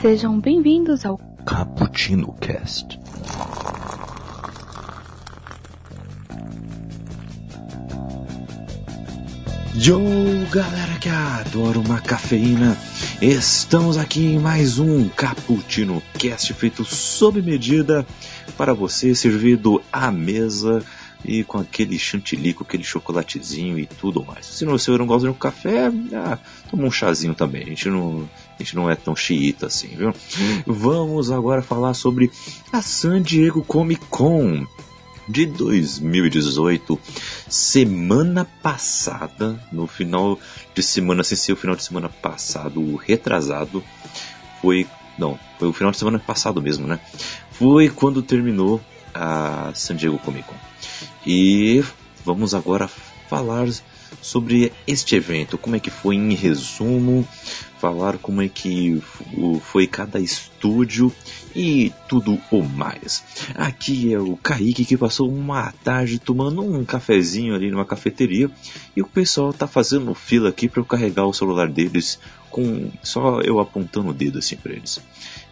[0.00, 3.00] Sejam bem-vindos ao Cappuccino Cast.
[9.74, 9.98] Yo,
[10.52, 12.76] galera que adora uma cafeína,
[13.20, 18.06] estamos aqui em mais um Cappuccino Cast feito sob medida
[18.56, 20.84] para você, servido à mesa
[21.24, 24.46] e com aquele chantilly, com aquele chocolatezinho e tudo mais.
[24.46, 26.38] Se você não gosta de um café, ah,
[26.70, 27.62] toma um chazinho também.
[27.62, 30.12] A gente não, a gente não é tão xiita assim, viu?
[30.66, 32.30] Vamos agora falar sobre
[32.72, 34.66] a San Diego Comic Con
[35.28, 36.98] de 2018,
[37.48, 40.38] semana passada, no final
[40.74, 43.84] de semana, sem ser o final de semana passado, retrasado,
[44.62, 44.86] foi,
[45.18, 46.98] não, foi o final de semana passado mesmo, né?
[47.50, 48.80] Foi quando terminou
[49.14, 50.67] a San Diego Comic Con.
[51.26, 51.82] E
[52.24, 52.88] vamos agora
[53.28, 53.68] falar
[54.20, 57.26] sobre este evento, como é que foi em resumo,
[57.78, 59.00] falar como é que
[59.62, 61.12] foi cada estúdio
[61.54, 63.22] e tudo o mais.
[63.54, 68.50] Aqui é o Kaique que passou uma tarde tomando um cafezinho ali numa cafeteria
[68.96, 72.18] e o pessoal tá fazendo fila aqui para eu carregar o celular deles
[72.50, 75.00] com só eu apontando o dedo assim para eles.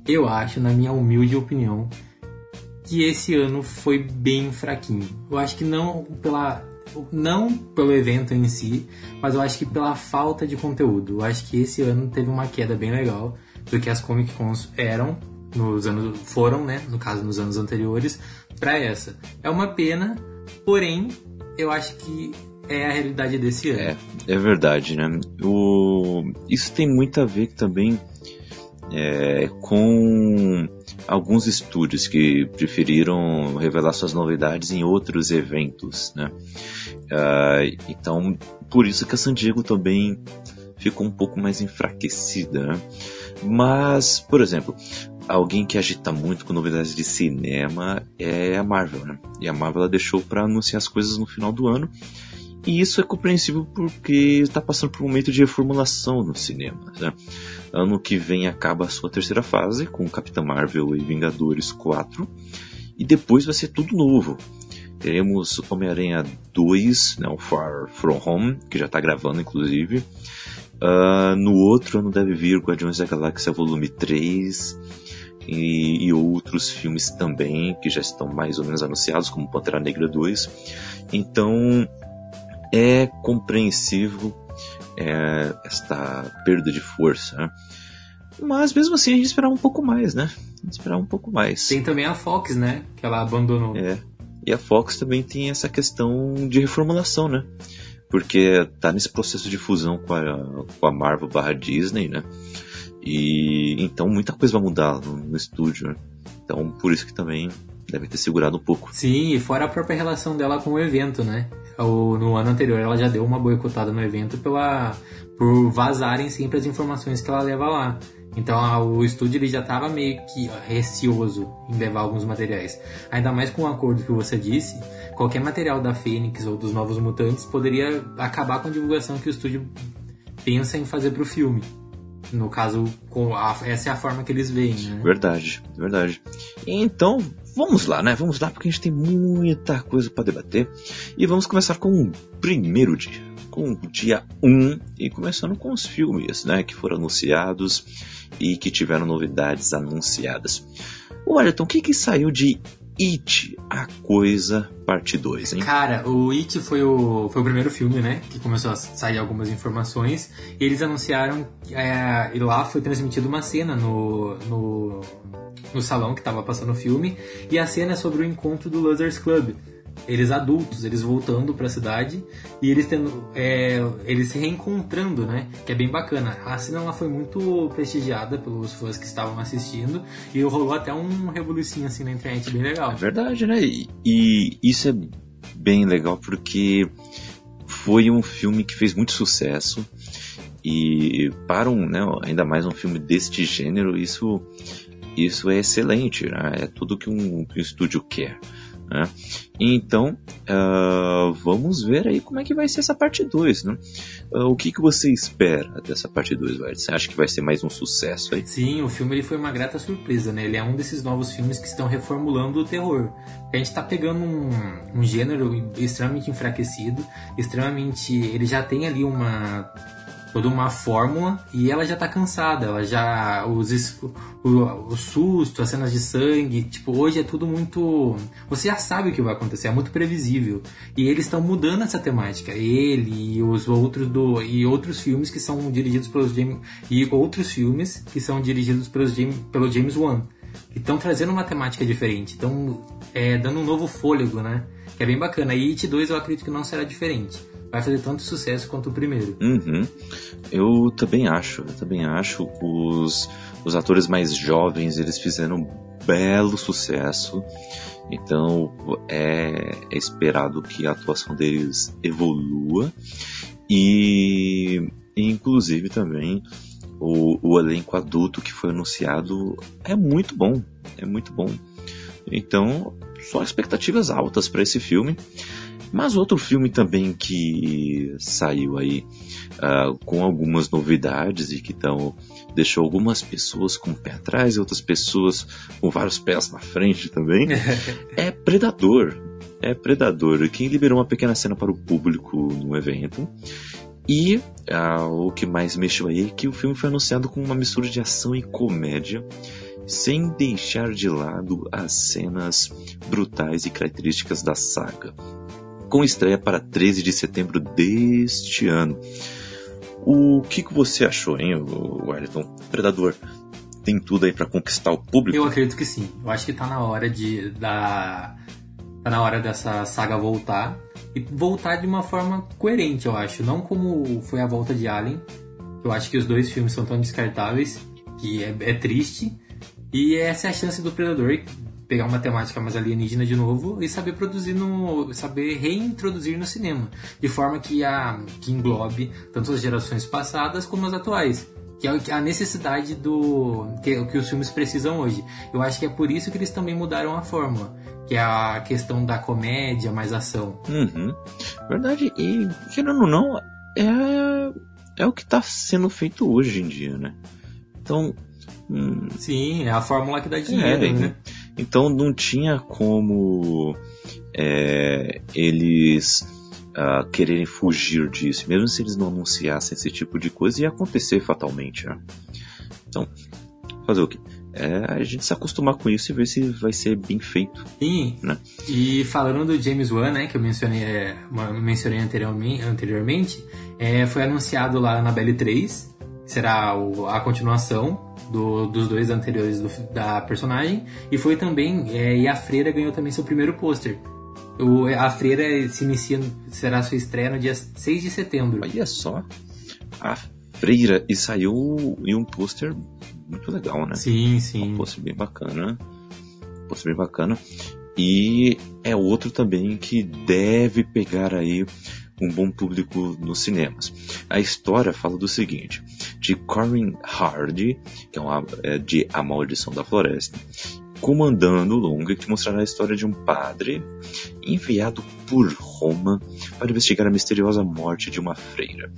[0.06, 1.88] eu acho, na minha humilde opinião,
[2.84, 5.08] que esse ano foi bem fraquinho.
[5.30, 6.64] Eu acho que não pela
[7.10, 8.86] não pelo evento em si,
[9.20, 11.18] mas eu acho que pela falta de conteúdo.
[11.18, 13.36] Eu acho que esse ano teve uma queda bem legal
[13.70, 15.18] do que as Comic Cons eram
[15.54, 18.18] nos anos foram, né, no caso nos anos anteriores,
[18.58, 19.16] para essa.
[19.42, 20.16] É uma pena,
[20.64, 21.08] porém,
[21.58, 22.32] eu acho que
[22.68, 23.80] é a realidade desse ano.
[23.80, 23.96] É,
[24.32, 25.20] é verdade, né?
[25.42, 26.22] O...
[26.48, 28.00] Isso tem muito a ver também
[28.90, 30.68] é, com
[31.06, 36.30] alguns estúdios que preferiram revelar suas novidades em outros eventos, né?
[37.12, 38.38] Uh, então,
[38.70, 40.18] por isso que a San Diego também
[40.78, 42.80] ficou um pouco mais enfraquecida, né?
[43.44, 44.74] Mas, por exemplo,
[45.28, 49.18] alguém que agita muito com novidades de cinema é a Marvel, né?
[49.40, 51.90] E a Marvel ela deixou para anunciar as coisas no final do ano.
[52.64, 56.92] E isso é compreensível porque está passando por um momento de reformulação no cinema.
[57.00, 57.12] Né?
[57.72, 62.28] Ano que vem acaba a sua terceira fase com Capitã Marvel e Vingadores 4.
[62.96, 64.38] E depois vai ser tudo novo.
[65.00, 70.04] Teremos Homem-Aranha 2, né, o Far From Home, que já está gravando inclusive.
[70.82, 74.76] Uh, no outro ano deve vir Guardiões da Galáxia Volume 3
[75.46, 80.08] e, e, outros filmes também que já estão mais ou menos anunciados, como Pantera Negra
[80.08, 80.50] 2.
[81.12, 81.88] Então
[82.74, 84.36] é compreensível
[84.96, 87.36] é, esta perda de força.
[87.36, 87.50] Né?
[88.40, 90.30] Mas mesmo assim a gente esperava um pouco mais, né?
[90.68, 91.68] Esperava um pouco mais.
[91.68, 92.84] Tem também a Fox, né?
[92.96, 93.76] Que ela abandonou.
[93.76, 93.98] É.
[94.44, 97.44] E a Fox também tem essa questão de reformulação, né?
[98.12, 102.22] Porque tá nesse processo de fusão com a, com a Marvel barra Disney, né?
[103.02, 105.96] E então muita coisa vai mudar no, no estúdio, né?
[106.44, 107.48] Então por isso que também
[107.90, 108.90] deve ter segurado um pouco.
[108.92, 111.48] Sim, e fora a própria relação dela com o evento, né?
[111.78, 114.94] O, no ano anterior ela já deu uma boicotada no evento pela,
[115.38, 117.98] por vazarem sempre as informações que ela leva lá.
[118.36, 122.80] Então a, o estúdio ele já estava meio que receoso em levar alguns materiais.
[123.10, 124.80] Ainda mais com o acordo que você disse,
[125.14, 129.30] qualquer material da Fênix ou dos Novos Mutantes poderia acabar com a divulgação que o
[129.30, 129.68] estúdio
[130.44, 131.62] pensa em fazer para o filme.
[132.32, 132.84] No caso,
[133.36, 135.00] a, essa é a forma que eles veem, né?
[135.02, 136.22] Verdade, verdade.
[136.66, 137.18] Então,
[137.54, 138.14] vamos lá, né?
[138.14, 140.66] Vamos lá porque a gente tem muita coisa para debater.
[141.18, 143.31] E vamos começar com o primeiro dia.
[143.52, 146.62] Com o dia 1 e começando com os filmes, né?
[146.62, 147.84] Que foram anunciados
[148.40, 150.66] e que tiveram novidades anunciadas.
[151.26, 152.58] O Ayrton, o que, que saiu de
[152.98, 155.60] It, a Coisa, parte 2, hein?
[155.60, 158.22] Cara, o It foi o, foi o primeiro filme, né?
[158.30, 160.30] Que começou a sair algumas informações.
[160.58, 165.00] E eles anunciaram, é, e lá foi transmitida uma cena no, no,
[165.74, 167.18] no salão que estava passando o filme.
[167.50, 169.54] E a cena é sobre o encontro do Losers Club
[170.06, 172.22] eles adultos, eles voltando para a cidade
[172.60, 175.48] e eles tendo, é, eles se reencontrando, né?
[175.64, 176.38] Que é bem bacana.
[176.44, 180.02] A cena ela foi muito prestigiada pelos fãs que estavam assistindo
[180.34, 182.92] e rolou até um revolucinho assim na internet bem legal.
[182.92, 183.60] É verdade, né?
[183.62, 184.94] E, e isso é
[185.54, 186.88] bem legal porque
[187.66, 189.86] foi um filme que fez muito sucesso
[190.64, 194.40] e para um, né, ainda mais um filme deste gênero, isso
[195.16, 196.52] isso é excelente, né?
[196.60, 198.38] É tudo que um, que um estúdio quer.
[198.90, 199.08] Né?
[199.58, 200.16] Então,
[200.48, 203.78] uh, vamos ver aí como é que vai ser essa parte 2, né?
[204.32, 207.62] Uh, o que, que você espera dessa parte 2, Você acha que vai ser mais
[207.62, 208.46] um sucesso aí?
[208.46, 210.44] Sim, o filme ele foi uma grata surpresa, né?
[210.44, 213.10] Ele é um desses novos filmes que estão reformulando o terror.
[213.52, 214.50] A gente está pegando um,
[214.94, 217.04] um gênero extremamente enfraquecido,
[217.38, 218.14] extremamente...
[218.14, 219.70] Ele já tem ali uma
[220.32, 224.00] toda uma fórmula e ela já tá cansada, ela já os
[224.42, 224.48] o,
[224.88, 228.16] o susto, as cenas de sangue, tipo, hoje é tudo muito
[228.48, 230.62] você já sabe o que vai acontecer, é muito previsível.
[230.96, 235.38] E eles estão mudando essa temática, ele e os outros do e outros filmes que
[235.38, 236.58] são dirigidos pelos James
[236.90, 240.22] e outros filmes que são dirigidos pelos James, pelo James Wan.
[240.70, 244.64] Que estão trazendo uma temática diferente, estão é, dando um novo fôlego, né?
[244.96, 245.54] Que é bem bacana.
[245.54, 248.92] E It 2 eu acredito que não será diferente vai fazer tanto sucesso quanto o
[248.92, 249.34] primeiro.
[249.40, 249.88] Uhum.
[250.52, 252.46] Eu também acho, eu também acho.
[252.60, 253.28] Os,
[253.64, 255.66] os atores mais jovens, eles fizeram um
[256.04, 257.42] belo sucesso.
[258.10, 258.74] Então
[259.08, 262.92] é, é esperado que a atuação deles evolua.
[263.70, 264.86] E
[265.16, 266.42] inclusive também
[267.00, 270.62] o, o elenco adulto que foi anunciado é muito bom.
[270.98, 271.48] É muito bom.
[272.30, 272.94] Então,
[273.30, 275.16] só expectativas altas para esse filme.
[275.92, 279.04] Mas outro filme também que saiu aí
[279.58, 282.16] uh, com algumas novidades e que tão,
[282.54, 285.46] deixou algumas pessoas com o pé atrás e outras pessoas
[285.80, 287.48] com vários pés na frente também
[288.16, 289.20] é Predador.
[289.60, 290.48] É Predador.
[290.48, 293.28] Quem liberou uma pequena cena para o público no evento.
[294.08, 297.54] E uh, o que mais mexeu aí é que o filme foi anunciado com uma
[297.54, 299.24] mistura de ação e comédia,
[299.86, 302.72] sem deixar de lado as cenas
[303.08, 305.14] brutais e características da saga
[305.92, 308.98] com estreia para 13 de setembro deste ano.
[310.06, 312.56] O que, que você achou, hein, Wellington?
[312.70, 313.14] Predador
[313.84, 315.36] tem tudo aí para conquistar o público?
[315.36, 316.08] Eu acredito que sim.
[316.24, 318.34] Eu acho que tá na hora de da
[319.04, 320.78] tá na hora dessa saga voltar
[321.14, 325.20] e voltar de uma forma coerente, eu acho, não como foi a volta de Alien.
[325.84, 327.78] Eu acho que os dois filmes são tão descartáveis
[328.18, 329.38] que é, é triste.
[329.92, 331.38] E essa é a chance do Predador
[331.92, 336.88] pegar uma temática mais alienígena de novo e saber produzir no saber reintroduzir no cinema
[337.20, 341.46] de forma que a que englobe tanto as gerações passadas como as atuais
[341.78, 345.22] que é a necessidade do que, que os filmes precisam hoje
[345.52, 347.76] eu acho que é por isso que eles também mudaram a fórmula
[348.08, 351.14] que é a questão da comédia mais ação uhum.
[351.68, 353.36] verdade e querendo ou não
[353.76, 353.84] é
[354.96, 357.14] é o que está sendo feito hoje em dia né
[357.82, 358.14] Então.
[358.70, 361.14] Hum, Sim, é a fórmula que dá dinheiro, é, né?
[361.56, 363.76] Então não tinha como
[364.34, 366.26] é, eles
[366.70, 368.46] uh, quererem fugir disso.
[368.48, 371.86] Mesmo se eles não anunciassem esse tipo de coisa, ia acontecer fatalmente.
[371.86, 371.98] Né?
[372.88, 373.08] Então,
[373.86, 374.18] fazer o quê?
[374.54, 377.64] É a gente se acostumar com isso e ver se vai ser bem feito.
[377.78, 378.18] Sim.
[378.22, 378.36] Né?
[378.68, 381.16] E falando do James Wan, né, que eu mencionei, é,
[381.60, 383.44] mencionei anteriormente, anteriormente
[383.78, 389.60] é, foi anunciado lá na Belle 3, será o, a continuação do, dos dois anteriores
[389.60, 393.98] do, da personagem, e foi também, é, e a Freira ganhou também seu primeiro pôster.
[394.98, 398.60] a Freira se inicia, será sua estreia no dia 6 de setembro.
[398.62, 399.22] Olha só,
[400.00, 400.16] a
[400.54, 402.74] Freira, e saiu em um pôster
[403.28, 403.94] muito legal, né?
[403.94, 404.72] Sim, sim.
[404.72, 405.78] Um pôster bem bacana.
[406.64, 407.38] Um pôster bem bacana.
[407.96, 411.66] E é outro também que deve pegar aí
[412.22, 413.92] um bom público nos cinemas.
[414.30, 415.82] A história fala do seguinte:
[416.20, 417.78] de Corin Hardy,
[418.12, 420.38] que é, uma, é de A Maldição da Floresta,
[421.00, 423.82] comandando o longa que mostrará a história de um padre
[424.40, 426.20] enviado por Roma
[426.58, 428.92] para investigar a misteriosa morte de uma freira.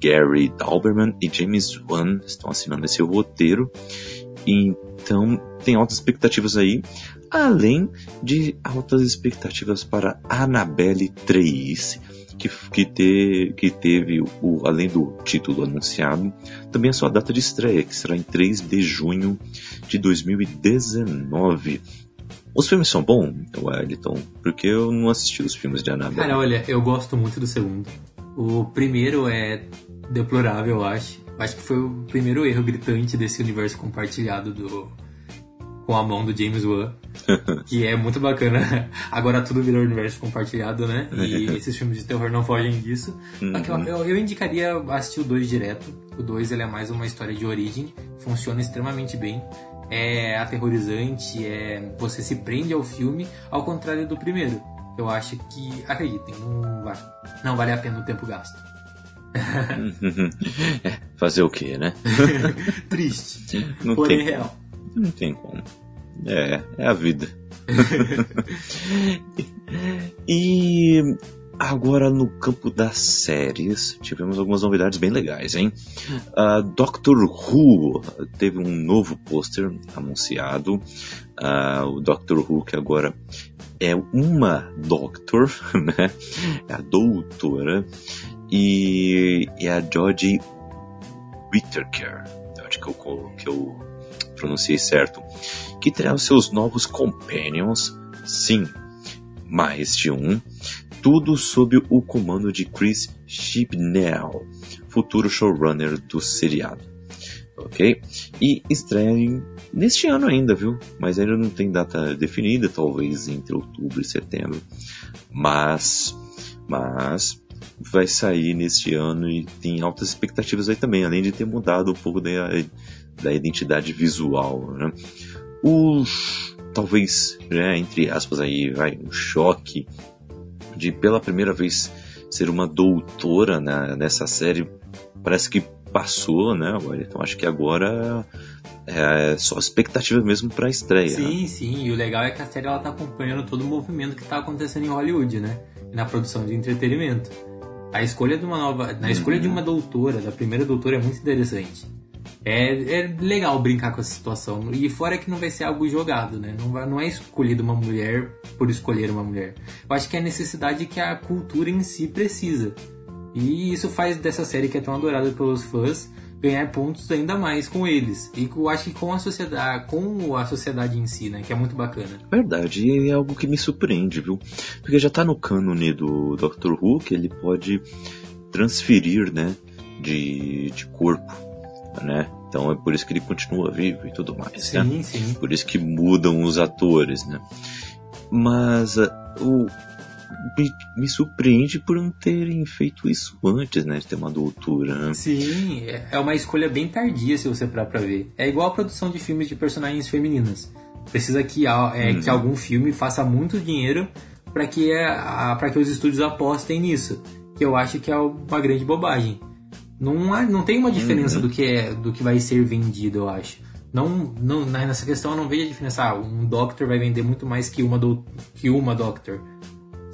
[0.00, 3.70] Gary Dalberman e James Wan estão assinando esse roteiro.
[4.46, 6.82] Então, tem altas expectativas aí,
[7.30, 7.90] além
[8.22, 12.00] de altas expectativas para Annabelle 3,
[12.44, 16.32] que, que, te, que teve, o, além do título anunciado,
[16.70, 19.38] também a sua data de estreia, que será em 3 de junho
[19.88, 21.80] de 2019.
[22.54, 26.16] Os filmes são bons, Wellington, porque eu não assisti os filmes de Annabelle.
[26.16, 27.88] Cara, olha, eu gosto muito do segundo.
[28.36, 29.64] O primeiro é
[30.10, 31.24] deplorável, eu acho.
[31.38, 34.92] Acho que foi o primeiro erro gritante desse universo compartilhado do
[35.86, 36.92] com a mão do James Wan,
[37.66, 38.88] que é muito bacana.
[39.10, 41.08] Agora tudo virou universo compartilhado, né?
[41.12, 43.18] E esses filmes de terror não fogem disso.
[43.40, 43.84] Uhum.
[43.86, 45.86] Eu, eu, indicaria assistir o 2 direto.
[46.18, 49.42] O 2 ele é mais uma história de origem, funciona extremamente bem.
[49.90, 54.60] É aterrorizante, é você se prende ao filme, ao contrário do primeiro.
[54.96, 56.96] Eu acho que, acreditem, não, vai,
[57.44, 58.56] não vale a pena o tempo gasto.
[60.84, 61.92] é, fazer o que, né?
[62.88, 63.66] Triste.
[63.82, 64.56] Não porém tem, real.
[64.94, 65.62] Não tem como.
[66.26, 67.28] É, é a vida.
[70.28, 71.02] e
[71.58, 75.72] agora no campo das séries, tivemos algumas novidades bem legais, hein?
[76.36, 78.02] Uh, Doctor Who
[78.38, 80.74] teve um novo pôster anunciado.
[81.40, 83.14] Uh, o Doctor Who que agora
[83.80, 86.10] é uma Doctor, né?
[86.68, 87.84] É a doutora
[88.50, 90.40] e, e a Jodie
[91.52, 92.24] Whittaker,
[92.66, 93.93] acho que eu, que eu
[94.44, 95.22] pronunciei certo,
[95.80, 98.68] que terá os seus novos companions, sim,
[99.46, 100.40] mais de um,
[101.02, 104.46] tudo sob o comando de Chris Chibnall,
[104.88, 106.82] futuro showrunner do seriado.
[107.56, 108.02] Ok?
[108.40, 110.78] E estreia neste ano ainda, viu?
[110.98, 114.60] Mas ainda não tem data definida, talvez entre outubro e setembro.
[115.30, 116.16] Mas,
[116.68, 117.40] mas
[117.78, 121.94] vai sair neste ano e tem altas expectativas aí também, além de ter mudado um
[121.94, 122.48] pouco da,
[123.22, 124.72] da identidade visual.
[124.72, 124.92] Né?
[125.62, 126.04] O,
[126.72, 129.86] talvez, né, entre aspas, aí, vai, um choque
[130.76, 131.90] de pela primeira vez
[132.30, 134.68] ser uma doutora né, nessa série,
[135.22, 136.76] parece que passou, né?
[137.00, 138.26] Então acho que agora
[138.84, 141.08] é só expectativa mesmo para a estreia.
[141.08, 141.46] Sim, né?
[141.46, 141.84] sim.
[141.84, 144.38] E o legal é que a série ela tá acompanhando todo o movimento que está
[144.38, 145.60] acontecendo em Hollywood, né?
[145.92, 147.30] Na produção de entretenimento.
[147.92, 151.18] A escolha de uma nova, na escolha de uma doutora, da primeira doutora é muito
[151.18, 151.86] interessante.
[152.44, 154.70] É, é legal brincar com essa situação.
[154.72, 156.54] E fora que não vai ser algo jogado, né?
[156.58, 159.54] Não, não é escolhido uma mulher por escolher uma mulher.
[159.88, 162.74] Eu acho que é a necessidade que a cultura em si precisa.
[163.34, 166.12] E isso faz dessa série que é tão adorada pelos fãs
[166.44, 168.30] ganhar pontos ainda mais com eles.
[168.36, 171.42] E eu acho que com a sociedade, com a sociedade em si, né?
[171.42, 172.20] Que é muito bacana.
[172.30, 174.38] Verdade, e é algo que me surpreende, viu?
[174.82, 176.72] Porque já tá no cânone do Dr.
[176.80, 177.80] Who que ele pode
[178.52, 179.56] transferir, né?
[180.02, 181.32] De, de corpo,
[182.02, 182.28] né?
[182.48, 185.02] Então é por isso que ele continua vivo e tudo mais, sim, né?
[185.02, 187.40] Sim, Por isso que mudam os atores, né?
[188.30, 189.10] Mas uh,
[189.40, 189.66] o
[190.56, 193.98] me, me, surpreende por não terem feito isso antes, né?
[193.98, 194.94] De ter uma doutora.
[194.94, 195.14] Né?
[195.14, 198.32] Sim, é uma escolha bem tardia se você parar pra ver.
[198.36, 200.72] É igual a produção de filmes de personagens femininas.
[201.10, 202.20] Precisa que, é, hum.
[202.20, 204.08] que algum filme faça muito dinheiro
[204.52, 204.90] para que,
[205.58, 207.22] para que os estúdios apostem nisso.
[207.56, 209.40] Que eu acho que é uma grande bobagem.
[209.98, 211.42] Não, há, não tem uma diferença uhum.
[211.42, 213.58] do, que é, do que vai ser vendido, eu acho.
[213.92, 214.08] Não,
[214.40, 216.02] não, nessa questão eu não vejo a diferença.
[216.02, 218.24] Ah, um Doctor vai vender muito mais que uma, do,
[218.54, 219.40] que uma Doctor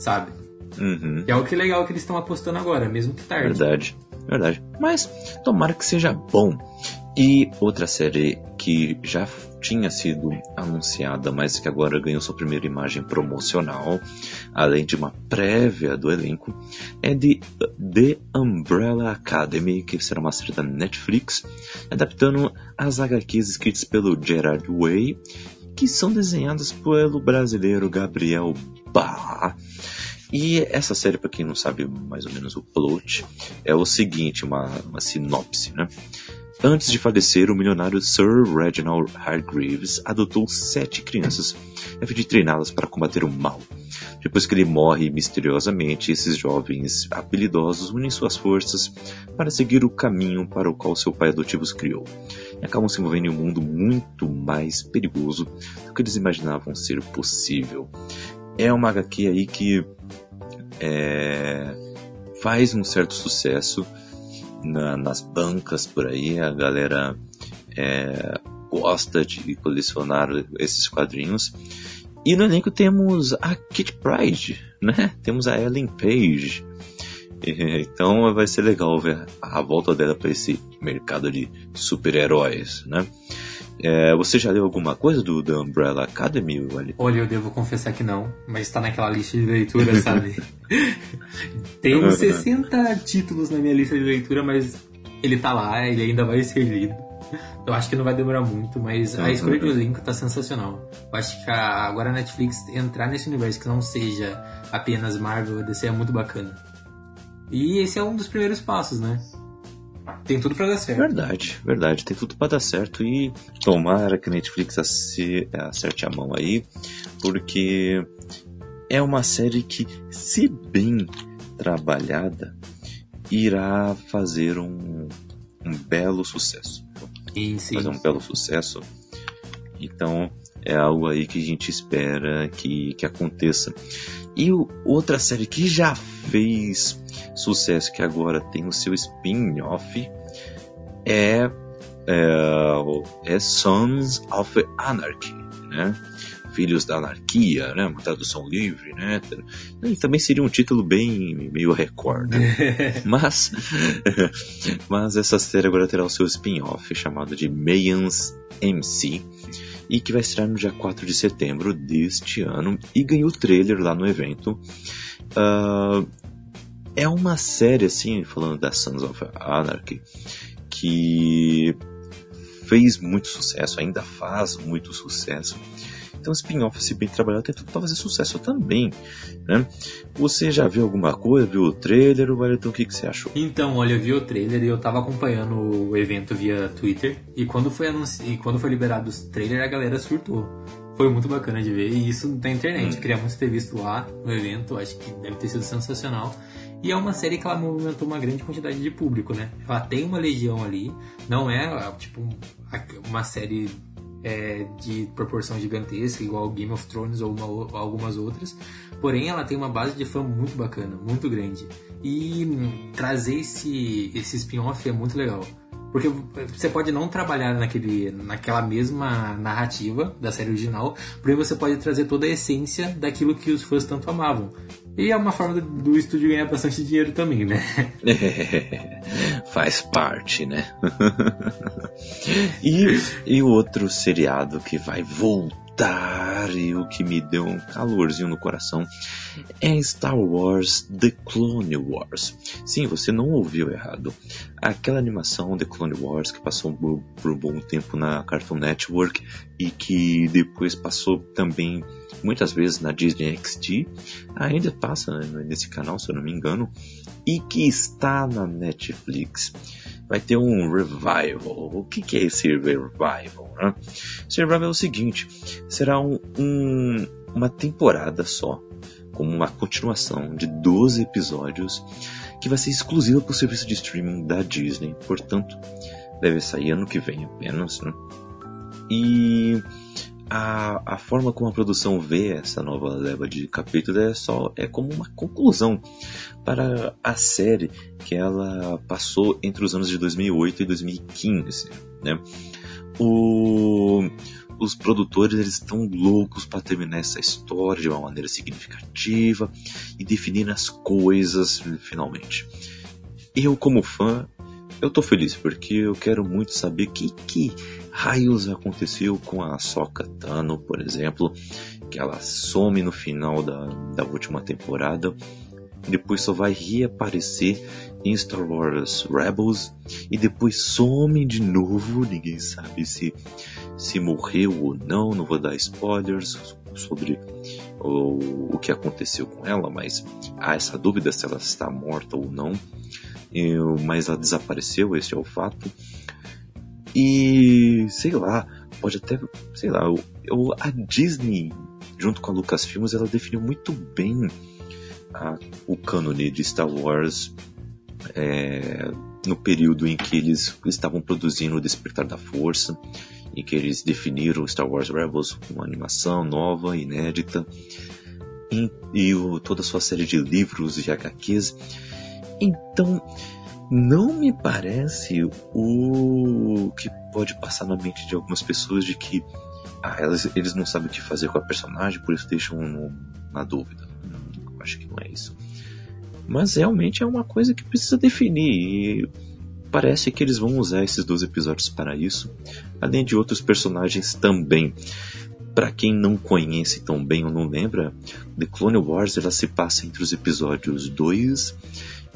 [0.01, 0.33] sabe?
[0.79, 1.23] Uhum.
[1.25, 3.49] Que é o que é legal que eles estão apostando agora, mesmo que tarde.
[3.49, 3.97] Verdade,
[4.27, 4.63] verdade.
[4.81, 5.07] Mas
[5.45, 6.57] tomara que seja bom.
[7.17, 9.27] E outra série que já
[9.59, 13.99] tinha sido anunciada, mas que agora ganhou sua primeira imagem promocional,
[14.53, 16.55] além de uma prévia do elenco,
[17.03, 17.41] é de
[17.79, 21.43] The Umbrella Academy, que será uma série da Netflix,
[21.91, 25.17] adaptando as HQs escritas pelo Gerard Way,
[25.75, 28.53] que são desenhadas pelo brasileiro Gabriel
[28.93, 29.57] Barra.
[30.33, 33.25] E essa série, para quem não sabe mais ou menos o plot,
[33.65, 35.89] é o seguinte, uma, uma sinopse, né?
[36.63, 41.57] Antes de falecer, o milionário Sir Reginald Hargreaves adotou sete crianças
[42.03, 43.59] a fim de treiná-las para combater o mal.
[44.23, 48.93] Depois que ele morre misteriosamente, esses jovens habilidosos unem suas forças
[49.39, 52.05] para seguir o caminho para o qual seu pai adotivo os criou.
[52.61, 55.47] E acabam se envolvendo em um mundo muito mais perigoso
[55.87, 57.89] do que eles imaginavam ser possível.
[58.59, 59.83] É uma HQ aí que
[60.79, 61.75] é,
[62.43, 63.87] faz um certo sucesso
[64.65, 67.17] na, nas bancas por aí, a galera
[67.77, 68.39] é,
[68.71, 71.53] gosta de colecionar esses quadrinhos.
[72.25, 75.13] E no elenco temos a Kit Pride, né?
[75.23, 76.65] Temos a Ellen Page.
[77.43, 83.07] Então vai ser legal ver a volta dela para esse mercado de super-heróis, né?
[83.83, 86.95] É, você já leu alguma coisa do The Umbrella Academy, Wally?
[86.99, 90.37] Olha, eu devo confessar que não, mas está naquela lista de leitura, sabe?
[91.81, 94.77] Tem uns 60 títulos na minha lista de leitura, mas
[95.23, 96.95] ele tá lá, ele ainda vai ser lido.
[97.67, 100.91] Eu acho que não vai demorar muito, mas a escolha de elenco tá sensacional.
[101.13, 105.61] Eu acho que a, agora a Netflix entrar nesse universo que não seja apenas Marvel
[105.61, 106.55] e DC é muito bacana.
[107.51, 109.21] E esse é um dos primeiros passos, né?
[110.25, 110.99] Tem tudo para dar certo.
[110.99, 112.05] Verdade, verdade.
[112.05, 113.03] Tem tudo para dar certo.
[113.03, 116.65] E tomara que a Netflix acerte a mão aí,
[117.21, 118.05] porque
[118.89, 121.07] é uma série que, se bem
[121.57, 122.57] trabalhada,
[123.31, 125.09] irá fazer um,
[125.65, 126.85] um belo sucesso.
[127.33, 127.75] Sim, sim.
[127.77, 128.81] Fazer um belo sucesso.
[129.81, 130.31] Então,
[130.63, 133.75] é algo aí que a gente espera que, que aconteça.
[134.37, 137.00] E o, outra série que já fez
[137.35, 140.11] sucesso, que agora tem o seu spin-off,
[141.05, 141.51] é,
[142.07, 142.75] é,
[143.27, 145.35] é Sons of Anarchy,
[145.69, 145.95] né?
[146.53, 147.87] Filhos da Anarquia, né?
[147.87, 149.21] Uma tradução livre, né?
[149.85, 152.37] E também seria um título bem meio recorde.
[152.39, 153.03] Né?
[153.07, 153.53] mas,
[154.89, 159.23] mas essa série agora terá o seu spin-off chamado de Mayans MC
[159.91, 163.95] e que vai estrear no dia 4 de setembro deste ano e ganhou trailer lá
[163.95, 164.59] no evento.
[165.33, 166.07] Uh,
[166.97, 170.03] é uma série, assim, falando da Sons of Anarchy,
[170.69, 171.77] que
[172.67, 175.59] fez muito sucesso, ainda faz muito sucesso.
[176.21, 178.93] Então, spin-off, se bem trabalhado, tem tudo para fazer sucesso também.
[179.49, 179.67] Né?
[180.15, 181.47] Você já viu alguma coisa?
[181.47, 182.31] Viu o trailer?
[182.31, 183.33] O que, que você achou?
[183.35, 187.17] Então, olha, eu vi o trailer e eu tava acompanhando o evento via Twitter.
[187.35, 188.23] E quando foi, anunci...
[188.23, 190.47] e quando foi liberado o trailer, a galera surtou.
[190.95, 191.89] Foi muito bacana de ver.
[191.89, 192.99] E isso na internet.
[192.99, 193.01] Hum.
[193.01, 194.77] Queria muito ter visto lá no evento.
[194.77, 196.37] Acho que deve ter sido sensacional.
[196.83, 199.51] E é uma série que ela movimentou uma grande quantidade de público, né?
[199.69, 200.93] Ela tem uma legião ali.
[201.29, 202.27] Não é, tipo,
[203.09, 203.69] uma série
[204.23, 208.57] é, de proporção gigantesca, igual Game of Thrones ou, uma, algumas outras.
[209.01, 211.67] Porém, ela tem uma base de fã muito bacana, muito grande.
[212.03, 215.41] E hum, trazer esse, esse spin-off é muito legal.
[215.93, 221.77] Porque você pode não trabalhar naquele, naquela mesma narrativa da série original, porém você pode
[221.79, 224.51] trazer toda a essência daquilo que os fãs tanto amavam.
[225.01, 227.63] E é uma forma do, estúdio ganhar bastante dinheiro também, né?
[229.51, 230.71] faz parte, né?
[232.63, 238.37] e, e outro seriado que vai voltar e o que me deu um calorzinho no
[238.37, 238.87] coração
[239.59, 242.37] é Star Wars The Clone Wars.
[242.67, 244.13] Sim, você não ouviu errado.
[244.61, 249.27] Aquela animação The Clone Wars que passou por, por um bom tempo na Cartoon Network
[249.59, 251.83] e que depois passou também
[252.23, 253.87] muitas vezes na Disney XD,
[254.35, 256.71] ainda passa né, nesse canal, se eu não me engano,
[257.27, 259.53] e que está na Netflix.
[260.09, 261.71] Vai ter um revival.
[261.73, 263.55] O que, que é esse revival?
[263.57, 263.75] Né?
[264.29, 265.29] Esse revival é o seguinte:
[265.69, 268.61] será um, um, uma temporada só,
[269.13, 271.85] como uma continuação de 12 episódios,
[272.41, 274.97] que vai ser exclusiva para o serviço de streaming da Disney.
[275.07, 275.57] Portanto,
[276.21, 277.81] deve sair ano que vem apenas.
[277.81, 277.93] Né?
[278.91, 279.63] E
[280.31, 284.69] a, a forma como a produção vê essa nova leva de capítulos é só é
[284.69, 285.83] como uma conclusão
[286.45, 287.69] para a série
[288.07, 291.71] que ela passou entre os anos de 2008 e 2015,
[292.05, 292.21] né?
[292.99, 294.09] O,
[294.61, 299.51] os produtores eles estão loucos para terminar essa história de uma maneira significativa
[299.99, 302.47] e definir as coisas finalmente.
[303.35, 304.29] eu como fã,
[304.81, 307.53] eu tô feliz porque eu quero muito saber que que
[308.01, 311.35] raios aconteceu com a Soka Tano, por exemplo,
[311.91, 315.15] que ela some no final da, da última temporada,
[315.87, 317.63] depois só vai reaparecer
[318.03, 319.75] em Star Wars Rebels
[320.11, 323.13] e depois some de novo, ninguém sabe se
[323.77, 327.21] se morreu ou não, não vou dar spoilers sobre
[327.79, 330.07] o, o que aconteceu com ela, mas
[330.39, 332.53] há essa dúvida se ela está morta ou não.
[333.85, 335.71] Mas ela desapareceu, esse é o fato.
[336.95, 338.47] E sei lá,
[338.81, 339.19] pode até,
[339.55, 339.83] sei lá,
[340.25, 341.53] eu, a Disney,
[341.99, 344.29] junto com a Lucasfilmes, ela definiu muito bem
[345.15, 347.35] a, o cânone de Star Wars
[348.15, 348.91] é,
[349.27, 352.79] no período em que eles estavam produzindo o Despertar da Força,
[353.37, 357.47] em que eles definiram Star Wars Rebels como uma animação nova, inédita,
[358.51, 361.57] e, e o, toda a sua série de livros e HQs.
[362.41, 363.01] Então,
[363.71, 365.23] não me parece
[365.55, 369.23] o que pode passar na mente de algumas pessoas de que
[369.81, 372.59] ah, elas, eles não sabem o que fazer com a personagem, por isso deixam
[373.33, 373.89] na dúvida.
[374.37, 375.37] Eu acho que não é isso.
[376.27, 379.05] Mas realmente é uma coisa que precisa definir.
[379.05, 379.11] E
[379.71, 382.35] parece que eles vão usar esses dois episódios para isso,
[382.81, 384.75] além de outros personagens também.
[385.55, 387.93] Para quem não conhece tão bem ou não lembra,
[388.39, 391.57] The Clone Wars ela se passa entre os episódios 2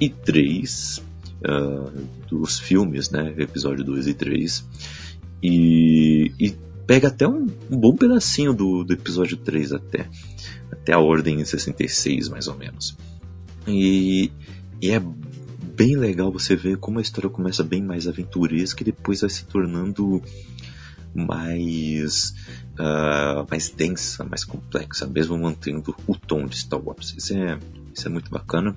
[0.00, 1.02] e 3
[1.44, 1.90] ah,
[2.28, 3.34] dos filmes, né?
[3.36, 4.64] Episódio 2 e 3.
[5.42, 10.08] E, e pega até um, um bom pedacinho do, do, episódio 3 até.
[10.70, 12.96] Até a ordem 66, mais ou menos.
[13.66, 14.30] E,
[14.80, 15.00] e é
[15.76, 19.44] bem legal você ver como a história começa bem mais aventuresca e depois vai se
[19.44, 20.22] tornando
[21.14, 22.34] mais
[22.78, 27.14] uh, mais densa, mais complexa, mesmo mantendo o tom de Star Wars.
[27.16, 27.58] Isso é,
[27.94, 28.76] isso é muito bacana.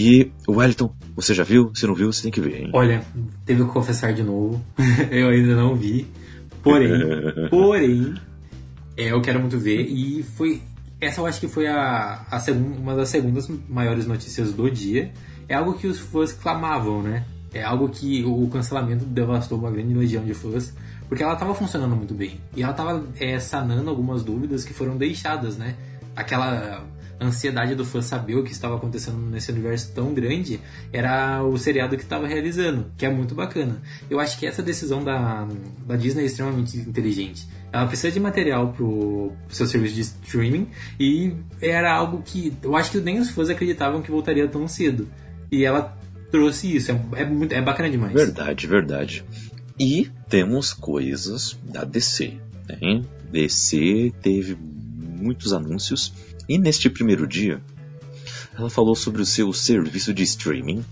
[0.00, 1.72] E o Wellington, você já viu?
[1.74, 2.70] Se não viu, você tem que ver, hein?
[2.72, 3.04] Olha,
[3.44, 4.64] teve que confessar de novo.
[5.10, 6.06] eu ainda não vi.
[6.62, 6.88] Porém,
[7.50, 8.14] porém,
[8.96, 9.80] é, eu quero muito ver.
[9.80, 10.62] E foi.
[11.00, 15.10] Essa eu acho que foi a, a segunda, uma das segundas maiores notícias do dia.
[15.48, 17.24] É algo que os fãs clamavam, né?
[17.52, 20.72] É algo que o cancelamento devastou uma grande legião de fãs,
[21.08, 22.40] porque ela estava funcionando muito bem.
[22.54, 25.74] E ela estava é, sanando algumas dúvidas que foram deixadas, né?
[26.14, 26.86] Aquela
[27.20, 30.60] ansiedade do fã saber o que estava acontecendo nesse universo tão grande
[30.92, 33.80] era o seriado que estava realizando, que é muito bacana.
[34.08, 35.46] Eu acho que essa decisão da,
[35.86, 37.46] da Disney é extremamente inteligente.
[37.72, 42.76] Ela precisa de material pro, pro seu serviço de streaming e era algo que eu
[42.76, 45.08] acho que nem os fãs acreditavam que voltaria tão cedo.
[45.50, 45.96] E ela
[46.30, 48.12] trouxe isso, é, é, muito, é bacana demais.
[48.12, 49.24] Verdade, verdade.
[49.78, 52.34] E temos coisas da DC.
[52.68, 53.02] Né?
[53.30, 56.12] DC teve muitos anúncios
[56.48, 57.60] e neste primeiro dia,
[58.58, 60.84] ela falou sobre o seu serviço de streaming,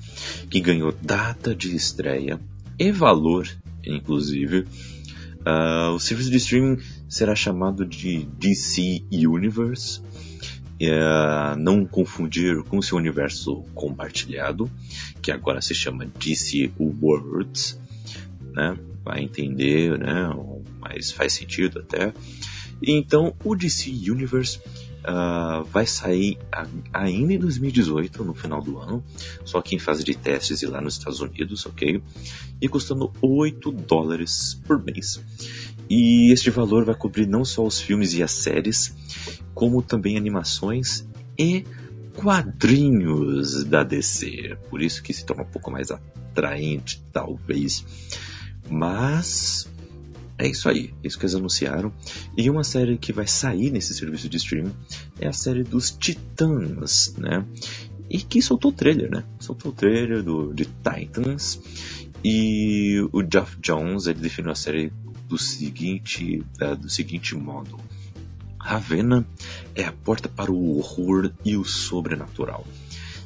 [0.50, 2.38] que ganhou data de estreia
[2.78, 3.48] e valor,
[3.84, 4.66] inclusive.
[5.40, 12.98] Uh, o serviço de streaming será chamado de DC Universe, uh, não confundir com seu
[12.98, 14.70] universo compartilhado,
[15.22, 17.80] que agora se chama DC Worlds,
[18.52, 18.76] né?
[19.04, 20.30] Vai entender, né?
[20.80, 22.12] Mas faz sentido até.
[22.82, 24.60] Então, o DC Universe
[25.06, 26.38] uh, vai sair
[26.92, 29.04] ainda em 2018, no final do ano,
[29.44, 32.02] só que em fase de testes e lá nos Estados Unidos, ok?
[32.60, 35.20] E custando 8 dólares por mês.
[35.88, 38.94] E este valor vai cobrir não só os filmes e as séries,
[39.54, 41.06] como também animações
[41.38, 41.64] e
[42.16, 44.58] quadrinhos da DC.
[44.68, 47.84] Por isso que se torna um pouco mais atraente, talvez.
[48.68, 49.68] Mas
[50.38, 51.92] é isso aí, é isso que eles anunciaram.
[52.36, 54.72] E uma série que vai sair nesse serviço de streaming
[55.18, 57.44] é a série dos Titãs, né?
[58.08, 59.24] E que soltou o trailer, né?
[59.38, 61.60] Soltou o trailer do, de Titans.
[62.22, 64.92] E o Jeff Jones ele definiu a série
[65.28, 67.78] do seguinte, uh, do seguinte modo:
[68.58, 69.26] Ravenna
[69.74, 72.66] é a porta para o horror e o sobrenatural.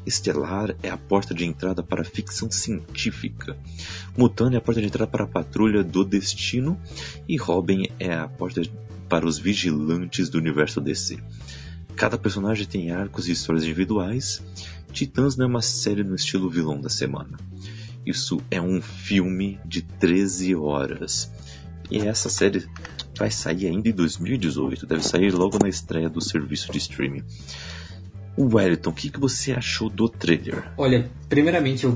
[0.07, 3.57] Estelar é a porta de entrada para a ficção científica.
[4.17, 6.81] Mutano é a porta de entrada para a Patrulha do Destino.
[7.29, 8.63] E Robin é a porta
[9.09, 11.19] para os vigilantes do universo DC.
[11.97, 14.43] Cada personagem tem arcos e histórias individuais.
[14.93, 17.37] Titãs não é uma série no estilo vilão da semana.
[18.07, 21.31] Isso é um filme de 13 horas.
[21.91, 22.67] E essa série
[23.17, 27.23] vai sair ainda em 2018, deve sair logo na estreia do serviço de streaming.
[28.45, 30.71] Wellington, o que, que você achou do trailer?
[30.77, 31.87] Olha, primeiramente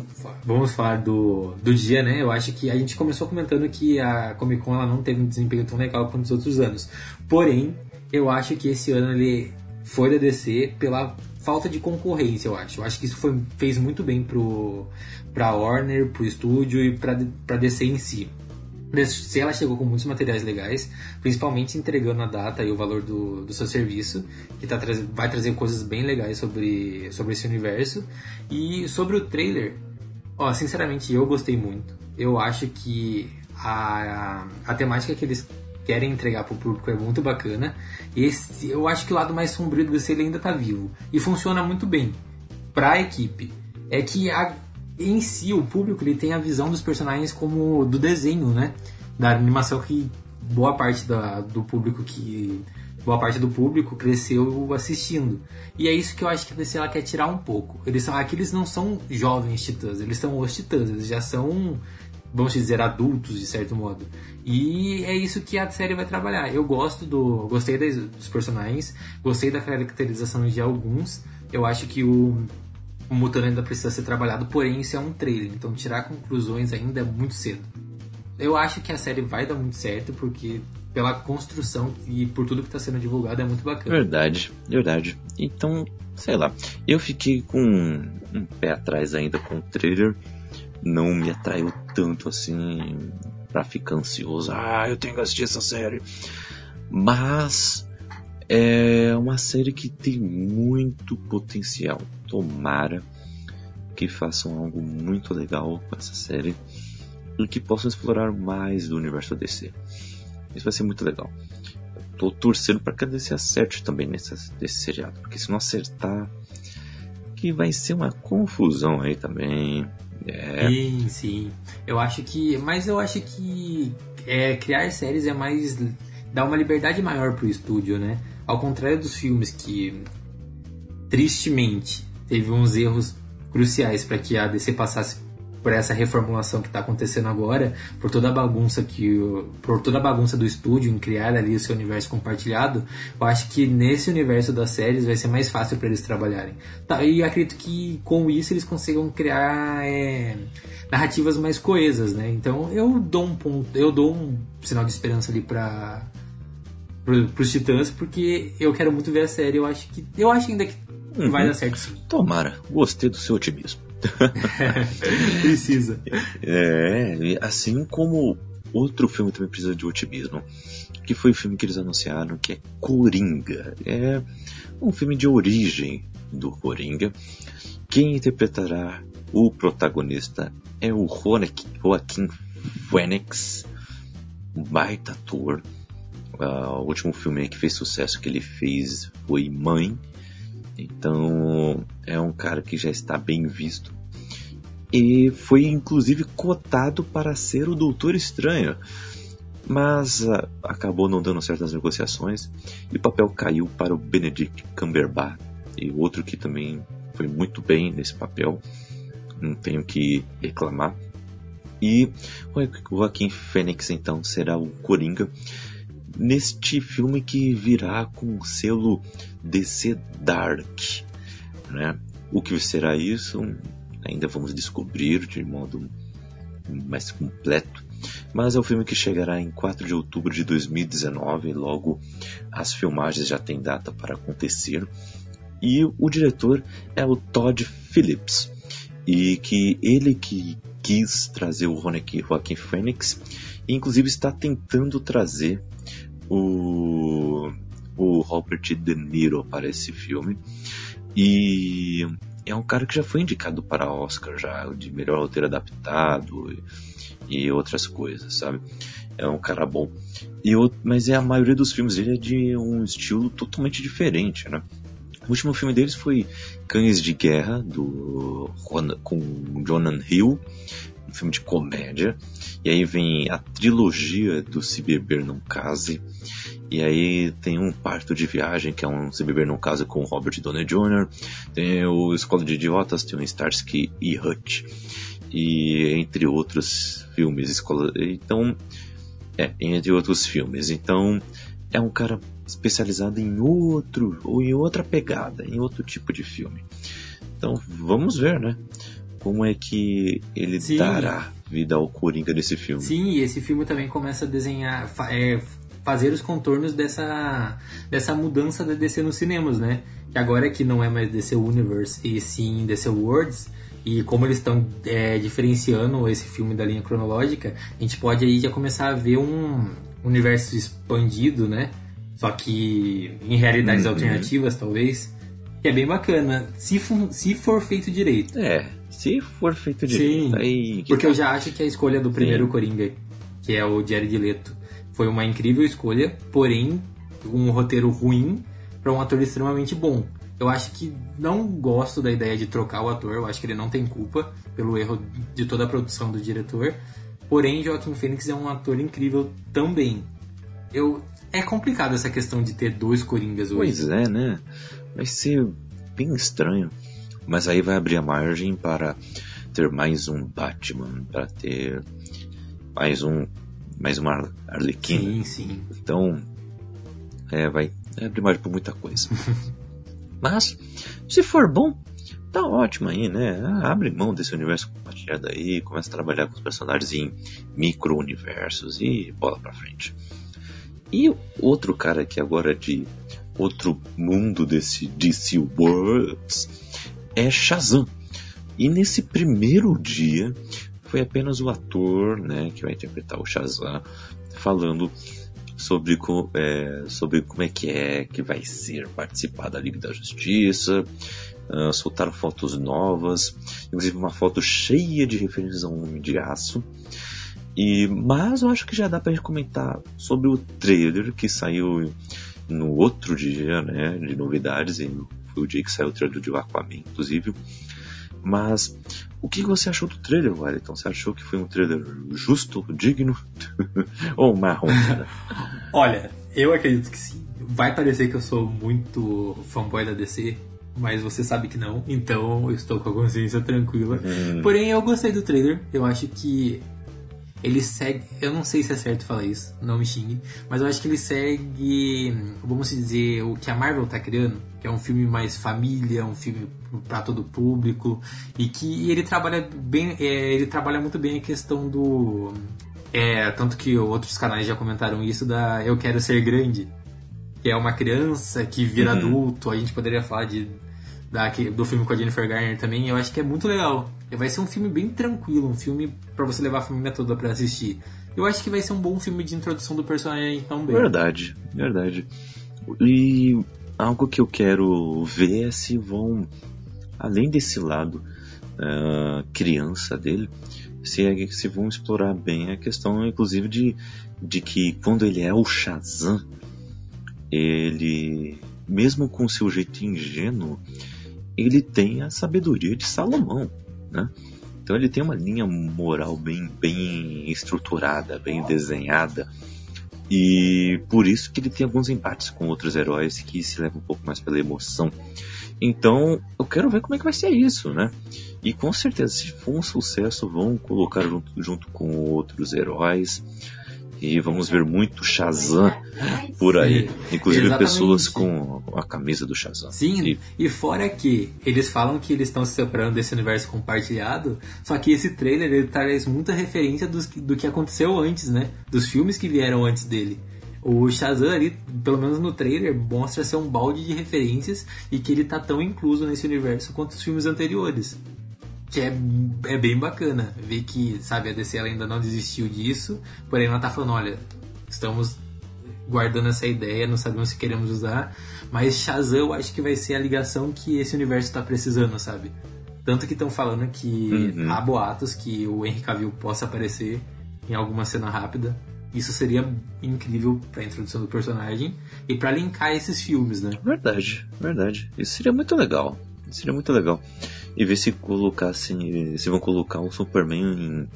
[0.45, 2.21] vamos falar do, do dia, né?
[2.21, 5.27] Eu acho que a gente começou comentando que a Comic Con ela não teve um
[5.27, 6.89] desempenho tão legal quanto os outros anos.
[7.29, 7.75] Porém,
[8.13, 9.53] eu acho que esse ano ele
[9.85, 12.81] foi da DC pela falta de concorrência, eu acho.
[12.81, 14.87] Eu acho que isso foi, fez muito bem pro,
[15.33, 18.29] pra Warner, pro estúdio e pra, pra DC em si.
[19.07, 23.45] Se ela chegou com muitos materiais legais, principalmente entregando a data e o valor do,
[23.45, 24.25] do seu serviço,
[24.61, 24.79] que tá,
[25.13, 28.05] vai trazer coisas bem legais sobre, sobre esse universo.
[28.51, 29.75] E sobre o trailer,
[30.39, 31.95] ó, sinceramente eu gostei muito.
[32.17, 35.47] Eu acho que a, a, a temática que eles
[35.85, 37.75] querem entregar pro público é muito bacana.
[38.17, 40.91] Esse, eu acho que o lado mais sombrio do DC ainda tá vivo.
[41.13, 42.13] E funciona muito bem
[42.73, 43.53] pra equipe.
[43.91, 44.55] É que a,
[44.99, 48.75] em si o público ele tem a visão dos personagens como do desenho, né?
[49.19, 50.11] Da animação que
[50.43, 52.63] boa parte da, do público que
[53.05, 55.41] boa parte do público cresceu assistindo.
[55.79, 57.81] E é isso que eu acho que a ela quer tirar um pouco.
[57.87, 61.79] Eles são aqueles não são jovens titãs, eles são os titãs, eles já são
[62.35, 64.05] vamos dizer, adultos, de certo modo.
[64.45, 66.53] E é isso que a série vai trabalhar.
[66.53, 67.47] Eu gosto do.
[67.49, 71.23] Gostei dos personagens, gostei da caracterização de alguns.
[71.53, 72.45] Eu acho que o,
[73.09, 77.01] o motor ainda precisa ser trabalhado, porém isso é um trailer, então tirar conclusões ainda
[77.01, 77.61] é muito cedo.
[78.39, 80.61] Eu acho que a série vai dar muito certo, porque
[80.93, 83.97] pela construção e por tudo que está sendo divulgado é muito bacana.
[83.97, 85.19] Verdade, verdade.
[85.39, 86.53] Então, sei lá,
[86.87, 90.17] eu fiquei com um pé atrás ainda com o trailer
[90.85, 93.11] não me atraiu tanto assim
[93.51, 94.53] para ficar ansioso.
[94.53, 96.03] Ah, eu tenho que assistir essa série.
[96.91, 97.89] Mas
[98.49, 102.01] é uma série que tem muito potencial.
[102.29, 103.03] Tomara
[103.95, 106.55] que façam algo muito legal com essa série
[107.39, 109.73] e que possam explorar mais do universo DC.
[110.55, 111.31] Isso vai ser muito legal.
[112.19, 116.31] Tô torcendo para que a DC acerte também nesse, nesse seriado, porque se não acertar,
[117.35, 119.87] que vai ser uma confusão aí também.
[120.27, 120.69] É.
[120.69, 121.51] Sim, sim.
[121.87, 122.57] Eu acho que.
[122.59, 123.93] Mas eu acho que
[124.27, 125.77] é, criar séries é mais.
[126.33, 128.19] dá uma liberdade maior pro estúdio, né?
[128.47, 130.03] Ao contrário dos filmes que,
[131.09, 133.15] tristemente, teve uns erros
[133.51, 135.25] cruciais para que a DC passasse
[135.65, 139.19] por essa reformulação que está acontecendo agora, por toda a bagunça que
[139.63, 142.85] por toda a bagunça do estúdio em criar ali o seu universo compartilhado,
[143.19, 146.55] eu acho que nesse universo das séries vai ser mais fácil para eles trabalharem.
[146.87, 150.37] Tá, e acredito que com isso eles consigam criar é,
[150.93, 152.29] narrativas mais coesas, né?
[152.31, 156.03] Então eu dou um ponto, eu dou um sinal de esperança ali para
[157.07, 159.59] os Titãs porque eu quero muito ver a série.
[159.59, 160.75] Eu acho que eu acho ainda que
[161.17, 161.31] uhum.
[161.31, 161.95] vai dar certo sim.
[162.09, 163.81] Tomara, gostei do seu otimismo.
[165.41, 166.01] precisa.
[166.43, 168.37] É, assim como
[168.73, 170.43] outro filme também precisa de otimismo,
[171.07, 173.75] que foi o filme que eles anunciaram, que é Coringa.
[173.85, 174.23] É
[174.81, 177.13] um filme de origem do Coringa.
[177.89, 182.29] Quem interpretará o protagonista é o Joaquim
[182.89, 183.65] Phoenix,
[184.55, 185.63] um baita ator.
[186.35, 189.97] Uh, o último filme que fez sucesso que ele fez foi Mãe,
[190.77, 193.95] então é um cara que já está bem visto.
[194.93, 198.77] E foi inclusive cotado para ser o Doutor Estranho.
[199.67, 202.51] Mas uh, acabou não dando certas negociações
[202.93, 205.41] e o papel caiu para o Benedict Cumberbatch
[205.79, 208.61] e outro que também foi muito bem nesse papel,
[209.41, 210.95] não tenho que reclamar.
[211.81, 212.11] E
[212.55, 215.29] o Joaquim Fênix então será o Coringa
[216.17, 219.03] neste filme que virá com o selo
[219.43, 220.81] DC Dark.
[221.71, 221.99] Né?
[222.33, 223.41] O que será isso?
[224.05, 225.89] Ainda vamos descobrir de modo
[226.69, 227.85] mais completo.
[228.33, 232.01] Mas é um filme que chegará em 4 de outubro de 2019, logo
[232.51, 234.87] as filmagens já têm data para acontecer.
[235.63, 236.63] E o diretor
[236.95, 238.51] é o Todd Phillips,
[239.07, 243.19] e que ele que quis trazer o Joaquim Phoenix,
[243.67, 245.63] e inclusive está tentando trazer
[246.29, 247.51] o,
[247.97, 250.39] o Robert De Niro para esse filme.
[251.17, 252.07] E
[252.45, 256.53] é um cara que já foi indicado para Oscar, já de melhor roteiro adaptado
[257.29, 258.61] e, e outras coisas, sabe?
[259.17, 259.91] É um cara bom.
[260.45, 264.63] E mas é a maioria dos filmes dele é de um estilo totalmente diferente, né?
[265.27, 266.27] O último filme deles foi
[266.69, 268.51] Cães de Guerra, do,
[269.03, 270.39] com Jonathan Hill,
[271.09, 272.17] um filme de comédia.
[272.65, 276.01] E aí vem a trilogia do Se Beber Não Case.
[276.71, 280.05] E aí tem um Parto de Viagem, que é um Se Beber Não Case com
[280.05, 281.09] Robert Downey Jr.
[281.53, 284.65] Tem o Escola de Idiotas, tem o Starsky e Hutch.
[285.31, 287.51] E entre outros filmes.
[287.51, 287.93] Escola...
[287.97, 288.57] Então,
[289.37, 290.71] é, entre outros filmes.
[290.71, 291.21] Então,
[291.73, 296.65] é um cara especializado em outro, ou em outra pegada, em outro tipo de filme.
[297.37, 298.57] Então, vamos ver, né?
[299.25, 300.77] Como é que ele Sim.
[300.77, 302.83] dará vida ao Coringa desse filme.
[302.83, 305.41] Sim, e esse filme também começa a desenhar, é,
[305.83, 307.59] fazer os contornos dessa,
[307.91, 309.83] dessa mudança da DC nos cinemas, né?
[310.15, 313.49] que agora que não é mais DC Universe e sim DC Worlds,
[313.85, 318.39] e como eles estão é, diferenciando esse filme da linha cronológica, a gente pode aí
[318.39, 319.69] já começar a ver um
[320.05, 321.71] universo expandido, né?
[322.17, 323.91] Só que em realidades uhum.
[323.91, 325.13] alternativas, talvez.
[325.61, 328.39] Que é bem bacana, se, se for feito direito.
[328.39, 330.31] É, se for feito direito.
[330.31, 331.09] Sim, aí, porque tá...
[331.09, 332.51] eu já acho que a escolha do primeiro Sim.
[332.51, 332.93] Coringa,
[333.43, 334.57] que é o Jared Leto,
[334.93, 336.81] foi uma incrível escolha, porém
[337.27, 338.45] um roteiro ruim
[338.83, 340.07] para um ator extremamente bom.
[340.39, 343.55] Eu acho que não gosto da ideia de trocar o ator, eu acho que ele
[343.55, 345.01] não tem culpa pelo erro
[345.35, 346.75] de toda a produção do diretor.
[347.29, 350.05] Porém, Joaquim Phoenix é um ator incrível também.
[350.73, 351.03] Eu
[351.33, 353.85] é complicado essa questão de ter dois coringas hoje.
[353.85, 354.39] Pois é, né?
[354.95, 355.47] Vai ser
[355.97, 356.71] bem estranho.
[357.27, 358.97] Mas aí vai abrir a margem para
[359.53, 361.83] ter mais um Batman, para ter
[362.75, 363.27] mais um
[363.79, 365.01] mais uma Arlequina.
[365.01, 365.63] Sim, sim.
[365.71, 366.23] Então,
[367.31, 369.09] é, vai abrir margem para muita coisa.
[370.21, 370.57] Mas,
[371.09, 371.77] se for bom,
[372.33, 373.41] tá ótimo aí, né?
[373.45, 377.13] Ah, abre mão desse universo compartilhado aí, começa a trabalhar com os personagens em
[377.57, 379.95] micro-universos e bola pra frente.
[380.93, 382.87] E outro cara que agora é de
[383.39, 386.64] outro mundo desse DC Worlds
[387.17, 387.87] é Shazam.
[388.59, 390.35] E nesse primeiro dia
[390.83, 393.83] foi apenas o ator, né, que vai interpretar o Shazam,
[394.37, 394.91] falando
[395.57, 395.99] sobre,
[396.35, 400.85] é, sobre como é que é que vai ser participar da Liga da Justiça.
[401.47, 406.65] Uh, soltaram fotos novas, inclusive uma foto cheia de referências ao Homem de Aço.
[407.55, 411.93] E, mas eu acho que já dá gente comentar sobre o trailer que saiu
[412.49, 414.91] no outro dia, né, de novidades, e
[415.35, 417.35] foi o dia que saiu o trailer de Aquaman, inclusive.
[418.23, 418.77] Mas
[419.21, 420.75] o que você achou do trailer, Wellington?
[420.75, 423.17] Você achou que foi um trailer justo, digno
[424.17, 424.69] ou marrom?
[425.73, 427.23] Olha, eu acredito que sim.
[427.39, 430.37] Vai parecer que eu sou muito fanboy da DC,
[430.77, 434.01] mas você sabe que não, então eu estou com a consciência tranquila.
[434.03, 434.41] Hum.
[434.43, 435.61] Porém, eu gostei do trailer.
[435.73, 436.63] Eu acho que
[437.45, 438.03] ele segue.
[438.23, 440.19] Eu não sei se é certo falar isso, não me xingue,
[440.49, 444.69] mas eu acho que ele segue, vamos dizer, o que a Marvel tá criando, que
[444.69, 446.49] é um filme mais família, um filme
[446.89, 448.01] para todo público,
[448.39, 452.33] e que ele trabalha bem, é, ele trabalha muito bem a questão do.
[452.91, 456.67] É, tanto que outros canais já comentaram isso da Eu Quero Ser Grande,
[457.43, 458.97] que é uma criança que vira uhum.
[458.97, 460.49] adulto, a gente poderia falar de
[461.13, 463.91] da, do filme com a Jennifer Garner também, eu acho que é muito legal.
[464.13, 467.31] Vai ser um filme bem tranquilo, um filme para você levar a família toda para
[467.33, 467.81] assistir.
[468.17, 470.75] Eu acho que vai ser um bom filme de introdução do personagem também.
[470.75, 472.07] Verdade, verdade.
[472.81, 473.45] E
[473.79, 476.27] algo que eu quero ver é se vão,
[476.99, 478.03] além desse lado
[478.55, 480.29] uh, criança dele,
[480.83, 483.77] se, é, se vão explorar bem a questão, inclusive, de,
[484.21, 486.23] de que quando ele é o Shazam,
[487.31, 490.61] ele, mesmo com seu jeito ingênuo,
[491.37, 493.51] ele tem a sabedoria de Salomão,
[493.91, 494.09] né?
[494.63, 499.29] Então ele tem uma linha moral bem, bem estruturada, bem desenhada.
[500.11, 503.85] E por isso que ele tem alguns embates com outros heróis que se levam um
[503.85, 504.91] pouco mais pela emoção.
[505.61, 507.91] Então eu quero ver como é que vai ser isso, né?
[508.43, 513.23] E com certeza, se for um sucesso, vão colocar junto, junto com outros heróis.
[514.05, 515.73] E vamos ver muito Shazam
[516.39, 516.91] por aí.
[517.11, 517.71] Inclusive Exatamente.
[517.71, 519.73] pessoas com a camisa do Shazam.
[519.73, 520.19] Sim, e...
[520.39, 524.93] e fora que eles falam que eles estão se separando desse universo compartilhado, só que
[524.93, 528.51] esse trailer ele traz muita referência dos, do que aconteceu antes, né?
[528.71, 530.19] Dos filmes que vieram antes dele.
[530.63, 535.13] O Shazam ali, pelo menos no trailer, mostra ser um balde de referências e que
[535.13, 537.99] ele tá tão incluso nesse universo quanto os filmes anteriores
[538.75, 538.93] que é,
[539.47, 543.61] é bem bacana ver que, sabe, a DC ela ainda não desistiu disso, porém ela
[543.61, 544.19] tá falando, olha,
[544.69, 545.17] estamos
[545.89, 548.17] guardando essa ideia, não sabemos se queremos usar,
[548.51, 552.33] mas Shazam eu acho que vai ser a ligação que esse universo está precisando, sabe?
[552.85, 554.51] Tanto que estão falando que uhum.
[554.51, 557.01] há boatos que o Henry Cavill possa aparecer
[557.49, 558.57] em alguma cena rápida.
[558.93, 559.49] Isso seria
[559.83, 561.77] incrível para a introdução do personagem
[562.09, 563.51] e para linkar esses filmes, né?
[563.63, 564.91] Verdade, verdade.
[564.99, 565.97] Isso seria muito legal.
[566.31, 567.01] Seria muito legal
[567.57, 570.89] e ver se colocassem, se vão colocar o Superman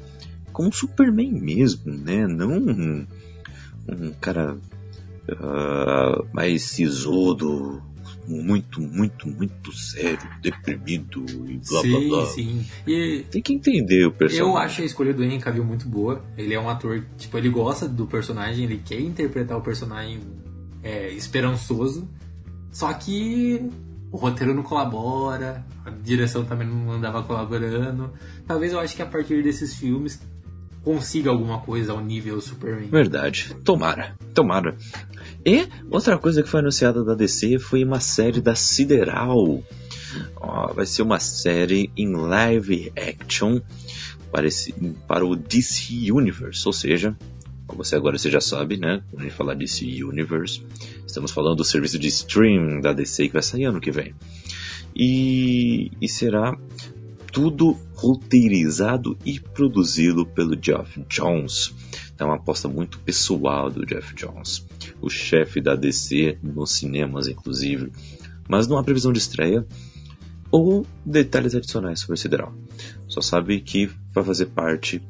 [0.51, 2.27] como Superman mesmo, né?
[2.27, 3.07] Não um,
[3.87, 7.81] um cara uh, mais sisudo,
[8.27, 12.25] muito, muito, muito sério, deprimido e blá sim, blá blá.
[12.25, 13.23] Sim, sim.
[13.31, 14.53] Tem que entender o personagem.
[14.53, 16.23] Eu acho a escolha do Henry Cavill muito boa.
[16.37, 20.19] Ele é um ator, tipo, ele gosta do personagem, ele quer interpretar o personagem
[20.83, 22.07] é, esperançoso.
[22.71, 23.67] Só que
[24.11, 28.11] o roteiro não colabora, a direção também não andava colaborando.
[28.47, 30.19] Talvez eu acho que a partir desses filmes
[30.83, 32.89] consiga alguma coisa ao nível Superman.
[32.89, 33.55] Verdade.
[33.63, 34.15] Tomara.
[34.33, 34.75] Tomara.
[35.45, 39.63] E outra coisa que foi anunciada da DC foi uma série da Sideral.
[40.37, 43.59] Ó, vai ser uma série em live action
[44.31, 44.73] para, esse,
[45.07, 47.15] para o DC Universe, ou seja,
[47.67, 49.01] você agora você já sabe, né?
[49.09, 50.63] Quando a gente falar DC Universe,
[51.19, 54.15] estamos falando do serviço de streaming da DC que vai sair ano que vem.
[54.95, 56.57] E, e será
[57.31, 61.73] tudo roteirizado e produzido pelo Geoff Jones.
[62.17, 64.65] É uma aposta muito pessoal do Jeff Jones,
[65.01, 67.91] o chefe da DC nos cinemas, inclusive.
[68.47, 69.65] Mas não há previsão de estreia
[70.49, 72.53] ou detalhes adicionais sobre o Sideral.
[73.07, 75.01] Só sabe que vai fazer parte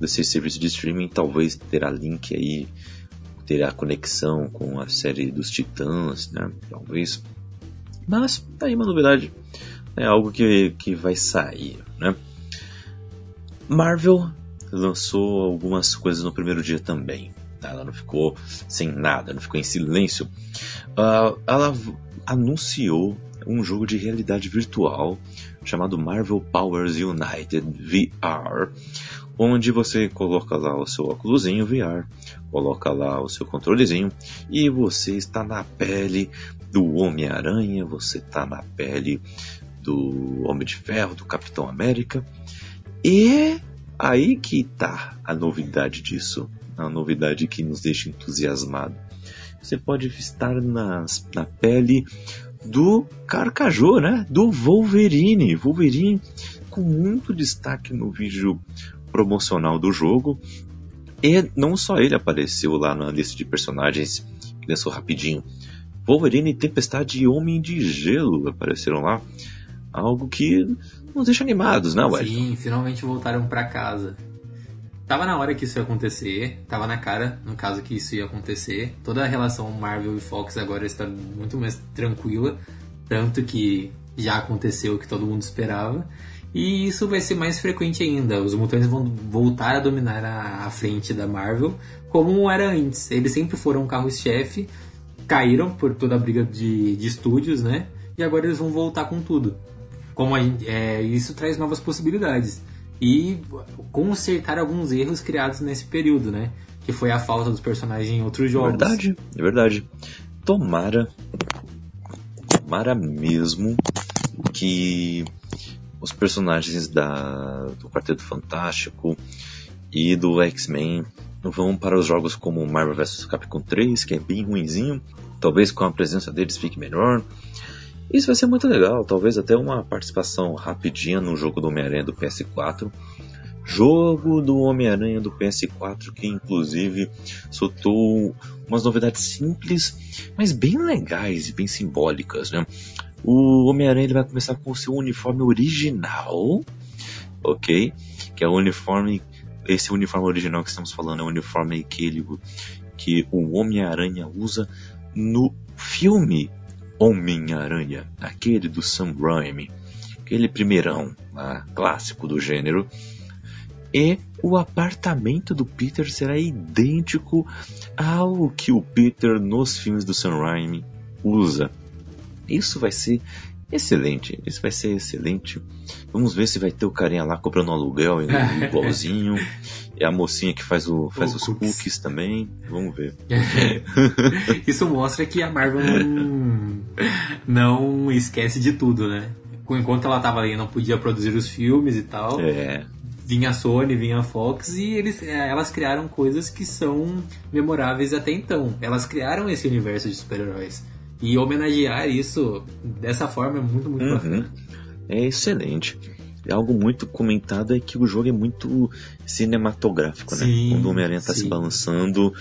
[0.00, 2.66] desse serviço de streaming, talvez terá link aí,
[3.50, 6.52] terá conexão com a série dos Titãs, né?
[6.70, 7.20] Talvez.
[8.06, 9.32] Mas tá aí uma novidade,
[9.96, 12.14] é algo que, que vai sair, né?
[13.68, 14.30] Marvel
[14.70, 17.32] lançou algumas coisas no primeiro dia também.
[17.60, 18.36] Ela não ficou
[18.68, 20.26] sem nada, não ficou em silêncio.
[20.90, 21.74] Uh, ela
[22.24, 25.18] anunciou um jogo de realidade virtual
[25.64, 28.70] chamado Marvel Powers United VR,
[29.36, 32.06] onde você coloca lá o seu óculosinho VR,
[32.50, 34.10] coloca lá o seu controlezinho
[34.50, 36.30] e você está na pele
[36.70, 39.20] do Homem-Aranha, você está na pele
[39.82, 42.24] do Homem de Ferro, do Capitão América.
[43.04, 43.60] E
[43.98, 48.94] aí que está a novidade disso, a novidade que nos deixa entusiasmado.
[49.62, 52.04] Você pode estar nas, na pele
[52.64, 54.26] do Carcajou, né?
[54.28, 55.54] Do Wolverine.
[55.54, 56.20] Wolverine
[56.70, 58.60] com muito destaque no vídeo
[59.10, 60.40] promocional do jogo.
[61.22, 64.26] E não só ele apareceu lá na lista de personagens
[64.60, 65.44] que lançou rapidinho.
[66.06, 69.20] Wolverine, Tempestade e Homem de Gelo apareceram lá.
[69.92, 70.64] Algo que
[71.14, 72.28] nos deixa animados, né, Wes?
[72.28, 74.16] Sim, finalmente voltaram para casa.
[75.06, 78.24] Tava na hora que isso ia acontecer, tava na cara, no caso, que isso ia
[78.24, 78.94] acontecer.
[79.02, 82.56] Toda a relação Marvel e Fox agora está muito mais tranquila,
[83.08, 86.08] tanto que já aconteceu o que todo mundo esperava.
[86.52, 88.42] E isso vai ser mais frequente ainda.
[88.42, 91.74] Os mutantes vão voltar a dominar a, a frente da Marvel,
[92.08, 93.10] como era antes.
[93.10, 94.68] Eles sempre foram carros-chefe,
[95.28, 97.86] caíram por toda a briga de, de estúdios, né?
[98.18, 99.56] E agora eles vão voltar com tudo.
[100.12, 102.60] Como a, é, isso traz novas possibilidades
[103.00, 103.38] e
[103.92, 106.50] consertar alguns erros criados nesse período, né?
[106.84, 108.74] Que foi a falta dos personagens em outros jogos.
[108.74, 109.88] É verdade, é verdade.
[110.44, 111.08] Tomara,
[112.48, 113.76] tomara mesmo
[114.52, 115.24] que
[116.00, 119.16] os personagens da, do Quarteto Fantástico
[119.92, 121.04] e do X-Men
[121.42, 125.00] vão para os jogos como Marvel vs Capcom 3, que é bem ruinzinho.
[125.40, 127.22] Talvez com a presença deles fique melhor.
[128.12, 132.12] Isso vai ser muito legal, talvez até uma participação rapidinha no jogo do Homem-Aranha do
[132.12, 132.90] PS4.
[133.64, 137.08] Jogo do Homem-Aranha do PS4 que inclusive
[137.50, 138.34] soltou
[138.66, 139.96] umas novidades simples,
[140.36, 142.66] mas bem legais e bem simbólicas, né?
[143.22, 146.62] O Homem-Aranha vai começar com o seu uniforme original,
[147.42, 147.92] ok?
[148.34, 149.22] Que é o uniforme,
[149.66, 152.24] esse uniforme original que estamos falando é o uniforme que ele,
[152.96, 154.68] que o Homem-Aranha usa
[155.14, 156.50] no filme
[156.98, 159.70] Homem-Aranha, aquele do Sam Raimi,
[160.18, 162.86] aquele primeirão né, clássico do gênero,
[163.92, 167.46] e o apartamento do Peter será idêntico
[167.96, 170.84] ao que o Peter nos filmes do Sam Raimi
[171.24, 171.70] usa.
[172.50, 173.20] Isso vai ser
[173.72, 175.62] excelente, isso vai ser excelente.
[176.12, 178.18] Vamos ver se vai ter o carinha lá cobrando aluguel
[178.62, 179.36] igualzinho.
[179.96, 181.76] e a mocinha que faz, o, faz os cookies.
[181.76, 182.48] cookies também.
[182.68, 183.14] Vamos ver.
[184.66, 186.80] isso mostra que a Marvel não,
[187.46, 189.30] não esquece de tudo, né?
[189.70, 192.40] Enquanto ela tava ali, não podia produzir os filmes e tal.
[192.40, 192.84] É
[193.30, 197.22] vinha a Sony, vinha a Fox e eles, é, elas criaram coisas que são
[197.52, 198.74] memoráveis até então.
[198.80, 200.84] Elas criaram esse universo de super-heróis.
[201.22, 204.14] E homenagear isso dessa forma é muito, muito uhum.
[204.14, 204.52] bacana.
[205.08, 205.98] É excelente.
[206.46, 208.90] É algo muito comentado é que o jogo é muito
[209.26, 210.46] cinematográfico, né?
[210.46, 210.76] sim, né?
[210.76, 212.32] Quando o Homem-Aranha está se balançando,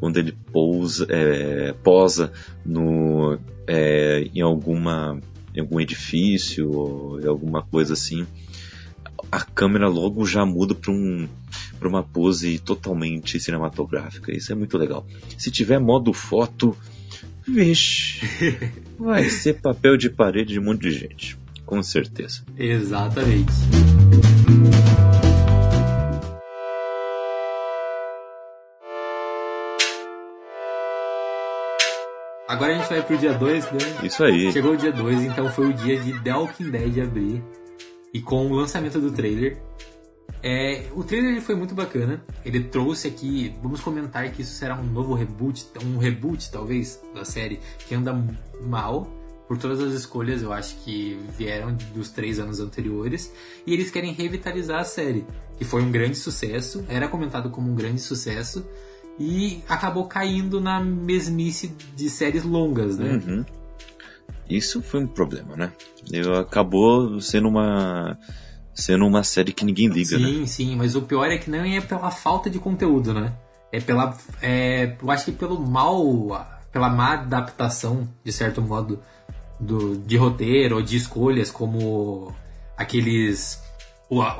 [0.00, 2.32] quando ele pousa, é, posa
[2.64, 5.20] no, é, em, alguma,
[5.54, 8.26] em algum edifício, ou em alguma coisa assim,
[9.30, 11.28] a câmera logo já muda para um,
[11.82, 14.34] uma pose totalmente cinematográfica.
[14.34, 15.06] Isso é muito legal.
[15.36, 16.76] Se tiver modo foto,
[17.46, 18.20] Vixe,
[18.98, 22.42] vai ser papel de parede de um monte de gente, com certeza.
[22.56, 23.52] Exatamente.
[32.48, 33.78] Agora a gente vai pro dia 2, né?
[34.04, 34.52] Isso aí.
[34.52, 37.42] Chegou o dia 2, então foi o dia de The Walking Dead abrir.
[38.12, 39.58] E com o lançamento do trailer,
[40.46, 42.22] É, o trailer ele foi muito bacana.
[42.44, 47.24] Ele trouxe aqui, vamos comentar que isso será um novo reboot, um reboot talvez da
[47.24, 48.14] série que anda
[48.60, 49.10] mal
[49.48, 53.32] por todas as escolhas, eu acho que vieram dos três anos anteriores,
[53.66, 55.26] e eles querem revitalizar a série,
[55.58, 58.66] que foi um grande sucesso, era comentado como um grande sucesso,
[59.18, 63.20] e acabou caindo na mesmice de séries longas, né?
[63.26, 63.44] Uhum.
[64.48, 65.72] Isso foi um problema, né?
[66.10, 68.18] Eu, acabou sendo uma
[68.74, 70.28] sendo uma série que ninguém liga, sim, né?
[70.28, 73.32] Sim, sim, mas o pior é que não é pela falta de conteúdo, né?
[73.72, 74.16] É pela.
[74.42, 76.46] É, eu acho que pelo mal.
[76.72, 79.00] pela má adaptação, de certo modo,
[79.58, 82.32] do, de roteiro ou de escolhas, como
[82.76, 83.62] aqueles.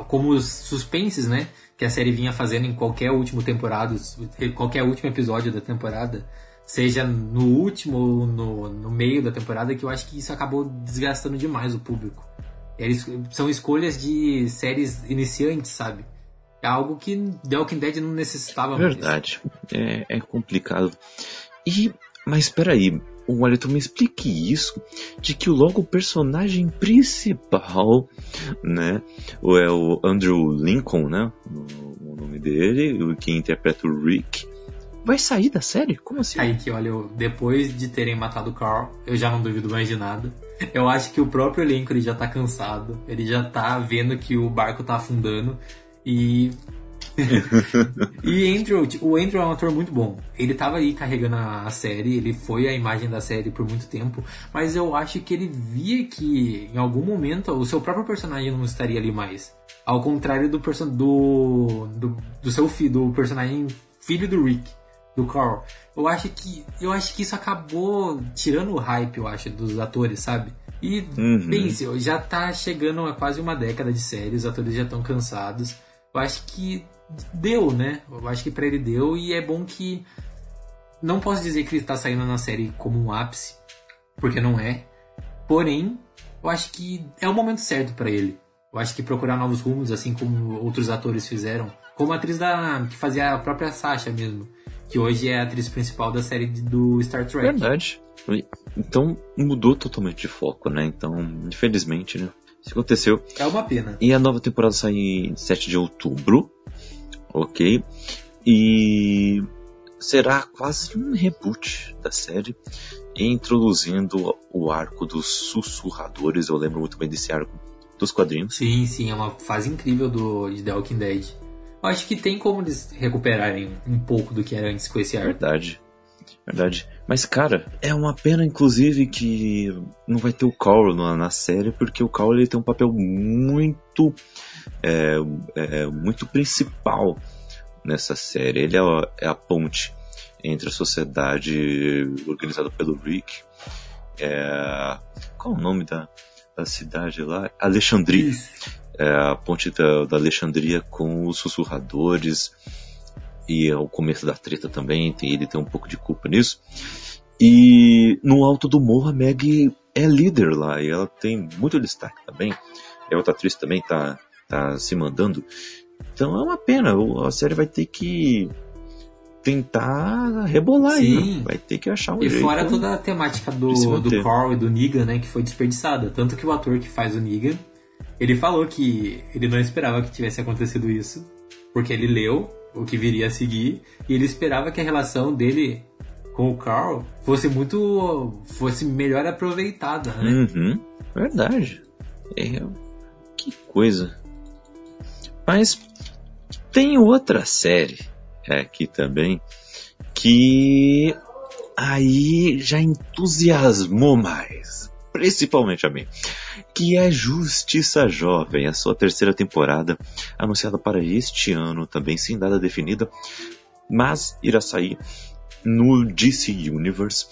[0.08, 1.48] como os suspenses, né?
[1.76, 3.96] Que a série vinha fazendo em qualquer último temporada,
[4.54, 6.24] qualquer último episódio da temporada
[6.66, 10.64] seja no último ou no, no meio da temporada, que eu acho que isso acabou
[10.64, 12.24] desgastando demais o público.
[12.78, 16.04] Eles, são escolhas de séries iniciantes, sabe?
[16.62, 17.16] É algo que
[17.48, 19.40] The Walking Dead não necessitava Verdade.
[19.72, 20.90] É, é complicado.
[21.66, 21.92] E,
[22.26, 24.80] mas espera aí, o Wellington me explique isso,
[25.20, 28.08] de que logo o personagem principal,
[28.62, 29.00] né,
[29.40, 34.46] ou é o Andrew Lincoln, né, o, o nome dele, o que interpreta o Rick,
[35.04, 35.96] vai sair da série?
[35.96, 36.40] Como assim?
[36.40, 39.86] Aí que, olha, eu, depois de terem matado o Carl, eu já não duvido mais
[39.86, 40.32] de nada.
[40.72, 44.36] Eu acho que o próprio elenco ele já tá cansado, ele já tá vendo que
[44.36, 45.58] o barco tá afundando
[46.04, 46.50] e.
[48.24, 50.18] e Andrew, o Andrew é um ator muito bom.
[50.36, 54.22] Ele tava aí carregando a série, ele foi a imagem da série por muito tempo,
[54.52, 58.64] mas eu acho que ele via que em algum momento o seu próprio personagem não
[58.64, 59.54] estaria ali mais.
[59.86, 63.66] Ao contrário do, do, do, do seu filho, do personagem
[64.00, 64.70] filho do Rick
[65.16, 65.64] do Carl.
[65.96, 70.20] Eu acho que eu acho que isso acabou tirando o hype, eu acho, dos atores,
[70.20, 70.52] sabe?
[70.82, 71.48] E uhum.
[71.48, 75.76] pense, já tá chegando a quase uma década de série, os atores já estão cansados.
[76.12, 76.84] Eu acho que
[77.32, 78.02] deu, né?
[78.10, 80.04] Eu acho que para ele deu e é bom que
[81.00, 83.54] não posso dizer que ele está saindo na série como um ápice,
[84.16, 84.84] porque não é.
[85.46, 85.98] Porém,
[86.42, 88.38] eu acho que é o momento certo para ele.
[88.72, 92.84] Eu acho que procurar novos rumos, assim como outros atores fizeram, como a atriz da
[92.90, 94.48] que fazia a própria Sasha mesmo
[94.94, 97.48] que hoje é a atriz principal da série do Star Trek.
[97.48, 98.00] Verdade.
[98.76, 100.84] Então mudou totalmente de foco, né?
[100.84, 102.28] Então, infelizmente, né?
[102.62, 103.20] Isso aconteceu.
[103.36, 103.98] É uma pena.
[104.00, 106.48] E a nova temporada sai em 7 de outubro.
[107.32, 107.82] Ok.
[108.46, 109.42] E
[109.98, 112.54] será quase um reboot da série,
[113.16, 116.50] introduzindo o arco dos sussurradores.
[116.50, 117.50] Eu lembro muito bem desse arco
[117.98, 118.54] dos quadrinhos.
[118.54, 121.26] Sim, sim, é uma fase incrível do de The Walking Dead.
[121.84, 125.18] Eu acho que tem como eles recuperarem um pouco do que era antes com esse
[125.18, 125.26] ar.
[125.26, 125.78] Verdade.
[126.46, 126.88] Verdade.
[127.06, 129.68] Mas, cara, é uma pena, inclusive, que
[130.08, 132.90] não vai ter o Carl na, na série, porque o Carl ele tem um papel
[132.90, 134.14] muito.
[134.82, 135.16] É,
[135.54, 137.18] é, muito principal
[137.84, 138.60] nessa série.
[138.60, 139.94] Ele é a, é a, ponte
[140.42, 143.42] entre a sociedade organizada pelo Rick.
[144.18, 144.98] É,
[145.36, 146.08] qual é o nome da,
[146.56, 147.50] da cidade lá?
[147.60, 148.30] Alexandria.
[148.30, 152.52] Isso é, a ponte da, da, Alexandria com os sussurradores
[153.48, 156.60] e ao começo da treta também, tem, ele tem um pouco de culpa nisso.
[157.40, 162.24] E no alto do morro a Meg é líder lá e ela tem muito destaque
[162.24, 162.54] também.
[163.10, 164.18] E a outra atriz também tá,
[164.48, 165.44] tá se mandando.
[166.12, 166.94] Então é uma pena,
[167.26, 168.48] a série vai ter que
[169.42, 171.18] tentar rebolar Sim.
[171.18, 171.40] aí.
[171.42, 172.36] Vai ter que achar um e jeito.
[172.36, 176.10] E fora toda a temática do, do Carl e do Negan, né, que foi desperdiçada.
[176.10, 177.58] Tanto que o ator que faz o Negan
[178.24, 181.30] ele falou que ele não esperava que tivesse acontecido isso,
[181.74, 185.84] porque ele leu o que viria a seguir e ele esperava que a relação dele
[186.34, 190.30] com o Carl fosse muito fosse melhor aproveitada, né?
[190.30, 190.80] Uhum,
[191.14, 191.82] verdade.
[192.36, 192.62] É,
[193.36, 194.18] que coisa.
[195.46, 195.78] Mas
[196.72, 198.00] tem outra série
[198.48, 199.38] aqui também
[200.14, 201.14] que
[201.76, 206.06] aí já entusiasmou mais, principalmente a mim
[206.74, 209.96] que é Justiça Jovem, a sua terceira temporada,
[210.36, 213.08] anunciada para este ano, também sem data definida,
[213.88, 214.98] mas irá sair
[215.64, 217.26] no DC Universe.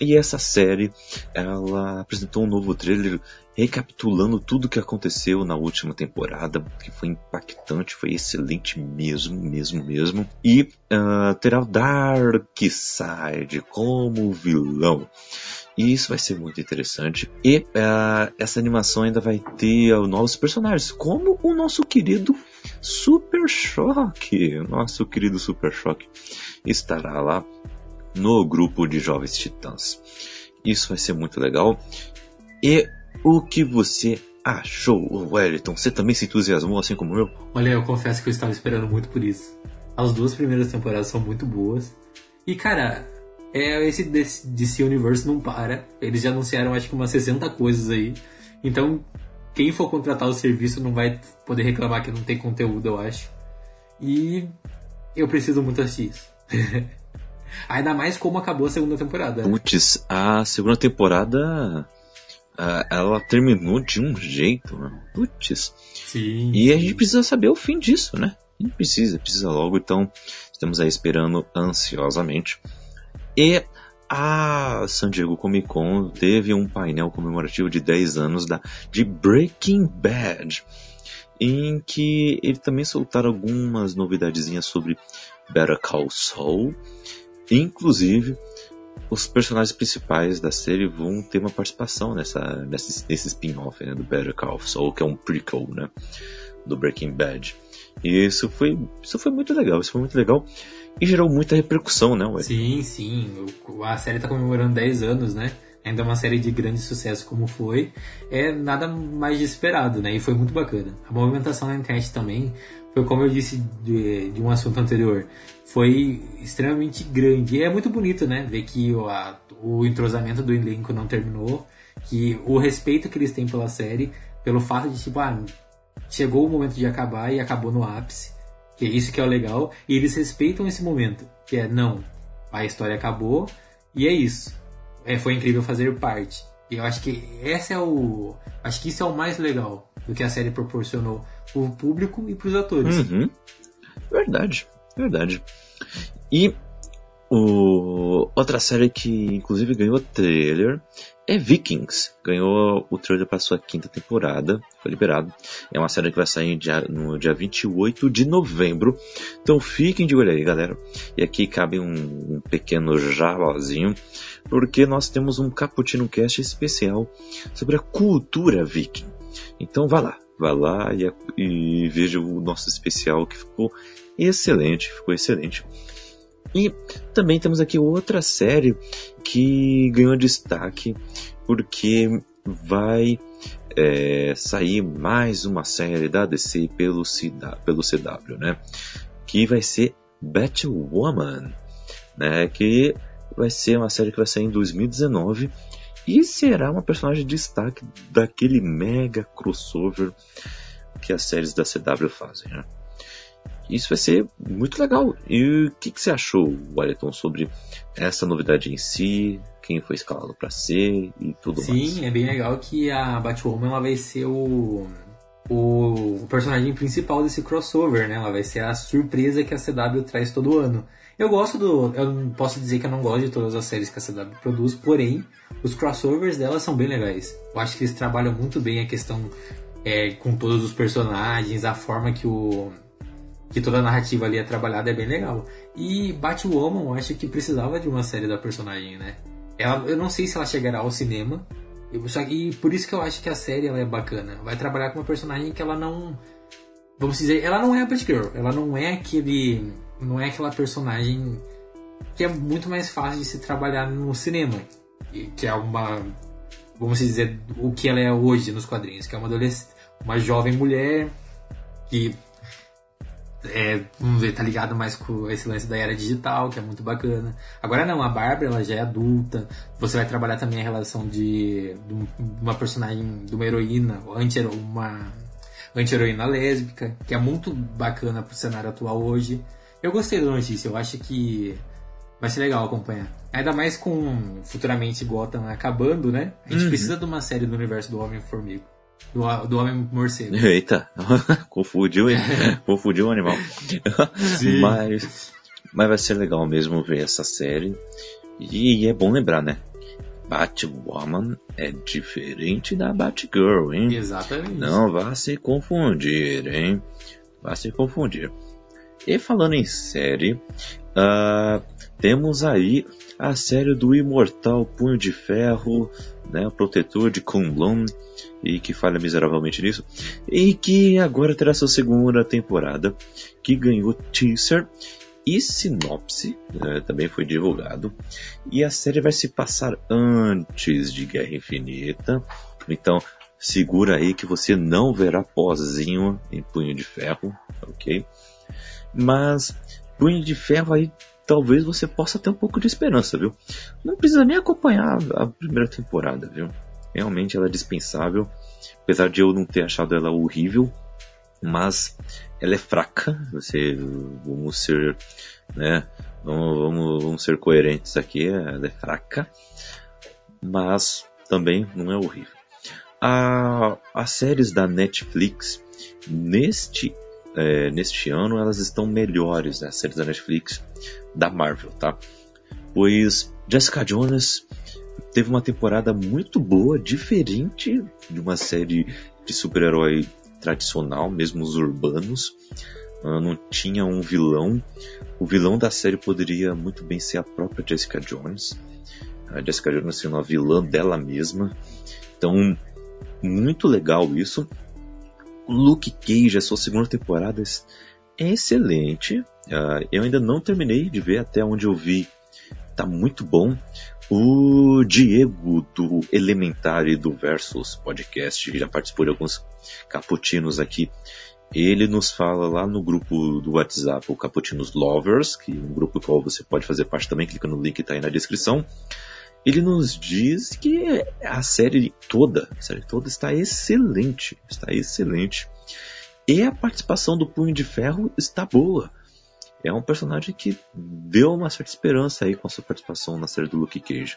[0.00, 0.90] E essa série,
[1.34, 3.20] ela apresentou um novo trailer
[3.54, 9.84] recapitulando tudo o que aconteceu na última temporada, que foi impactante, foi excelente mesmo, mesmo,
[9.84, 10.26] mesmo.
[10.42, 15.06] E uh, terá o Darkseid como vilão.
[15.76, 17.30] E isso vai ser muito interessante.
[17.44, 22.34] E uh, essa animação ainda vai ter uh, novos personagens, como o nosso querido
[22.80, 24.58] Super Choque.
[24.68, 26.08] Nosso querido Super Choque
[26.66, 27.44] estará lá
[28.14, 30.00] no grupo de jovens titãs.
[30.64, 31.78] Isso vai ser muito legal.
[32.62, 32.86] E
[33.24, 35.76] o que você achou, Wellington?
[35.76, 37.30] Você também se entusiasmou assim como eu?
[37.54, 39.58] Olha, eu confesso que eu estava esperando muito por isso.
[39.96, 41.94] As duas primeiras temporadas são muito boas.
[42.46, 43.06] E, cara,
[43.52, 45.84] é esse DC Universe não para.
[46.00, 48.14] Eles já anunciaram acho que umas 60 coisas aí.
[48.62, 49.04] Então,
[49.54, 53.30] quem for contratar o serviço não vai poder reclamar que não tem conteúdo, eu acho.
[54.00, 54.46] E
[55.16, 56.28] eu preciso muito assistir isso.
[57.68, 59.42] Ainda mais como acabou a segunda temporada.
[59.42, 61.86] Putz, a segunda temporada
[62.90, 64.90] ela terminou de um jeito, né?
[65.14, 65.74] Putz.
[65.94, 66.52] Sim.
[66.52, 68.36] E a gente precisa saber o fim disso, né?
[68.58, 70.10] A gente precisa, precisa logo, então
[70.52, 72.60] estamos aí esperando ansiosamente.
[73.36, 73.62] E
[74.08, 78.60] a San Diego Comic Con teve um painel comemorativo de 10 anos da,
[78.90, 80.64] de Breaking Bad,
[81.40, 84.98] em que ele também soltaram algumas novidadezinhas sobre
[85.48, 86.74] Better Call Saul,
[87.50, 88.36] inclusive
[89.08, 94.02] os personagens principais da série vão ter uma participação nessa, nesse, nesse spin-off né, do
[94.02, 95.88] Better Call Saul, que é um prequel né,
[96.66, 97.56] do Breaking Bad.
[98.02, 100.44] E isso foi, isso foi muito legal, isso foi muito legal
[101.00, 102.26] e gerou muita repercussão, né?
[102.26, 102.42] Ué?
[102.42, 103.46] Sim, sim.
[103.82, 105.52] A série está comemorando 10 anos, né?
[105.84, 107.90] Ainda uma série de grande sucesso como foi,
[108.30, 110.14] é nada mais de esperado, né?
[110.14, 110.94] E foi muito bacana.
[111.08, 112.52] A movimentação na internet também
[112.92, 115.26] foi, como eu disse de, de um assunto anterior,
[115.64, 117.56] foi extremamente grande.
[117.56, 118.46] E é muito bonito, né?
[118.48, 121.66] Ver que o, a, o entrosamento do elenco não terminou,
[122.04, 124.12] que o respeito que eles têm pela série,
[124.44, 125.38] pelo fato de, tipo, ah,
[126.10, 128.32] chegou o momento de acabar e acabou no ápice,
[128.80, 132.02] que é isso que é o legal, e eles respeitam esse momento, que é, não,
[132.50, 133.46] a história acabou
[133.94, 134.58] e é isso.
[135.04, 136.42] É, foi incrível fazer parte.
[136.70, 138.34] E eu acho que esse é o.
[138.64, 141.22] Acho que isso é o mais legal do que a série proporcionou
[141.52, 142.96] pro público e pros atores.
[142.96, 143.28] Uhum.
[144.10, 144.66] Verdade,
[144.96, 145.42] verdade.
[146.32, 146.54] E
[147.28, 148.30] o...
[148.34, 150.80] outra série que inclusive ganhou trailer
[151.30, 152.10] é Vikings.
[152.24, 155.32] Ganhou o trailer para sua quinta temporada, foi liberado.
[155.72, 158.98] É uma série que vai sair dia, no dia 28 de novembro.
[159.40, 160.76] Então fiquem de olho aí, galera.
[161.16, 161.92] E aqui cabe um,
[162.34, 163.94] um pequeno jabazinho
[164.48, 167.08] porque nós temos um Cappuccino Cast especial
[167.54, 169.06] sobre a cultura viking.
[169.60, 173.72] Então vá lá, vá lá e, e veja o nosso especial que ficou
[174.18, 175.64] excelente, ficou excelente.
[176.54, 176.70] E
[177.14, 178.76] também temos aqui outra série
[179.22, 180.96] que ganhou destaque
[181.46, 183.18] porque vai
[183.76, 188.56] é, sair mais uma série da DC pelo, CW, pelo CW, né?
[189.26, 191.52] Que vai ser Batwoman,
[192.16, 192.48] né?
[192.48, 192.94] Que
[193.36, 195.50] vai ser uma série que vai sair em 2019
[196.06, 200.12] e será uma personagem de destaque daquele mega crossover
[201.00, 202.64] que as séries da CW fazem, né?
[203.70, 205.14] Isso vai ser muito legal.
[205.28, 207.48] E o que, que você achou, Wellington, sobre
[207.96, 209.40] essa novidade em si?
[209.62, 211.90] Quem foi escalado para ser e tudo Sim, mais?
[211.90, 214.88] Sim, é bem legal que a Batwoman ela vai ser o,
[215.48, 218.16] o, personagem principal desse crossover, né?
[218.16, 220.86] Ela vai ser a surpresa que a CW traz todo ano.
[221.18, 221.92] Eu gosto do.
[221.94, 224.34] Eu não posso dizer que eu não gosto de todas as séries que a CW
[224.40, 225.24] produz, porém,
[225.62, 227.36] os crossovers dela são bem legais.
[227.54, 229.30] Eu acho que eles trabalham muito bem a questão
[229.84, 232.72] é, com todos os personagens, a forma que o.
[233.50, 235.44] que toda a narrativa ali é trabalhada é bem legal.
[235.76, 239.16] E Batwoman, eu acho que precisava de uma série da personagem, né?
[239.58, 241.46] Ela, eu não sei se ela chegará ao cinema.
[242.06, 244.36] Só, e por isso que eu acho que a série ela é bacana.
[244.44, 246.16] Vai trabalhar com uma personagem que ela não.
[246.98, 248.28] Vamos dizer, ela não é a Batgirl.
[248.34, 251.38] Ela não é aquele não é aquela personagem
[252.16, 254.58] que é muito mais fácil de se trabalhar no cinema.
[255.36, 256.00] Que é uma.
[256.78, 259.68] Vamos dizer, o que ela é hoje nos quadrinhos, que é uma adolescente,
[260.02, 261.10] uma jovem mulher
[261.90, 262.14] que
[263.44, 266.82] é, vamos ver, tá ligado mais com esse lance da era digital, que é muito
[266.82, 267.34] bacana.
[267.62, 269.48] Agora não, a Bárbara ela já é adulta.
[269.78, 272.06] Você vai trabalhar também a relação de, de
[272.42, 275.12] uma personagem, de uma heroína, anti uma
[275.74, 279.40] anti-heroína lésbica, que é muito bacana pro cenário atual hoje.
[279.82, 281.56] Eu gostei da notícia, eu acho que
[282.20, 283.06] vai ser legal acompanhar.
[283.32, 286.32] Ainda mais com futuramente Gotham acabando, né?
[286.44, 286.68] A gente Uhum.
[286.68, 288.64] precisa de uma série do universo do Homem-Formigo.
[289.14, 290.36] Do, do Homem-Morcego.
[290.46, 290.88] Eita,
[291.50, 292.18] confundiu, hein?
[292.64, 293.36] confundiu o animal.
[294.16, 294.60] Sim.
[294.60, 295.32] mas,
[295.72, 297.76] mas vai ser legal mesmo ver essa série.
[298.38, 299.58] E é bom lembrar, né?
[300.28, 303.92] Batwoman é diferente da Batgirl, hein?
[303.92, 304.54] Exatamente.
[304.54, 306.80] Não vá se confundir, hein?
[307.42, 308.30] Vá se confundir.
[309.06, 310.40] E falando em série,
[310.94, 311.60] ah,
[312.00, 312.86] temos aí
[313.18, 315.90] a série do imortal Punho de Ferro,
[316.30, 317.84] né, o protetor de Kunlun,
[318.42, 319.84] e que falha miseravelmente nisso,
[320.26, 322.94] e que agora terá sua segunda temporada,
[323.42, 324.66] que ganhou teaser
[325.26, 327.92] e sinopse, né, também foi divulgado,
[328.50, 332.22] e a série vai se passar antes de Guerra Infinita,
[332.68, 332.98] então
[333.38, 338.04] segura aí que você não verá pozinho em Punho de Ferro, ok?
[338.94, 339.54] Mas
[340.00, 340.90] Punho de Ferro aí
[341.26, 343.32] talvez você possa ter um pouco de esperança, viu?
[343.84, 346.48] Não precisa nem acompanhar a primeira temporada, viu?
[346.92, 348.28] Realmente ela é dispensável,
[348.82, 350.72] apesar de eu não ter achado ela horrível,
[351.40, 351.96] mas
[352.40, 353.16] ela é fraca.
[353.32, 353.76] Você,
[354.24, 354.96] vamos ser,
[355.54, 355.86] né?
[356.24, 358.26] Vamos, vamos, vamos ser coerentes aqui.
[358.26, 359.30] Ela é fraca,
[360.42, 362.34] mas também não é horrível.
[363.00, 365.62] A, as séries da Netflix
[366.08, 366.92] neste
[367.36, 370.62] é, neste ano elas estão melhores, né, as séries da Netflix
[371.14, 371.96] da Marvel, tá?
[372.74, 374.46] Pois Jessica Jones
[375.12, 378.86] teve uma temporada muito boa, diferente de uma série
[379.24, 380.06] de super-herói
[380.40, 382.34] tradicional, mesmo os urbanos.
[383.02, 384.62] Uh, não tinha um vilão.
[385.18, 388.58] O vilão da série poderia muito bem ser a própria Jessica Jones.
[389.28, 391.56] A Jessica Jones sendo a vilã dela mesma.
[392.16, 392.56] Então,
[393.22, 394.48] muito legal isso.
[395.50, 397.42] Luke Cage, a sua segunda temporada
[398.16, 399.18] é excelente.
[399.18, 402.08] Uh, eu ainda não terminei de ver até onde eu vi.
[402.76, 403.56] Tá muito bom.
[404.08, 409.44] O Diego do Elementar e do Versus Podcast, que já participou de alguns
[409.88, 410.90] caputinos aqui,
[411.54, 416.00] ele nos fala lá no grupo do WhatsApp, o Caputinos Lovers, que é um grupo
[416.00, 418.64] qual você pode fazer parte também, clica no link que está aí na descrição.
[419.44, 425.48] Ele nos diz que a série toda, a série toda está excelente, está excelente.
[426.28, 428.90] E a participação do Punho de Ferro está boa
[429.62, 433.48] é um personagem que deu uma certa esperança aí com a sua participação na série
[433.48, 434.16] do Luke Cage.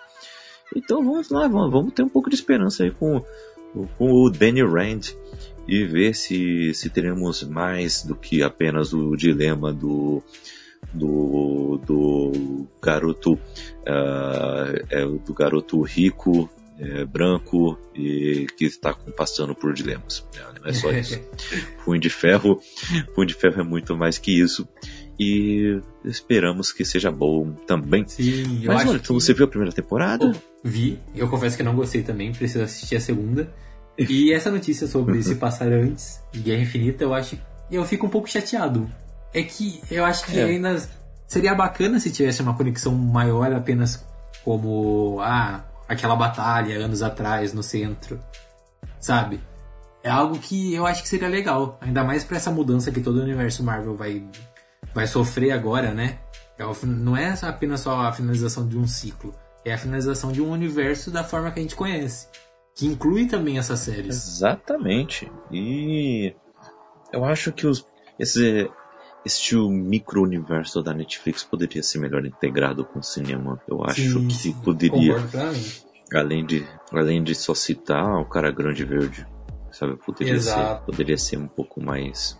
[0.75, 3.23] Então vamos lá, vamos, vamos ter um pouco de esperança aí com,
[3.97, 5.13] com o Danny Rand
[5.67, 10.23] e ver se, se teremos mais do que apenas o dilema do,
[10.93, 19.73] do, do garoto uh, é, do garoto rico é, branco e que está passando por
[19.73, 20.25] dilemas.
[20.61, 21.19] Não é só isso.
[21.83, 22.59] Punho de Ferro,
[23.13, 24.67] Punho de Ferro é muito mais que isso
[25.19, 28.07] e esperamos que seja bom também.
[28.07, 29.13] Sim, Mas olha, então que...
[29.13, 30.31] você viu a primeira temporada?
[30.33, 33.53] Oh, vi, eu confesso que não gostei também, preciso assistir a segunda.
[33.97, 37.37] E essa notícia sobre se passar antes de Guerra Infinita, eu acho.
[37.71, 38.89] Eu fico um pouco chateado.
[39.33, 40.43] É que eu acho que é.
[40.43, 40.81] ainda
[41.27, 44.05] seria bacana se tivesse uma conexão maior apenas
[44.43, 48.19] como ah, aquela batalha anos atrás no centro.
[48.99, 49.39] Sabe?
[50.03, 51.77] É algo que eu acho que seria legal.
[51.81, 54.23] Ainda mais para essa mudança que todo o universo Marvel vai
[54.93, 56.19] vai sofrer agora, né?
[56.57, 59.33] É não é apenas só a finalização de um ciclo,
[59.65, 62.27] é a finalização de um universo da forma que a gente conhece,
[62.75, 64.15] que inclui também essas séries.
[64.15, 65.31] Exatamente.
[65.51, 66.35] E
[67.11, 67.87] eu acho que os,
[68.19, 68.69] esse,
[69.25, 73.61] este micro-universo da Netflix poderia ser melhor integrado com o cinema.
[73.67, 74.53] Eu acho sim, que sim.
[74.53, 75.15] poderia.
[76.13, 79.25] Além de, além de só citar o cara grande verde,
[79.71, 79.95] sabe?
[79.97, 82.39] Poderia ser, poderia ser um pouco mais,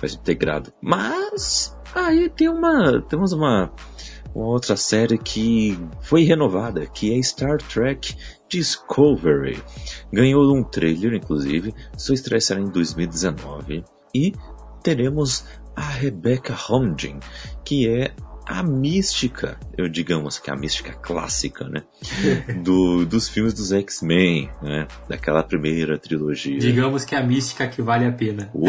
[0.00, 0.72] mais integrado.
[0.82, 3.02] Mas Aí tem uma.
[3.02, 3.70] Temos uma,
[4.34, 8.16] uma outra série que foi renovada, que é Star Trek
[8.48, 9.62] Discovery.
[10.12, 13.84] Ganhou um trailer, inclusive, sua estreia será em 2019.
[14.14, 14.32] E
[14.82, 15.44] teremos
[15.76, 17.20] a Rebecca Holmgren,
[17.64, 18.14] que é
[18.46, 21.84] a mística, eu digamos que a mística clássica, né?
[22.62, 24.88] Do, dos filmes dos X-Men, né?
[25.08, 26.58] Daquela primeira trilogia.
[26.58, 28.50] Digamos que é a mística que vale a pena.
[28.52, 28.68] Ô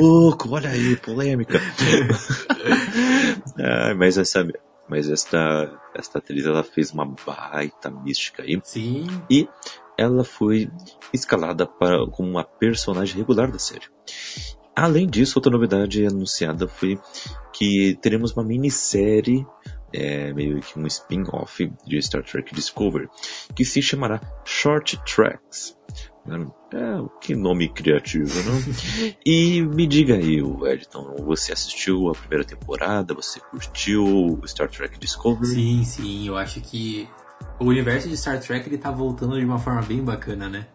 [0.00, 1.60] louco, olha aí, polêmica.
[3.58, 4.46] ah, mas essa,
[4.88, 8.60] mas esta, esta atriz ela fez uma baita mística aí.
[8.62, 9.06] Sim.
[9.28, 9.48] E
[9.96, 10.70] ela foi
[11.12, 13.86] escalada para, como uma personagem regular da série.
[14.78, 17.00] Além disso, outra novidade anunciada foi
[17.52, 19.44] que teremos uma minissérie,
[19.92, 23.08] é, meio que um spin-off de Star Trek Discovery,
[23.56, 25.76] que se chamará Short Tracks.
[26.72, 28.56] É, que nome criativo, não?
[29.26, 33.14] e me diga aí, Edson, você assistiu a primeira temporada?
[33.14, 35.54] Você curtiu Star Trek Discovery?
[35.54, 37.08] Sim, sim, eu acho que
[37.58, 40.66] o universo de Star Trek ele tá voltando de uma forma bem bacana, né?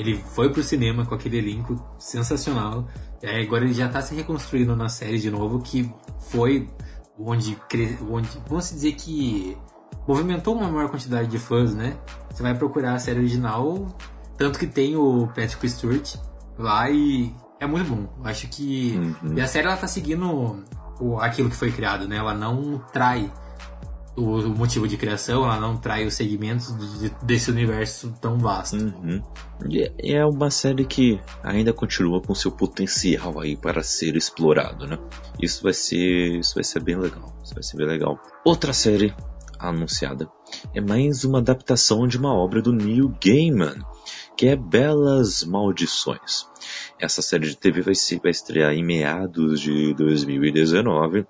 [0.00, 2.88] Ele foi pro cinema com aquele elenco sensacional.
[3.22, 5.92] É, agora ele já está se reconstruindo na série de novo, que
[6.30, 6.68] foi
[7.18, 7.56] onde,
[8.08, 9.56] onde vamos dizer que
[10.08, 11.98] movimentou uma maior quantidade de fãs, né?
[12.30, 13.94] Você vai procurar a série original,
[14.38, 16.16] tanto que tem o Patrick Stewart
[16.58, 18.08] lá e é muito bom.
[18.24, 19.36] Acho que uhum.
[19.36, 20.64] e a série ela tá seguindo
[20.98, 22.16] o, aquilo que foi criado, né?
[22.16, 23.30] Ela não trai
[24.16, 28.76] o, motivo de criação, ela não trai os segmentos de, desse universo tão vasto.
[28.76, 29.22] Uhum.
[29.98, 34.98] É uma série que ainda continua com seu potencial aí para ser explorado, né?
[35.40, 37.32] Isso vai ser, isso vai ser bem legal.
[37.42, 38.18] Isso vai ser bem legal.
[38.44, 39.14] Outra série
[39.58, 40.28] anunciada
[40.74, 43.78] é mais uma adaptação de uma obra do Neil Gaiman,
[44.36, 46.46] que é Belas Maldições.
[47.00, 51.26] Essa série de TV vai, se, vai estrear em meados de 2019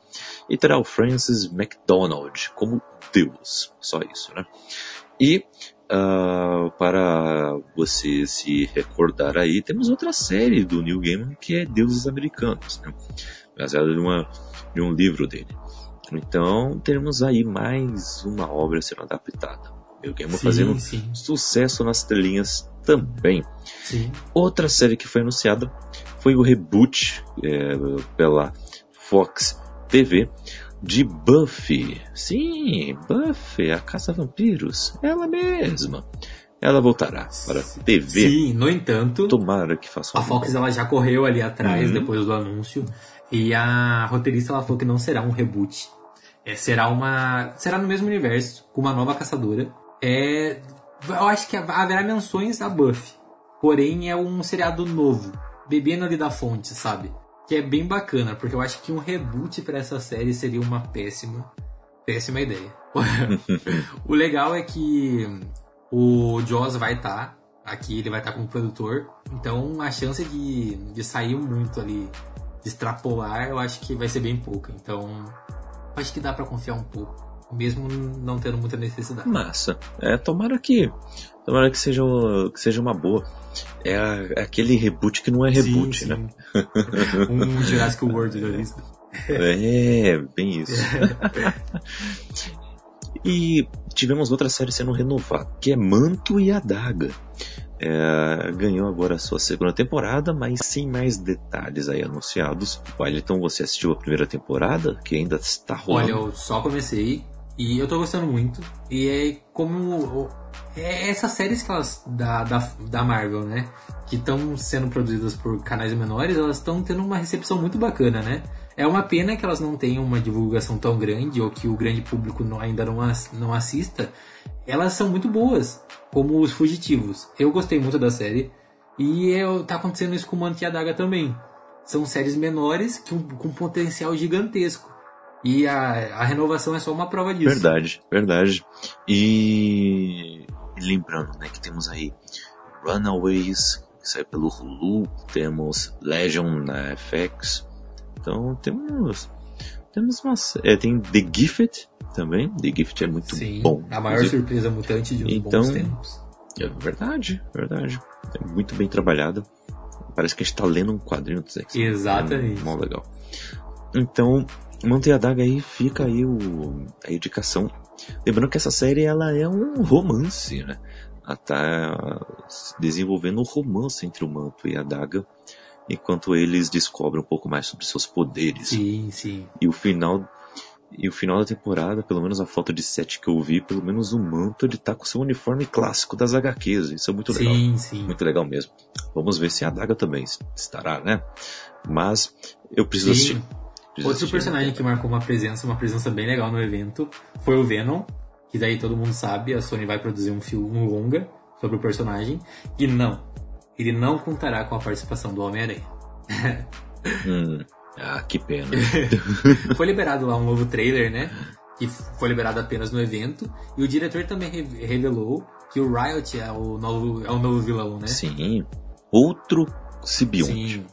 [0.48, 3.72] e terá o Francis McDonald como Deus.
[3.80, 4.44] Só isso, né?
[5.18, 5.44] E
[5.90, 12.06] uh, para você se recordar aí, temos outra série do Neil Gaiman que é Deuses
[12.06, 12.92] Americanos, né?
[13.56, 13.88] baseada
[14.74, 15.54] de um livro dele.
[16.12, 19.70] Então, teremos aí mais uma obra sendo adaptada.
[20.02, 21.10] Neil Gaiman sim, fazendo sim.
[21.14, 23.42] sucesso nas telinhas também.
[23.82, 24.10] Sim.
[24.34, 25.70] Outra série que foi anunciada
[26.18, 27.76] foi o reboot é,
[28.16, 28.52] pela
[28.92, 30.28] Fox TV
[30.82, 32.00] de Buffy.
[32.14, 34.94] Sim, Buffy, a caça-vampiros.
[35.02, 36.04] Ela mesma.
[36.60, 38.28] Ela voltará para a TV.
[38.28, 39.26] Sim, no entanto.
[39.28, 41.94] Tomara que faça A Fox ela já correu ali atrás uhum.
[41.94, 42.84] depois do anúncio.
[43.32, 45.88] E a roteirista ela falou que não será um reboot.
[46.44, 47.52] É, será uma.
[47.56, 49.72] Será no mesmo universo, com uma nova caçadora.
[50.02, 50.60] É.
[51.08, 53.14] Eu acho que haverá menções a Buffy.
[53.60, 55.32] Porém, é um seriado novo.
[55.68, 57.12] Bebendo ali da fonte, sabe?
[57.50, 60.78] que é bem bacana, porque eu acho que um reboot para essa série seria uma
[60.78, 61.52] péssima,
[62.06, 62.72] péssima ideia.
[64.06, 65.26] o legal é que
[65.90, 70.24] o Joss vai estar tá aqui, ele vai estar tá como produtor, então a chance
[70.24, 72.08] de, de sair muito ali,
[72.62, 74.72] de extrapolar, eu acho que vai ser bem pouca.
[74.72, 75.24] Então,
[75.96, 79.28] acho que dá para confiar um pouco mesmo não tendo muita necessidade.
[79.28, 79.78] Massa.
[80.00, 80.90] É, tomara que,
[81.44, 82.02] tomara que seja,
[82.52, 83.24] que seja uma boa.
[83.84, 86.28] É, a, é aquele reboot que não é reboot, sim, né?
[87.28, 88.82] um Jurassic World da lista.
[89.28, 90.72] É, bem isso.
[93.24, 97.10] e tivemos outra série sendo renovada, que é Manto e Adaga.
[97.82, 102.80] É, ganhou agora a sua segunda temporada, mas sem mais detalhes aí anunciados.
[102.98, 106.12] Olha, então você assistiu a primeira temporada, que ainda está rolando?
[106.12, 107.24] Olha, eu só comecei,
[107.60, 108.62] e eu tô gostando muito.
[108.90, 110.30] E é como.
[110.74, 112.58] É essas séries que elas, da, da,
[112.88, 113.68] da Marvel, né?
[114.06, 118.42] Que estão sendo produzidas por canais menores, elas estão tendo uma recepção muito bacana, né?
[118.78, 122.00] É uma pena que elas não tenham uma divulgação tão grande ou que o grande
[122.00, 122.96] público não, ainda não,
[123.34, 124.10] não assista.
[124.66, 127.28] Elas são muito boas, como os Fugitivos.
[127.38, 128.50] Eu gostei muito da série
[128.98, 131.36] e é, tá acontecendo isso com Manto e Daga também.
[131.84, 134.90] São séries menores que, com potencial gigantesco.
[135.44, 137.48] E a, a renovação é só uma prova disso.
[137.48, 138.64] Verdade, verdade.
[139.08, 140.46] E
[140.80, 142.12] lembrando, né, que temos aí
[142.84, 147.66] Runaways, que sai pelo Hulu, temos Legion na FX.
[148.18, 149.30] Então temos
[149.92, 152.48] temos uma é, tem The Gifted também.
[152.56, 153.82] The Gifted é muito Sim, bom.
[153.90, 154.38] A maior inclusive.
[154.38, 156.20] surpresa mutante de uns então, bons tempos.
[156.60, 158.00] É verdade, verdade.
[158.40, 159.42] É muito bem trabalhado.
[160.14, 161.74] Parece que a gente tá lendo um quadrinho do Zex.
[161.74, 162.60] Exatamente.
[162.60, 163.04] É muito legal.
[163.94, 164.46] Então,
[164.84, 167.70] Manter a Daga aí fica aí o, a indicação.
[168.26, 170.78] Lembrando que essa série ela é um romance, né?
[171.24, 172.26] Ela tá
[172.78, 175.26] desenvolvendo um romance entre o Manto e a Daga,
[175.88, 178.68] enquanto eles descobrem um pouco mais sobre seus poderes.
[178.68, 179.46] Sim, sim.
[179.60, 180.28] E o final
[180.98, 183.82] e o final da temporada, pelo menos a foto de set que eu vi, pelo
[183.82, 186.90] menos o manto ele tá com seu uniforme clássico das HQs.
[186.90, 187.54] Isso é muito legal.
[187.54, 188.02] Sim, sim.
[188.02, 188.72] Muito legal mesmo.
[189.14, 190.24] Vamos ver se a Daga também
[190.56, 191.22] estará, né?
[191.88, 192.34] Mas
[192.72, 193.34] eu preciso sim.
[193.34, 193.59] assistir.
[194.04, 197.08] Outro personagem que marcou uma presença, uma presença bem legal no evento,
[197.40, 198.04] foi o Venom,
[198.48, 201.28] que daí todo mundo sabe, a Sony vai produzir um filme um longa
[201.60, 202.38] sobre o personagem,
[202.78, 203.22] e não,
[203.78, 205.86] ele não contará com a participação do Homem-Aranha.
[207.26, 207.58] hum,
[207.98, 208.68] ah, que pena.
[209.76, 211.30] foi liberado lá um novo trailer, né?
[211.78, 216.38] Que foi liberado apenas no evento, e o diretor também re revelou que o Riot
[216.38, 218.06] é o novo, é o novo vilão, né?
[218.06, 218.64] Sim,
[219.12, 219.66] outro
[220.02, 220.52] simbionte.
[220.52, 220.86] Sim.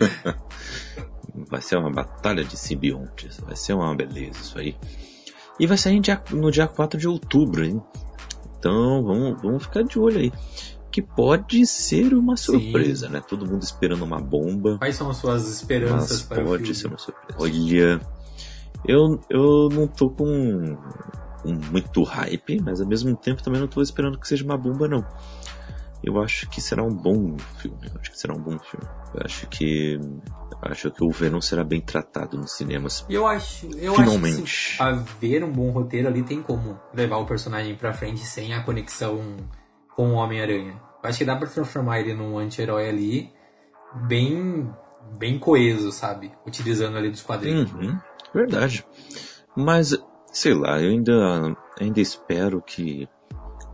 [1.34, 3.38] Vai ser uma batalha de simbiontes.
[3.40, 4.76] Vai ser uma beleza isso aí.
[5.58, 7.82] E vai sair no dia 4 de outubro, hein?
[8.58, 10.32] Então vamos, vamos ficar de olho aí.
[10.90, 13.12] Que pode ser uma surpresa, Sim.
[13.14, 13.22] né?
[13.26, 14.78] Todo mundo esperando uma bomba.
[14.78, 17.38] Quais são as suas esperanças para pode ser uma surpresa.
[17.38, 18.00] Olha,
[18.86, 20.76] eu, eu não tô com,
[21.42, 24.86] com muito hype, mas ao mesmo tempo também não tô esperando que seja uma bomba,
[24.86, 25.04] não
[26.02, 27.78] eu acho que será um bom filme.
[27.86, 28.86] Eu acho que será um bom filme.
[29.14, 30.00] Eu acho que
[30.62, 33.04] acho que o Venom será bem tratado nos cinemas.
[33.08, 34.42] Eu acho, eu Finalmente.
[34.42, 38.54] acho que haver um bom roteiro ali tem como levar o personagem para frente sem
[38.54, 39.36] a conexão
[39.96, 40.80] com o Homem-Aranha.
[41.02, 43.32] Acho que dá para transformar ele num anti-herói ali
[44.06, 44.72] bem
[45.18, 46.32] bem coeso, sabe?
[46.46, 47.72] Utilizando ali dos quadrinhos.
[47.72, 47.98] Uhum,
[48.32, 48.86] verdade.
[49.56, 49.98] Mas
[50.32, 53.08] sei lá, eu ainda ainda espero que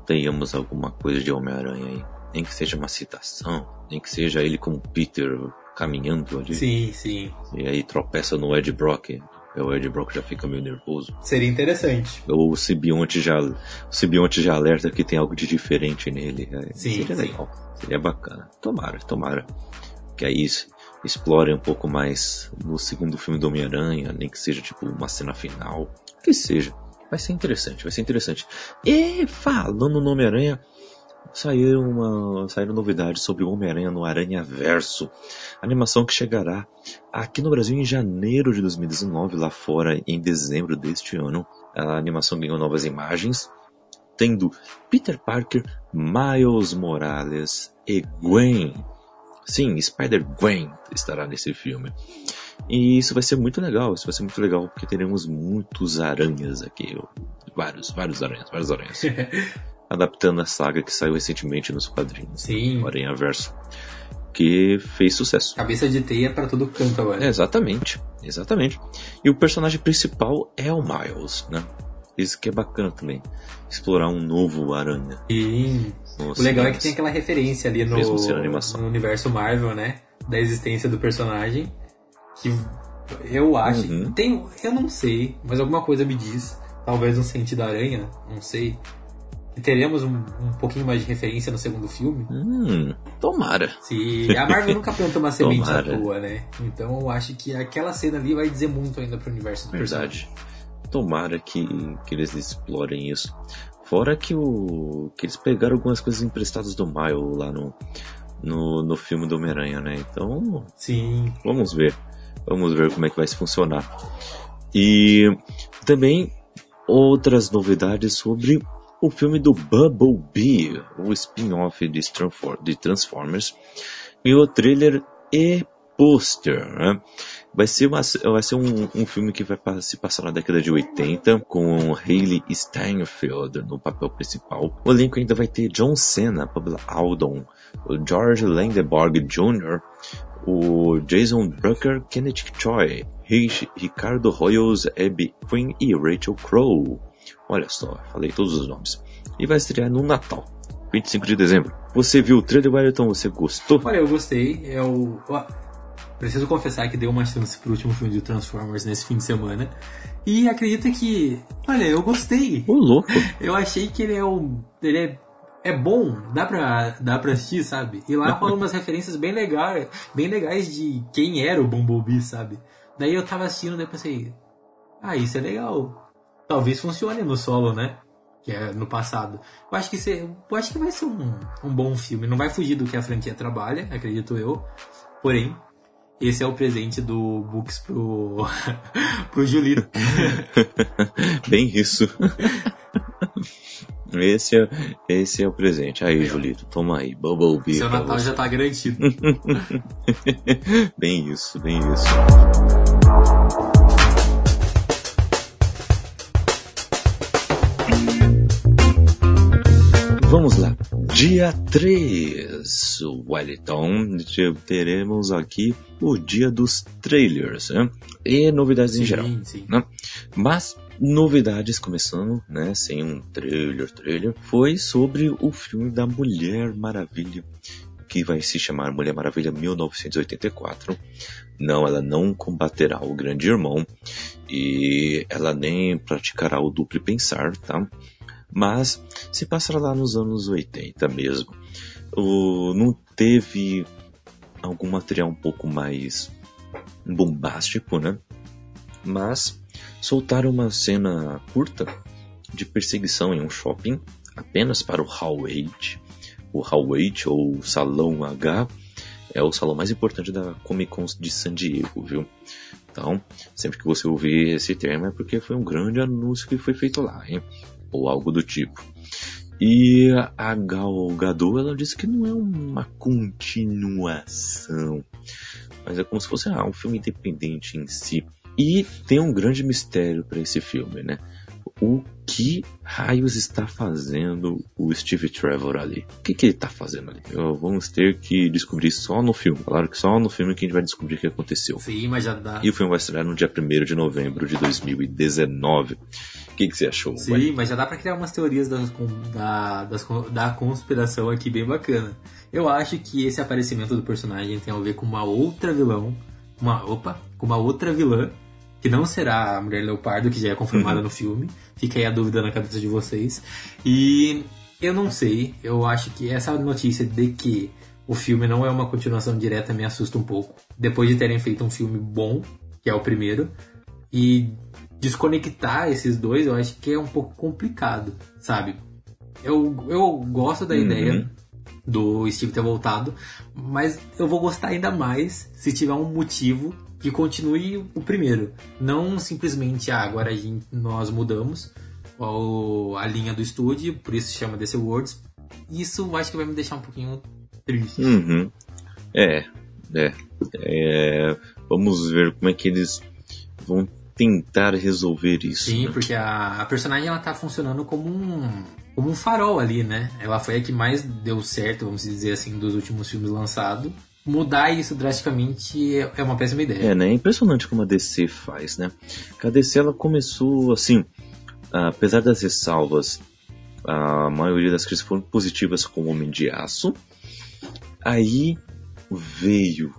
[0.07, 4.59] tenhamos alguma coisa de Homem-Aranha aí nem que seja uma citação, nem que seja ele
[4.59, 5.39] como Peter
[5.79, 6.55] caminhando ali.
[6.57, 7.31] Sim, sim.
[7.55, 9.11] E aí tropeça no Ed Brock,
[9.57, 11.17] o Ed Brock já fica meio nervoso.
[11.23, 12.21] Seria interessante.
[12.29, 13.55] Ou o Sibionte já, o
[13.89, 16.49] Sibionte já alerta que tem algo de diferente nele.
[16.75, 17.23] Sim, seria sim.
[17.23, 17.49] legal.
[17.77, 18.51] Seria bacana.
[18.61, 19.47] Tomara, tomara.
[20.17, 20.45] Que aí
[21.05, 25.33] explore um pouco mais no segundo filme do Homem-Aranha, nem que seja tipo uma cena
[25.33, 25.95] final.
[26.25, 26.75] Que seja.
[27.09, 28.45] Vai ser interessante, vai ser interessante.
[28.85, 30.61] E falando no Homem-Aranha,
[31.33, 35.11] saiu uma, saíram novidades sobre o Homem-Aranha no Aranha Verso.
[35.63, 36.67] Animação que chegará
[37.13, 41.47] aqui no Brasil em janeiro de 2019, lá fora em dezembro deste ano.
[41.77, 43.51] A animação ganhou novas imagens,
[44.17, 44.51] tendo
[44.91, 45.63] Peter Parker,
[45.93, 48.75] Miles Morales e Gwen.
[49.47, 51.93] Sim, Spider-Gwen estará nesse filme.
[52.69, 56.63] E isso vai ser muito legal, isso vai ser muito legal, porque teremos muitos aranhas
[56.63, 56.99] aqui.
[57.57, 59.03] Vários, vários aranhas, vários aranhas.
[59.89, 62.43] Adaptando a saga que saiu recentemente nos quadrinhos.
[62.43, 62.83] Sim.
[62.83, 63.55] O Aranha Verso.
[64.33, 65.57] Que fez sucesso.
[65.57, 67.25] Cabeça de teia pra todo canto agora.
[67.25, 68.79] É, exatamente, exatamente.
[69.25, 71.65] E o personagem principal é o Miles, né?
[72.17, 73.23] Isso que é bacana também.
[73.71, 75.19] Explorar um novo aranha.
[75.31, 78.81] E nos o legal é que tem aquela referência ali no, Mesmo sendo animação.
[78.81, 80.01] no universo Marvel, né?
[80.29, 81.73] Da existência do personagem.
[82.43, 82.53] Que
[83.31, 83.91] eu acho.
[83.91, 84.13] Uhum.
[84.13, 86.59] Tem, eu não sei, mas alguma coisa me diz.
[86.85, 88.77] Talvez um sentido aranha, não sei.
[89.63, 92.27] Teremos um, um pouquinho mais de referência no segundo filme.
[92.31, 93.71] Hum, tomara.
[93.81, 96.45] Se a Marvel nunca planta uma semente à toa, né?
[96.61, 100.27] Então eu acho que aquela cena ali vai dizer muito ainda pro universo do personagem.
[100.27, 100.49] Verdade.
[100.91, 101.67] Tomara que,
[102.07, 103.35] que eles explorem isso.
[103.85, 105.11] Fora que o.
[105.17, 107.75] que eles pegaram algumas coisas emprestadas do Miles lá no,
[108.43, 109.97] no, no filme do Homem-Aranha, né?
[109.99, 111.95] Então, Sim, Vamos ver.
[112.47, 113.85] Vamos ver como é que vai se funcionar.
[114.75, 115.27] E
[115.85, 116.33] também
[116.87, 118.63] outras novidades sobre
[119.01, 122.01] o filme do Bumblebee, o spin-off de,
[122.63, 123.55] de Transformers,
[124.25, 125.65] e o trailer e
[125.97, 126.65] pôster.
[126.65, 127.01] Né?
[127.53, 128.01] Vai ser, uma,
[128.33, 132.43] vai ser um, um filme que vai se passar na década de 80, com Hayley
[132.51, 134.81] Steinfeld no papel principal.
[134.85, 137.45] O elenco ainda vai ter John Cena, Pamela Aldon,
[137.85, 139.81] o George Landeborg Jr.,
[140.47, 147.08] o Jason Brucker, Kenneth Choi, Rish- Ricardo Royals, Abby Quinn e Rachel Crow.
[147.49, 149.03] Olha só, falei todos os nomes.
[149.39, 150.45] E vai estrear no Natal,
[150.93, 151.75] 25 de dezembro.
[151.95, 153.09] Você viu o trailer, Wellington?
[153.09, 153.81] Você gostou?
[153.85, 154.61] Olha, eu gostei.
[154.65, 155.45] Eu, eu
[156.19, 159.71] preciso confessar que dei uma chance pro último filme de Transformers nesse fim de semana.
[160.27, 161.41] E acredita que.
[161.67, 162.65] Olha, eu gostei.
[162.67, 163.09] Ô, louco!
[163.41, 164.63] Eu achei que ele é um.
[164.83, 165.19] Ele é,
[165.65, 168.03] é bom, dá pra, dá pra assistir, sabe?
[168.07, 172.59] E lá rolam umas referências bem legais, bem legais de quem era o Bumblebee, sabe?
[172.99, 174.35] Daí eu tava assistindo, daí eu pensei,
[175.03, 176.08] ah, isso é legal.
[176.49, 177.99] Talvez funcione no solo, né?
[178.43, 179.39] Que é no passado.
[179.71, 182.27] Eu acho que, isso- eu acho que vai ser um, um bom filme.
[182.27, 184.65] Não vai fugir do que a franquia trabalha, acredito eu.
[185.23, 185.55] Porém,
[186.21, 188.47] esse é o presente do Books pro,
[189.31, 189.89] pro Julito.
[191.49, 192.09] Bem isso.
[194.15, 194.69] Esse é,
[195.07, 196.03] esse é o presente.
[196.03, 197.15] Aí, Julito, toma aí.
[197.15, 197.75] Bumblebee.
[197.75, 198.99] Seu Natal já tá garantido.
[200.99, 202.07] Bem isso, bem isso.
[210.31, 210.77] Vamos lá.
[211.15, 214.19] Dia 3, Wellington.
[214.67, 217.91] Teremos aqui o dia dos trailers né?
[218.27, 219.25] e novidades em geral.
[219.27, 219.65] Sim, sim.
[219.67, 219.83] né?
[220.37, 227.43] Mas novidades começando, né, sem um trailer, trailer, foi sobre o filme da Mulher Maravilha,
[228.07, 230.95] que vai se chamar Mulher Maravilha 1984.
[231.59, 233.87] Não, ela não combaterá o Grande Irmão
[234.47, 237.89] e ela nem praticará o duplo pensar, tá?
[238.53, 241.55] Mas se passará lá nos anos 80 mesmo.
[242.17, 243.87] O, não teve
[244.63, 246.31] algum material um pouco mais
[247.05, 248.19] bombástico, né?
[249.05, 249.63] Mas
[250.01, 251.87] soltaram uma cena curta
[252.53, 254.01] de perseguição em um shopping
[254.37, 256.01] apenas para o Hall 8.
[256.53, 258.67] O Hall 8 ou Salão H
[259.35, 262.27] é o salão mais importante da Comic Con de San Diego, viu?
[262.91, 263.23] Então,
[263.55, 267.01] sempre que você ouvir esse termo é porque foi um grande anúncio que foi feito
[267.01, 267.43] lá, hein?
[267.91, 268.85] Ou algo do tipo.
[269.61, 275.05] E a Gal Gadot, ela disse que não é uma continuação,
[275.85, 278.25] mas é como se fosse ah, um filme independente em si.
[278.57, 281.19] E tem um grande mistério para esse filme, né?
[281.81, 286.05] O que raios está fazendo o Steve Trevor ali?
[286.19, 287.23] O que, que ele está fazendo ali?
[287.33, 289.59] Vamos ter que descobrir só no filme.
[289.65, 291.79] Claro que só no filme que a gente vai descobrir o que aconteceu.
[291.79, 292.61] Sim, mas já dá.
[292.63, 295.95] E o filme vai estrear no dia 1 de novembro de 2019.
[295.95, 297.17] O que, que você achou?
[297.17, 298.93] Sim, mas já dá pra criar umas teorias das,
[299.33, 302.17] da, das da conspiração aqui bem bacana.
[302.53, 306.15] Eu acho que esse aparecimento do personagem tem a ver com uma outra vilão.
[306.61, 308.31] Uma, opa, com uma outra vilã
[308.81, 311.05] que não será a Mulher Leopardo, que já é confirmada Uhum.
[311.05, 311.49] no filme.
[311.77, 313.43] Fica aí a dúvida na cabeça de vocês.
[313.85, 314.45] E
[314.81, 317.71] eu não sei, eu acho que essa notícia de que
[318.07, 320.55] o filme não é uma continuação direta me assusta um pouco.
[320.79, 322.43] Depois de terem feito um filme bom,
[322.83, 323.51] que é o primeiro,
[324.13, 324.51] e
[325.01, 328.77] desconectar esses dois, eu acho que é um pouco complicado, sabe?
[329.45, 330.81] Eu, eu gosto da Uhum.
[330.83, 331.31] ideia
[331.87, 333.15] do Steve ter voltado,
[333.55, 338.53] mas eu vou gostar ainda mais se tiver um motivo que continue o primeiro.
[338.81, 341.73] Não simplesmente, ah, agora a gente, nós mudamos
[342.99, 345.23] a linha do estúdio, por isso se chama DC Words.
[345.71, 347.23] Isso acho que vai me deixar um pouquinho
[347.65, 348.03] triste.
[348.03, 348.51] Uhum.
[349.15, 349.45] É,
[349.95, 350.13] é,
[350.57, 351.37] é.
[351.69, 353.03] Vamos ver como é que eles
[353.67, 353.87] vão
[354.17, 355.71] tentar resolver isso.
[355.71, 355.93] Sim, né?
[355.93, 360.11] porque a, a personagem ela tá funcionando como um, como um farol ali, né?
[360.19, 363.93] Ela foi a que mais deu certo, vamos dizer assim, dos últimos filmes lançados.
[364.29, 366.91] Mudar isso drasticamente é uma péssima ideia.
[366.91, 367.09] É, né?
[367.09, 368.93] É impressionante como a DC faz, né?
[369.43, 371.03] A DC ela começou assim,
[371.73, 373.21] apesar das ressalvas,
[373.83, 376.93] a maioria das críticas foram positivas com o Homem de Aço.
[378.05, 378.59] Aí
[379.11, 379.95] veio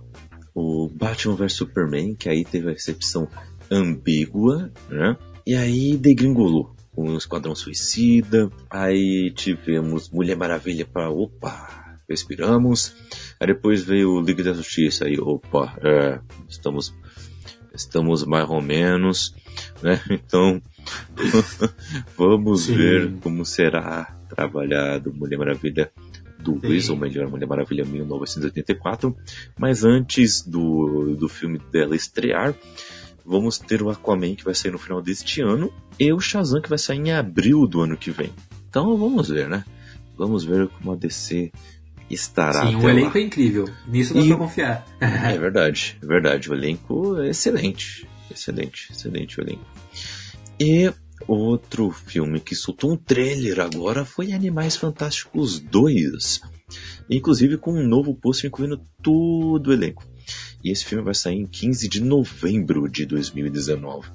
[0.54, 3.28] o Batman vs Superman, que aí teve a recepção
[3.68, 5.16] ambígua, né?
[5.44, 8.48] E aí degringolou com o Esquadrão Suicida.
[8.70, 12.94] Aí tivemos Mulher Maravilha para opa, respiramos.
[13.40, 16.94] Aí depois veio o Liga da Justiça aí, opa, é, estamos
[17.74, 19.34] estamos mais ou menos,
[19.82, 19.98] né?
[20.10, 20.60] Então
[22.18, 22.76] vamos Sim.
[22.76, 25.90] ver como será trabalhado Mulher Maravilha
[26.40, 26.92] 2, Sim.
[26.92, 29.16] ou melhor, Mulher Maravilha 1984.
[29.58, 32.54] Mas antes do, do filme dela estrear,
[33.24, 36.68] vamos ter o Aquaman que vai sair no final deste ano e o Shazam que
[36.68, 38.30] vai sair em abril do ano que vem.
[38.68, 39.64] Então vamos ver, né?
[40.16, 41.50] Vamos ver como a DC
[42.10, 43.68] estará Sim, o elenco é incrível.
[43.86, 44.86] Nisso dá E- pra confiar.
[45.00, 46.50] É verdade, é verdade.
[46.50, 48.06] O elenco é excelente.
[48.30, 49.64] Excelente, excelente o elenco.
[50.58, 50.92] E
[51.26, 56.40] outro filme que soltou um trailer agora foi Animais Fantásticos 2.
[57.08, 60.04] Inclusive com um novo pôster incluindo todo o elenco.
[60.62, 64.08] E esse filme vai sair em 15 de novembro de 2019.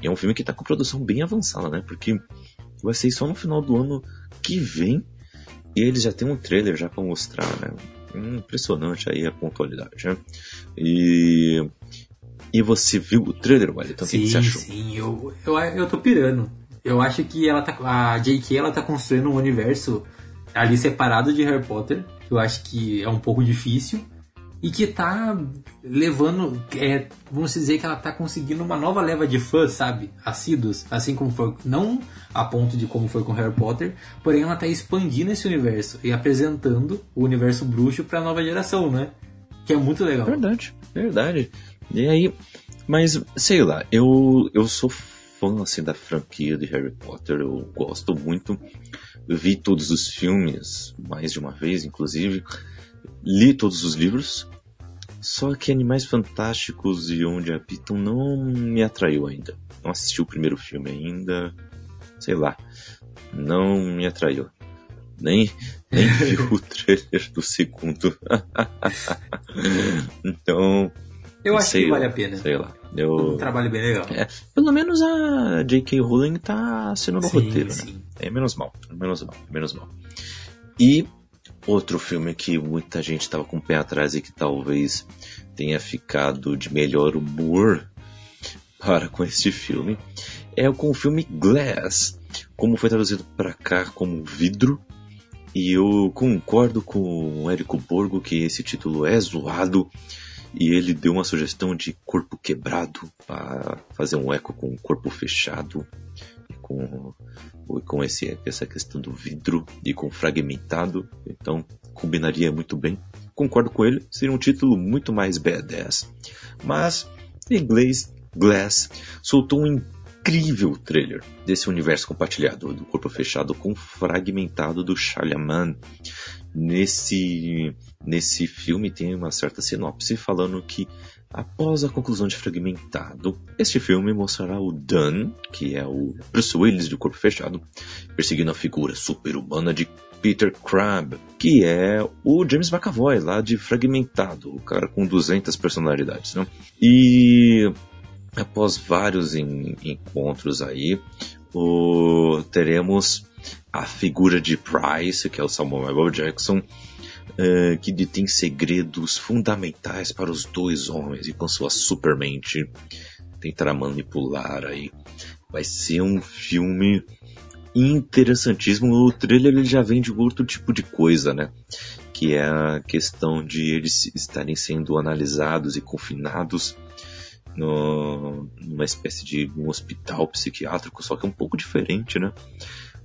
[0.00, 1.82] E é um filme que está com produção bem avançada, né?
[1.86, 2.18] Porque
[2.82, 4.02] vai sair só no final do ano
[4.40, 5.04] que vem.
[5.76, 7.70] E eles já têm um trailer já para mostrar, né?
[8.14, 10.16] Impressionante aí a pontualidade, né?
[10.76, 11.68] E.
[12.52, 14.04] E você viu o trailer, Wellington?
[14.04, 14.62] O que sim, você achou?
[14.62, 16.50] sim, eu, eu, eu tô pirando.
[16.82, 18.56] Eu acho que ela tá, a J.K.
[18.56, 20.02] ela tá construindo um universo
[20.54, 24.04] ali separado de Harry Potter, eu acho que é um pouco difícil,
[24.62, 25.38] e que tá
[25.82, 30.10] levando, é, vamos dizer que ela tá conseguindo uma nova leva de fãs, sabe?
[30.24, 32.00] Assíduos, assim como foi, não
[32.34, 36.12] a ponto de como foi com Harry Potter, porém ela tá expandindo esse universo e
[36.12, 39.10] apresentando o universo bruxo pra nova geração, né?
[39.64, 40.26] Que é muito legal.
[40.26, 41.50] Verdade, verdade.
[41.92, 42.34] E aí,
[42.86, 48.14] mas sei lá, eu, eu sou fã assim da franquia de Harry Potter, eu gosto
[48.14, 48.58] muito.
[49.28, 52.42] Vi todos os filmes mais de uma vez, inclusive.
[53.22, 54.48] Li todos os livros.
[55.20, 59.54] Só que Animais Fantásticos e Onde Habitam não me atraiu ainda.
[59.82, 61.52] Não assisti o primeiro filme ainda.
[62.20, 62.56] Sei lá.
[63.32, 64.48] Não me atraiu.
[65.20, 65.50] Nem,
[65.90, 68.16] nem vi o trailer do segundo.
[70.24, 70.90] então,
[71.44, 72.36] Eu acho que vale a pena.
[72.36, 72.72] Sei lá.
[72.92, 74.06] Um Eu, trabalho bem legal.
[74.10, 76.00] é, pelo menos a J.K.
[76.00, 77.74] Rowling tá assinando o Sim, roteiro, né?
[77.74, 78.02] sim.
[78.20, 79.88] É menos mal, menos mal, menos mal.
[80.78, 81.06] E
[81.68, 85.06] outro filme que muita gente estava com o pé atrás e que talvez
[85.54, 87.88] tenha ficado de melhor humor
[88.78, 89.98] para com este filme
[90.56, 92.18] é com o filme Glass,
[92.56, 94.80] como foi traduzido para cá como vidro.
[95.54, 99.88] E eu concordo com o Érico Borgo que esse título é zoado
[100.54, 105.10] e ele deu uma sugestão de corpo quebrado para fazer um eco com o corpo
[105.10, 105.86] fechado
[106.62, 107.14] com,
[107.84, 111.08] com esse, essa questão do vidro e com fragmentado.
[111.26, 111.64] Então
[111.94, 112.98] combinaria muito bem.
[113.34, 116.12] Concordo com ele, seria um título muito mais badass.
[116.64, 117.08] Mas
[117.50, 118.90] em inglês, Glass
[119.22, 125.74] soltou um incrível trailer desse universo compartilhado do corpo fechado com fragmentado do Shyamalan.
[126.54, 127.74] Nesse
[128.04, 130.88] nesse filme tem uma certa sinopse falando que
[131.32, 136.88] após a conclusão de Fragmentado, este filme mostrará o Dan, que é o Bruce Willis
[136.88, 137.60] do corpo fechado,
[138.16, 139.88] perseguindo a figura super-humana de
[140.22, 146.34] Peter Crab, que é o James McAvoy lá de Fragmentado, o cara com 200 personalidades,
[146.34, 146.46] né?
[146.80, 147.72] E
[148.34, 151.00] após vários en- encontros aí,
[151.54, 153.26] o- teremos
[153.72, 156.10] a figura de Price, que é o Samuel L.
[156.10, 156.62] Jackson,
[157.38, 162.68] eh, que detém segredos fundamentais para os dois homens e com sua supermente
[163.40, 164.90] tentará manipular aí.
[165.50, 167.04] Vai ser um filme
[167.74, 168.92] interessantíssimo.
[168.92, 171.52] O trailer ele já vem de outro tipo de coisa, né?
[172.12, 176.76] Que é a questão de eles estarem sendo analisados e confinados
[177.56, 182.32] no, numa espécie de um hospital psiquiátrico, só que é um pouco diferente, né?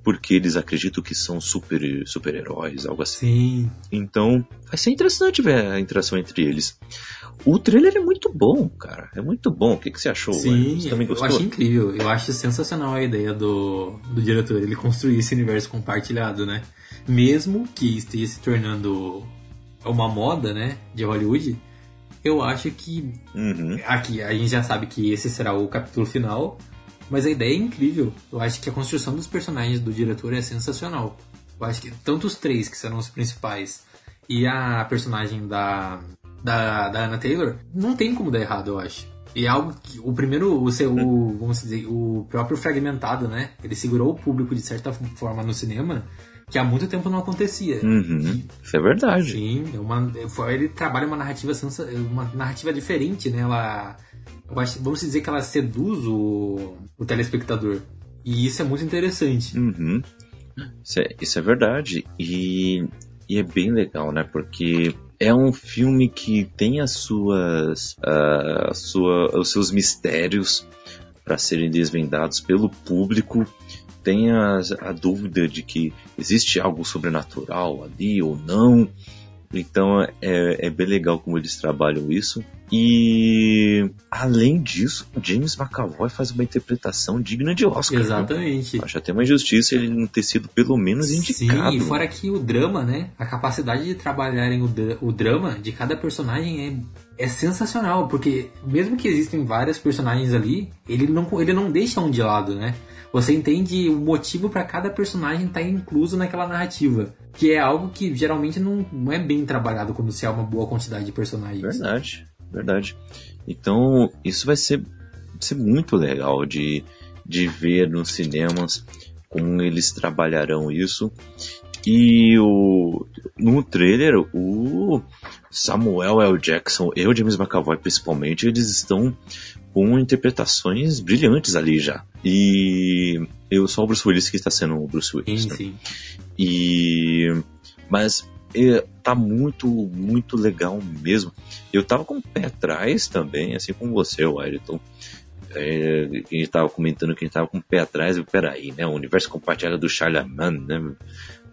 [0.03, 3.69] Porque eles acreditam que são super, super heróis, algo assim.
[3.69, 3.71] Sim.
[3.91, 6.77] Então, vai ser interessante ver a interação entre eles.
[7.45, 9.09] O trailer é muito bom, cara.
[9.15, 9.73] É muito bom.
[9.73, 10.34] O que, que você achou?
[10.34, 11.27] Sim, você também eu gostou?
[11.38, 11.95] acho incrível.
[11.95, 16.61] Eu acho sensacional a ideia do, do diretor, ele construir esse universo compartilhado, né?
[17.07, 19.25] Mesmo que esteja se tornando
[19.85, 21.57] uma moda, né, de Hollywood,
[22.23, 23.77] eu acho que Uhum.
[23.85, 26.57] aqui a gente já sabe que esse será o capítulo final,
[27.09, 28.13] mas a ideia é incrível.
[28.31, 31.17] Eu acho que a construção dos personagens do diretor é sensacional.
[31.59, 33.84] Eu acho que tanto os três que serão os principais
[34.30, 35.99] e a personagem da
[36.43, 39.07] da, da Anna Taylor não tem como dar errado, eu acho.
[39.35, 43.51] E é algo que o primeiro, o seu, o, vamos dizer, o próprio fragmentado, né?
[43.63, 46.03] Ele segurou o público de certa forma no cinema
[46.51, 47.80] que há muito tempo não acontecia.
[47.81, 48.43] Uhum.
[48.61, 49.31] Isso é verdade.
[49.31, 51.51] Sim, é uma, foi- ele trabalha uma narrativa
[52.11, 53.39] uma narrativa diferente, né?
[53.39, 53.95] Ela,
[54.79, 57.81] vamos dizer que ela seduz o, o telespectador.
[58.23, 59.57] E isso é muito interessante.
[59.57, 60.01] Uhum.
[60.83, 62.05] Isso, é, isso é verdade.
[62.17, 62.87] E,
[63.27, 64.23] e é bem legal, né?
[64.23, 70.65] Porque é um filme que tem as suas, a sua, os seus mistérios
[71.23, 73.45] para serem desvendados pelo público.
[74.03, 78.89] Tem a, a dúvida de que existe algo sobrenatural ali ou não.
[79.59, 82.43] Então é, é bem legal como eles trabalham isso.
[82.71, 87.97] E além disso, o James McAvoy faz uma interpretação digna de Oscar.
[87.99, 88.01] viu?
[88.01, 88.84] Exatamente.
[88.84, 91.71] Acho até uma injustiça ele não ter sido pelo menos indicado.
[91.71, 93.09] Sim, e fora que o drama, né?
[93.17, 96.84] A capacidade de trabalharem o, dra- o drama de cada personagem
[97.19, 102.01] é, é sensacional, porque mesmo que existem vários personagens ali, ele não, ele não deixa
[102.01, 102.73] um de lado, né?
[103.14, 108.14] Você entende o motivo para cada personagem estar incluso naquela narrativa, que é algo que
[108.15, 111.61] geralmente não, não é bem trabalhado quando se há uma boa quantidade de personagens.
[111.61, 112.98] Verdade, verdade.
[113.48, 114.84] Então, isso vai ser,
[115.40, 116.84] ser muito legal de,
[117.23, 118.84] de ver nos cinemas
[119.30, 121.11] como eles trabalharão isso.
[121.85, 123.06] E o,
[123.38, 125.03] no trailer, o
[125.53, 126.38] Samuel L.
[126.39, 129.15] Jackson e o James McAvoy, principalmente, eles estão
[129.71, 132.03] com interpretações brilhantes ali já.
[132.25, 135.43] E eu só o Bruce Willis que está sendo o Bruce Willis.
[135.43, 135.55] Sim, né?
[135.55, 135.75] sim.
[136.38, 137.43] E
[137.89, 141.31] mas é, tá muito muito legal mesmo.
[141.71, 144.80] Eu tava com o pé atrás também, assim como você, Wellington.
[145.55, 148.88] É, a gente tava comentando que a gente tava com o pé atrás, peraí, né?
[148.88, 150.95] O universo compartilhado do Charlemagne, né?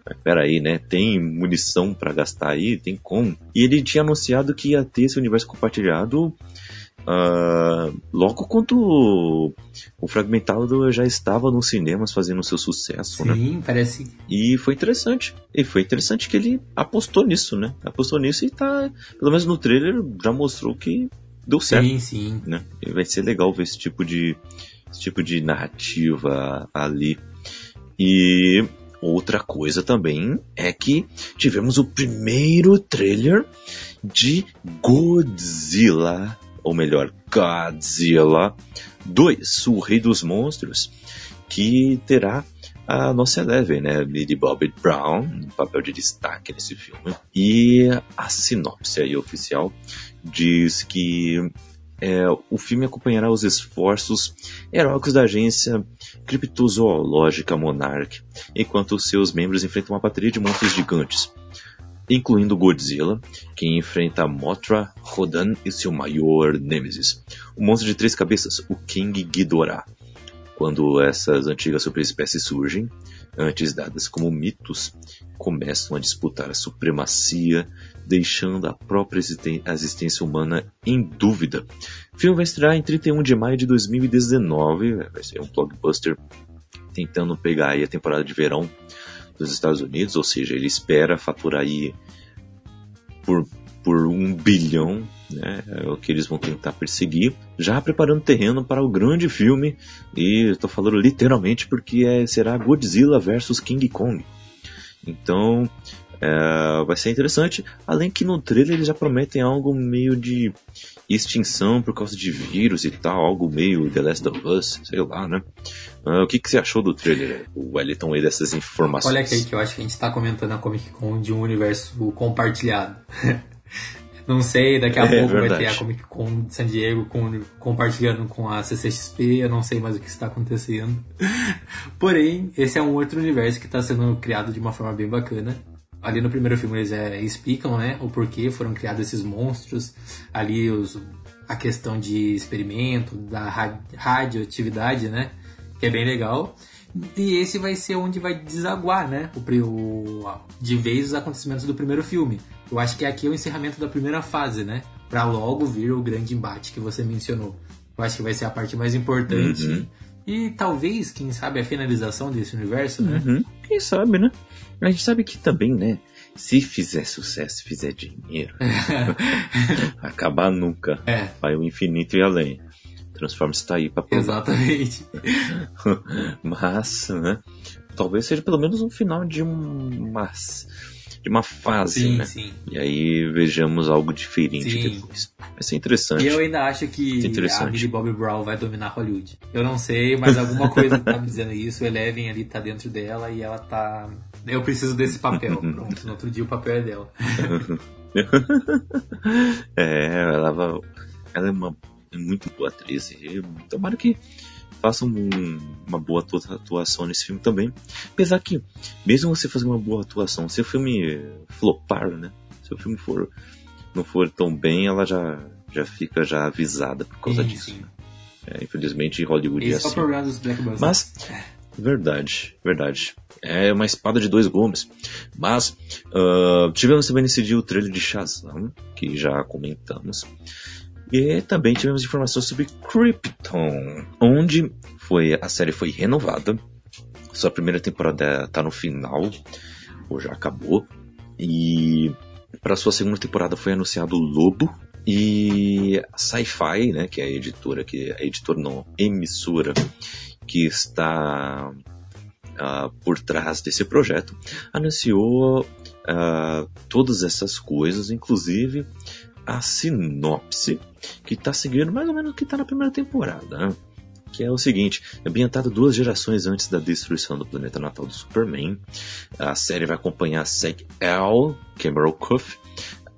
[0.05, 0.79] Mas peraí, né?
[0.79, 2.77] Tem munição pra gastar aí?
[2.77, 3.37] Tem como?
[3.55, 6.33] E ele tinha anunciado que ia ter esse universo compartilhado
[7.05, 9.53] ah, logo quando o,
[9.99, 13.33] o Fragmentado já estava nos cinemas fazendo seu sucesso, né?
[13.33, 14.07] Sim, parece.
[14.29, 15.33] E foi interessante.
[15.53, 17.73] E foi interessante que ele apostou nisso, né?
[17.83, 18.89] Apostou nisso e tá.
[19.17, 21.09] Pelo menos no trailer já mostrou que
[21.45, 22.41] deu certo, Sim, sim.
[22.45, 22.63] né?
[22.81, 24.35] E vai ser legal ver esse tipo de.
[24.91, 27.17] Esse tipo de narrativa ali.
[27.97, 28.65] E
[29.01, 31.05] outra coisa também é que
[31.37, 33.45] tivemos o primeiro trailer
[34.03, 34.45] de
[34.81, 38.55] Godzilla, ou melhor, Godzilla
[39.05, 40.91] 2, o Rei dos Monstros,
[41.49, 42.45] que terá
[42.87, 47.15] a nossa Eleven, né, Millie Bobby Brown, no papel de destaque nesse filme.
[47.33, 47.87] E
[48.17, 49.71] a sinopse aí oficial
[50.23, 51.51] diz que
[52.01, 54.33] é, o filme acompanhará os esforços
[54.73, 55.85] heróicos da agência
[56.25, 58.23] criptozoológica Monarch,
[58.55, 61.31] enquanto seus membros enfrentam uma bateria de monstros gigantes,
[62.09, 63.19] incluindo Godzilla,
[63.55, 67.23] que enfrenta Mothra, Rodan e seu maior nêmesis,
[67.55, 69.85] o monstro de três cabeças, o King Ghidorah.
[70.55, 72.89] Quando essas antigas superespécies surgem,
[73.37, 74.93] antes dadas como mitos,
[75.41, 77.67] começam a disputar a supremacia,
[78.05, 81.65] deixando a própria existência humana em dúvida.
[82.13, 86.15] O filme vai estrear em 31 de maio de 2019, vai ser um blockbuster
[86.93, 88.69] tentando pegar aí a temporada de verão
[89.35, 91.91] dos Estados Unidos, ou seja, ele espera faturar aí
[93.23, 93.43] por,
[93.83, 95.01] por um bilhão,
[95.31, 99.75] né, é o que eles vão tentar perseguir, já preparando terreno para o grande filme,
[100.15, 104.23] e estou falando literalmente porque é, será Godzilla versus King Kong.
[105.05, 105.69] Então,
[106.21, 110.53] é, vai ser interessante, além que no trailer eles já prometem algo meio de
[111.09, 115.27] extinção por causa de vírus e tal, algo meio The Last of Us, sei lá,
[115.27, 115.41] né?
[116.05, 119.15] Ah, o que, que você achou do trailer, o Wellington, aí dessas informações?
[119.15, 122.11] Olha que eu acho que a gente tá comentando a Comic Con de um universo
[122.11, 122.95] compartilhado.
[124.27, 125.63] Não sei, daqui a É pouco vai verdade.
[125.65, 129.79] ter a Comic Con de San Diego com, compartilhando com a CCXP, eu não sei
[129.79, 131.03] mais o que está acontecendo.
[131.99, 135.55] Porém, esse é um outro universo que está sendo criado de uma forma bem bacana.
[136.01, 139.93] Ali no primeiro filme eles é, explicam, né, o porquê foram criados esses monstros.
[140.33, 140.99] Ali os,
[141.47, 145.31] a questão de experimento, da ra- radioatividade, né,
[145.79, 146.55] que é bem legal.
[147.15, 150.25] E esse vai ser onde vai desaguar, né, o, o,
[150.59, 152.39] de vez os acontecimentos do primeiro filme.
[152.71, 156.01] Eu acho que aqui é o encerramento da primeira fase, né, Pra logo vir o
[156.01, 157.55] grande embate que você mencionou.
[157.97, 159.67] Eu acho que vai ser a parte mais importante.
[159.67, 159.85] Uhum.
[160.25, 163.21] E talvez, quem sabe, a finalização desse universo, né?
[163.25, 163.43] Uhum.
[163.67, 164.31] Quem sabe, né?
[164.79, 165.99] A gente sabe que também, né?
[166.33, 168.55] Se fizer sucesso, fizer dinheiro,
[170.01, 170.99] acabar nunca.
[171.05, 172.61] É, Vai o infinito e além.
[173.13, 174.21] Transformers tá aí pra provar.
[174.21, 175.05] exatamente.
[176.41, 177.39] Mas, né?
[177.95, 180.31] Talvez seja pelo menos um final de uma,
[181.21, 182.25] de uma fase, Sim, né?
[182.25, 182.51] sim.
[182.69, 184.89] E aí vejamos algo diferente Sim.
[184.89, 185.31] depois.
[185.37, 186.23] Vai ser interessante.
[186.23, 187.67] E eu ainda acho que Interessante.
[187.67, 189.37] a Millie Bobby Brown vai dominar Hollywood.
[189.53, 191.83] Eu não sei, mas alguma coisa tá me dizendo isso.
[191.83, 194.09] O Eleven ali tá dentro dela e ela tá.
[194.47, 195.57] Eu preciso desse papel.
[195.61, 197.13] Pronto, no outro dia o papel é dela.
[199.77, 200.81] é, ela,
[201.33, 201.75] ela é uma
[202.11, 203.11] é muito boa atriz.
[203.11, 204.17] E tomara que
[204.81, 207.71] faça um- uma boa atua- atuação nesse filme também.
[208.11, 208.61] Apesar que,
[209.05, 212.31] mesmo você fazer uma boa atuação, se o filme flopar, né?
[212.63, 213.29] Se o filme for,
[213.93, 215.39] não for tão bem, ela já,
[215.71, 217.65] já fica já avisada por causa Sim, disso.
[217.65, 217.79] sim.
[217.81, 217.87] né?
[218.47, 219.95] É, infelizmente, Hollywood é Esse é o assim.
[219.95, 220.79] problema dos Blackbusters.
[220.81, 221.13] Mas,
[221.77, 223.13] verdade, verdade.
[223.41, 224.89] É uma espada de dois gumes.
[225.37, 225.77] Mas,
[226.13, 230.25] ah, tivemos também nesse dia o trailer de Shazam, que já comentamos.
[231.11, 236.57] E também tivemos informações sobre Krypton, onde foi, a série foi renovada.
[237.33, 239.29] Sua primeira temporada está no final,
[240.09, 240.85] ou já acabou.
[241.37, 242.13] E
[242.61, 244.73] para sua segunda temporada foi anunciado Lobo,
[245.05, 249.73] e a Sci-Fi, né, que é a editora, que a editora não, emissora
[250.45, 251.71] que está
[252.57, 254.37] ah, por trás desse projeto,
[254.71, 255.65] anunciou
[256.07, 258.85] ah, todas essas coisas, inclusive
[259.45, 260.79] a sinopse,
[261.25, 263.57] que está seguindo mais ou menos o que está na primeira temporada.
[263.57, 263.75] né?
[264.31, 268.79] Que é o seguinte, ambientado duas gerações antes da destruição do planeta natal do Superman.
[269.37, 272.57] A série vai acompanhar Seg El, Cameron Cuff,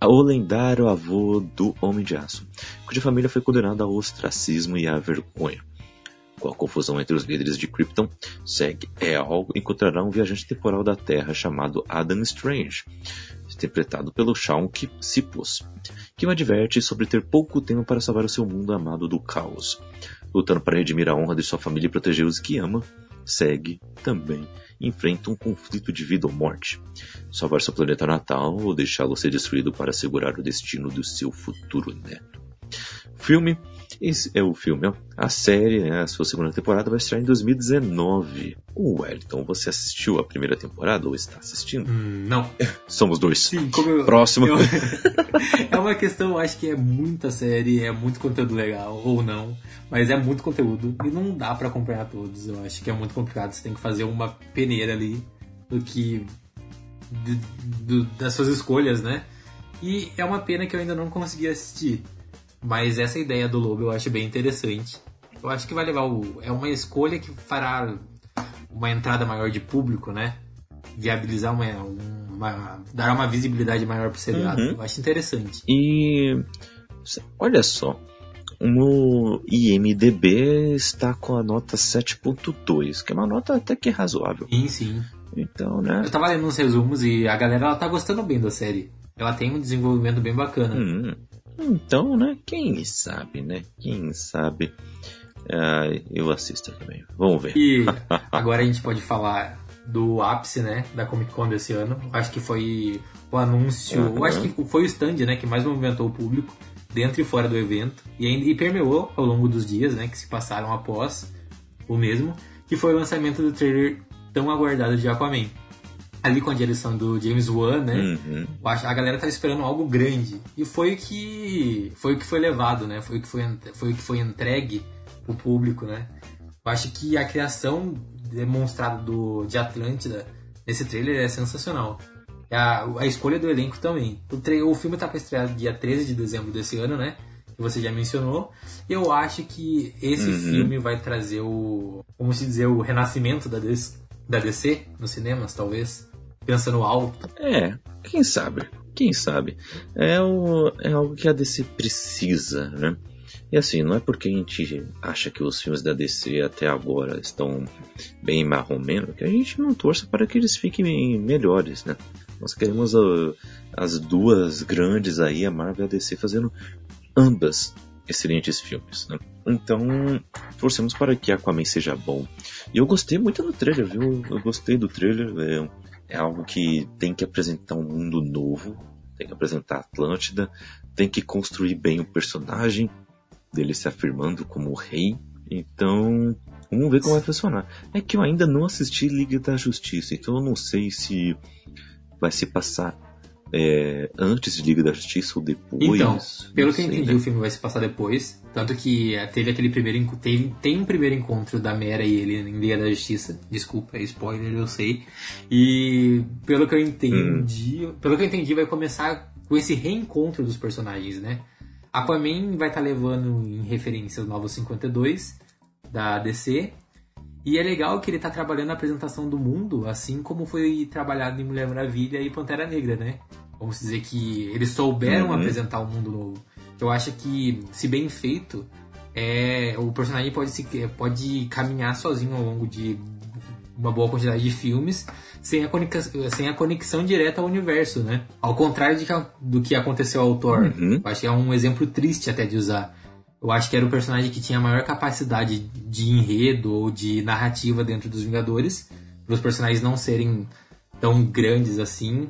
[0.02, 2.46] o lendário avô do Homem de Aço,
[2.86, 5.64] cuja família foi condenada ao ostracismo e à vergonha.
[6.40, 8.10] Com a confusão entre os líderes de Krypton,
[8.46, 12.84] Seg El encontrará um viajante temporal da Terra chamado Adam Strange,
[13.56, 14.70] interpretado pelo Shaun
[15.00, 15.64] Sipos,
[16.16, 19.82] que o adverte sobre ter pouco tempo para salvar o seu mundo amado do caos.
[20.34, 22.84] Lutando para redimir a honra de sua família e proteger os que ama,
[23.26, 24.48] Seg também
[24.80, 26.82] enfrenta um conflito de vida ou morte.
[27.32, 31.94] Salvar seu planeta natal ou deixá-lo ser destruído para assegurar o destino do seu futuro
[31.96, 32.42] neto.
[33.16, 33.58] Filme,
[34.02, 34.94] esse é o filme, ó.
[35.18, 38.58] a série, né, a sua segunda temporada vai estrear em 2019.
[38.76, 41.90] O Wellington, você assistiu a primeira temporada ou está assistindo?
[41.90, 42.50] Hum, não.
[42.88, 43.40] Somos dois.
[43.44, 44.06] Sim, como eu.
[44.06, 44.48] Próximo.
[44.48, 44.58] eu-
[45.72, 49.56] é uma questão, eu acho que é muita série, é muito conteúdo legal, ou não.
[49.92, 52.48] Mas é muito conteúdo e não dá pra acompanhar todos.
[52.48, 53.52] Eu acho que é muito complicado.
[53.52, 55.24] Você tem que fazer uma peneira ali
[55.70, 56.26] do que.
[57.12, 57.40] de-
[57.84, 59.24] do- das suas escolhas, né?
[59.84, 62.02] E é uma pena que eu ainda não consegui assistir.
[62.64, 64.98] Mas essa ideia do Lobo eu acho bem interessante.
[65.42, 66.40] Eu acho que vai levar o.
[66.42, 67.96] É uma escolha que fará
[68.70, 70.38] uma entrada maior de público, né?
[70.98, 71.66] Viabilizar uma.
[71.66, 74.62] uma dar uma visibilidade maior pro seriado.
[74.62, 74.72] Uhum.
[74.72, 75.62] Eu acho interessante.
[75.68, 76.42] E
[77.38, 78.00] olha só,
[78.62, 84.48] o IMDB está com a nota 7.2, que é uma nota até que razoável.
[84.50, 85.04] Sim, sim.
[85.36, 86.04] Então, né?
[86.06, 88.90] Eu tava lendo uns resumos e a galera ela tá gostando bem da série.
[89.18, 90.76] Ela tem um desenvolvimento bem bacana.
[90.76, 91.14] Hum,
[91.60, 92.38] então, né?
[92.46, 93.64] Quem sabe, né?
[93.80, 94.74] Quem sabe?
[95.52, 97.04] Ah, eu assisto também.
[97.18, 97.54] Vamos ver.
[97.58, 97.86] E
[98.32, 102.00] agora a gente pode falar do ápice, né, da Comic Con desse ano.
[102.14, 104.24] Acho que foi o anúncio, Uhum.
[104.24, 106.56] acho que foi o stand, né, que mais movimentou o público
[106.94, 110.18] dentro e fora do evento e, ainda, e permeou ao longo dos dias, né, que
[110.18, 111.34] se passaram após
[111.88, 112.34] o mesmo,
[112.66, 114.02] que foi o lançamento do trailer
[114.32, 115.48] tão aguardado de Aquaman.
[116.24, 118.48] Ali com a direção do James Wan, né, Uhum.
[118.64, 122.88] a galera tava esperando algo grande e foi o que foi o que foi levado,
[122.88, 123.02] né?
[123.02, 123.44] Foi o que foi
[123.74, 124.82] foi o que foi entregue
[125.26, 126.08] pro público, né?
[126.66, 127.94] Eu acho que a criação
[128.32, 130.26] demonstrada do de Atlântida
[130.66, 132.00] nesse trailer é sensacional.
[132.50, 134.22] A, a escolha do elenco também.
[134.32, 137.18] O, tra- o filme tá para estrear dia 13 de dezembro desse ano, né?
[137.56, 138.52] Que você já mencionou.
[138.88, 140.40] Eu acho que esse Uhum.
[140.40, 142.04] filme vai trazer o.
[142.18, 143.98] Como se dizer, o renascimento da DC,
[144.30, 146.08] da DC nos cinemas, talvez.
[146.46, 147.30] Pensando alto.
[147.40, 148.68] É, quem sabe?
[148.94, 149.58] Quem sabe?
[149.96, 152.96] É, o, é algo que a DC precisa, né?
[153.52, 157.20] E assim, não é porque a gente acha que os filmes da DC até agora
[157.20, 157.66] estão
[158.22, 161.96] bem marromeno que a gente não torça para que eles fiquem melhores, né?
[162.42, 163.36] Nós queremos uh,
[163.72, 166.52] as duas grandes aí, a Marvel e a DC, fazendo
[167.16, 167.76] ambas
[168.08, 169.20] excelentes filmes, né?
[169.46, 169.80] Então,
[170.58, 172.28] torcemos para que Aquaman seja bom.
[172.74, 174.24] E eu gostei muito do trailer, viu?
[174.30, 175.32] Eu gostei do trailer.
[175.40, 175.70] É,
[176.14, 178.78] é algo que tem que apresentar um mundo novo,
[179.18, 180.48] tem que apresentar Atlântida,
[180.96, 182.88] tem que construir bem o personagem,
[183.52, 185.18] dele se afirmando como rei.
[185.50, 186.36] Então,
[186.70, 187.68] vamos ver como vai funcionar.
[187.92, 191.36] É que eu ainda não assisti Liga da Justiça, então eu não sei se
[192.22, 192.96] vai se passar
[193.56, 195.82] é, antes de Liga da Justiça ou depois.
[195.82, 196.18] Então,
[196.56, 197.14] pelo que eu entendi, né?
[197.14, 198.42] o filme vai se passar depois.
[198.52, 202.50] Tanto que é, teve aquele primeiro teve, tem um primeiro encontro da Mera e ele
[202.50, 203.40] em Liga da Justiça.
[203.52, 205.04] Desculpa, é spoiler, eu sei.
[205.52, 207.94] E pelo que eu entendi, hum.
[208.02, 211.42] pelo que eu entendi, vai começar com esse reencontro dos personagens, né?
[211.92, 215.40] Aquaman vai estar tá levando em referência os Novos 52
[215.92, 216.74] da DC.
[217.46, 221.42] E é legal que ele está trabalhando a apresentação do mundo, assim como foi trabalhado
[221.42, 223.20] em Mulher Maravilha e Pantera Negra, né?
[223.60, 225.34] Vamos dizer que eles souberam uhum.
[225.34, 226.46] apresentar um mundo novo.
[226.80, 228.66] Eu acho que, se bem feito,
[229.16, 230.64] é, o personagem pode, se,
[230.98, 232.98] pode caminhar sozinho ao longo de
[233.78, 235.06] uma boa quantidade de filmes
[235.42, 238.22] sem a, conexão, sem a conexão direta ao universo, né?
[238.42, 239.06] Ao contrário de,
[239.42, 240.72] do que aconteceu ao Thor.
[240.78, 241.02] Uhum.
[241.04, 242.96] Eu acho que é um exemplo triste até de usar.
[243.42, 247.22] Eu acho que era o personagem que tinha a maior capacidade de enredo ou de
[247.24, 248.90] narrativa dentro dos Vingadores,
[249.26, 250.48] para os personagens não serem
[251.02, 252.30] tão grandes assim.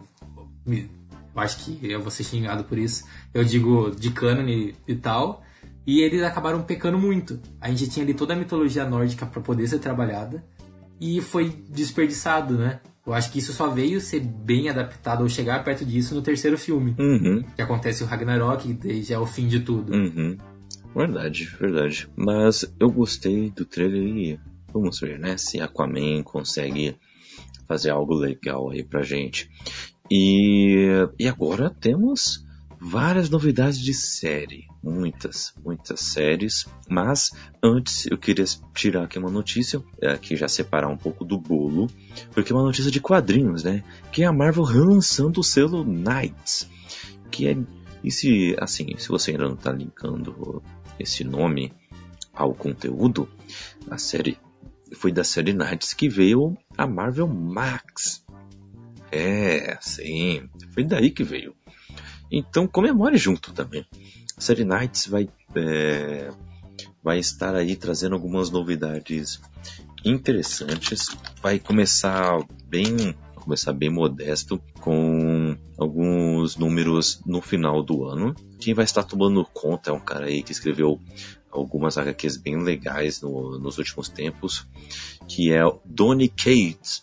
[1.35, 3.05] Eu acho que eu vou ser xingado por isso.
[3.33, 5.43] Eu digo de cânone e tal.
[5.85, 7.39] E eles acabaram pecando muito.
[7.59, 10.43] A gente tinha ali toda a mitologia nórdica para poder ser trabalhada
[10.99, 12.79] e foi desperdiçado, né?
[13.05, 16.57] Eu acho que isso só veio ser bem adaptado ou chegar perto disso no terceiro
[16.57, 16.95] filme.
[16.97, 17.43] Uhum.
[17.55, 19.93] Que acontece o Ragnarok e já é o fim de tudo.
[19.93, 20.37] Uhum.
[20.95, 22.07] Verdade, verdade.
[22.15, 24.39] Mas eu gostei do trailer e
[24.71, 25.35] vamos ver, né?
[25.35, 26.95] Se Aquaman consegue
[27.67, 29.49] fazer algo legal aí pra gente.
[30.11, 32.45] E, e agora temos
[32.79, 36.65] várias novidades de série, muitas, muitas séries.
[36.89, 37.31] Mas
[37.63, 41.89] antes eu queria tirar aqui uma notícia, aqui já separar um pouco do bolo,
[42.31, 43.83] porque é uma notícia de quadrinhos, né?
[44.11, 46.69] Que é a Marvel relançando o selo Knights,
[47.31, 47.57] que é
[48.03, 50.61] e se assim, se você ainda não está linkando
[50.99, 51.71] esse nome
[52.33, 53.29] ao conteúdo,
[53.89, 54.37] a série
[54.93, 58.22] foi da série Knights que veio a Marvel Max.
[59.15, 61.55] É, sim, foi daí que veio.
[62.31, 63.85] Então comemore junto também.
[64.39, 66.29] Série Knights vai, é,
[67.03, 69.39] vai estar aí trazendo algumas novidades
[70.03, 71.15] interessantes.
[71.41, 78.33] Vai começar bem começar bem modesto, com alguns números no final do ano.
[78.57, 80.97] Quem vai estar tomando conta é um cara aí que escreveu
[81.53, 84.67] algumas HQs bem legais no, nos últimos tempos,
[85.27, 87.01] que é o Donny Cates,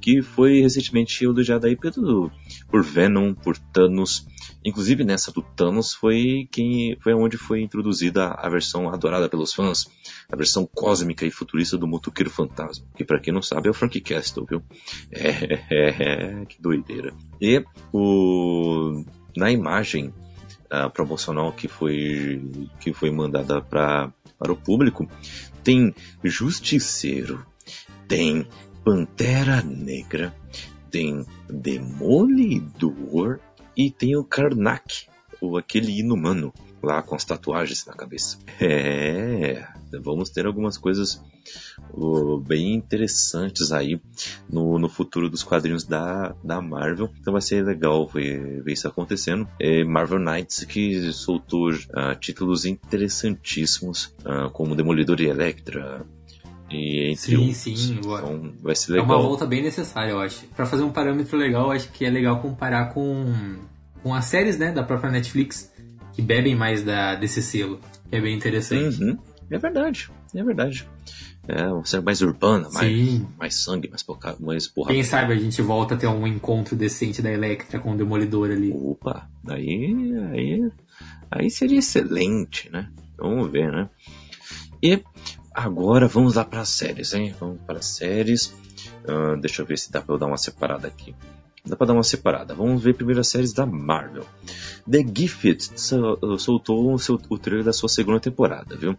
[0.00, 2.30] que foi recentemente elogiado aí pelo,
[2.68, 4.26] por Venom, por Thanos,
[4.64, 9.88] Inclusive nessa do Thanos foi quem foi onde foi introduzida a versão adorada pelos fãs,
[10.30, 13.74] a versão cósmica e futurista do Motoqueiro Fantasma, que para quem não sabe é o
[13.74, 14.62] Frank Castle, viu?
[15.12, 17.14] É, é, é que doideira.
[17.40, 19.04] E o
[19.36, 20.12] na imagem
[20.92, 22.42] promocional que foi
[22.80, 25.08] que foi mandada para para o público
[25.62, 27.46] tem Justiceiro,
[28.08, 28.46] tem
[28.84, 30.34] Pantera Negra,
[30.90, 33.40] tem Demolidor
[33.76, 35.06] e tem o Karnak,
[35.40, 36.52] ou aquele inumano,
[36.82, 38.38] lá com as tatuagens na cabeça.
[38.60, 39.66] É,
[40.02, 41.22] vamos ter algumas coisas
[41.92, 44.00] uh, bem interessantes aí
[44.48, 47.10] no, no futuro dos quadrinhos da, da Marvel.
[47.20, 49.48] Então vai ser legal ver, ver isso acontecendo.
[49.60, 56.04] É Marvel Knights que soltou uh, títulos interessantíssimos, uh, como Demolidor e Electra,
[56.72, 57.98] e entre sim, sim.
[57.98, 59.06] Então vai ser legal.
[59.06, 60.46] É uma volta bem necessária, eu acho.
[60.56, 63.26] Para fazer um parâmetro legal, acho que é legal comparar com,
[64.02, 65.71] com as séries né, da própria Netflix,
[66.12, 69.02] que bebem mais da, desse selo, que é bem interessante.
[69.02, 69.18] Uhum.
[69.50, 70.88] É verdade, é verdade.
[71.48, 74.92] É uma série mais urbana, mais, mais sangue, mais, porra, mais porra.
[74.92, 78.50] Quem sabe a gente volta a ter um encontro decente da Electra com o Demolidor
[78.50, 78.72] ali.
[78.72, 80.70] Opa, aí, aí,
[81.30, 82.88] aí seria excelente, né?
[83.18, 83.88] Vamos ver, né?
[84.80, 85.02] E
[85.54, 87.34] Agora vamos lá para as séries, hein?
[87.38, 88.54] Vamos para as séries.
[89.04, 91.14] Uh, deixa eu ver se dá para eu dar uma separada aqui.
[91.64, 92.54] Dá para dar uma separada.
[92.54, 94.26] Vamos ver primeiro as séries da Marvel.
[94.90, 95.62] The Gifted
[96.38, 98.98] soltou o, seu, o trailer da sua segunda temporada, viu?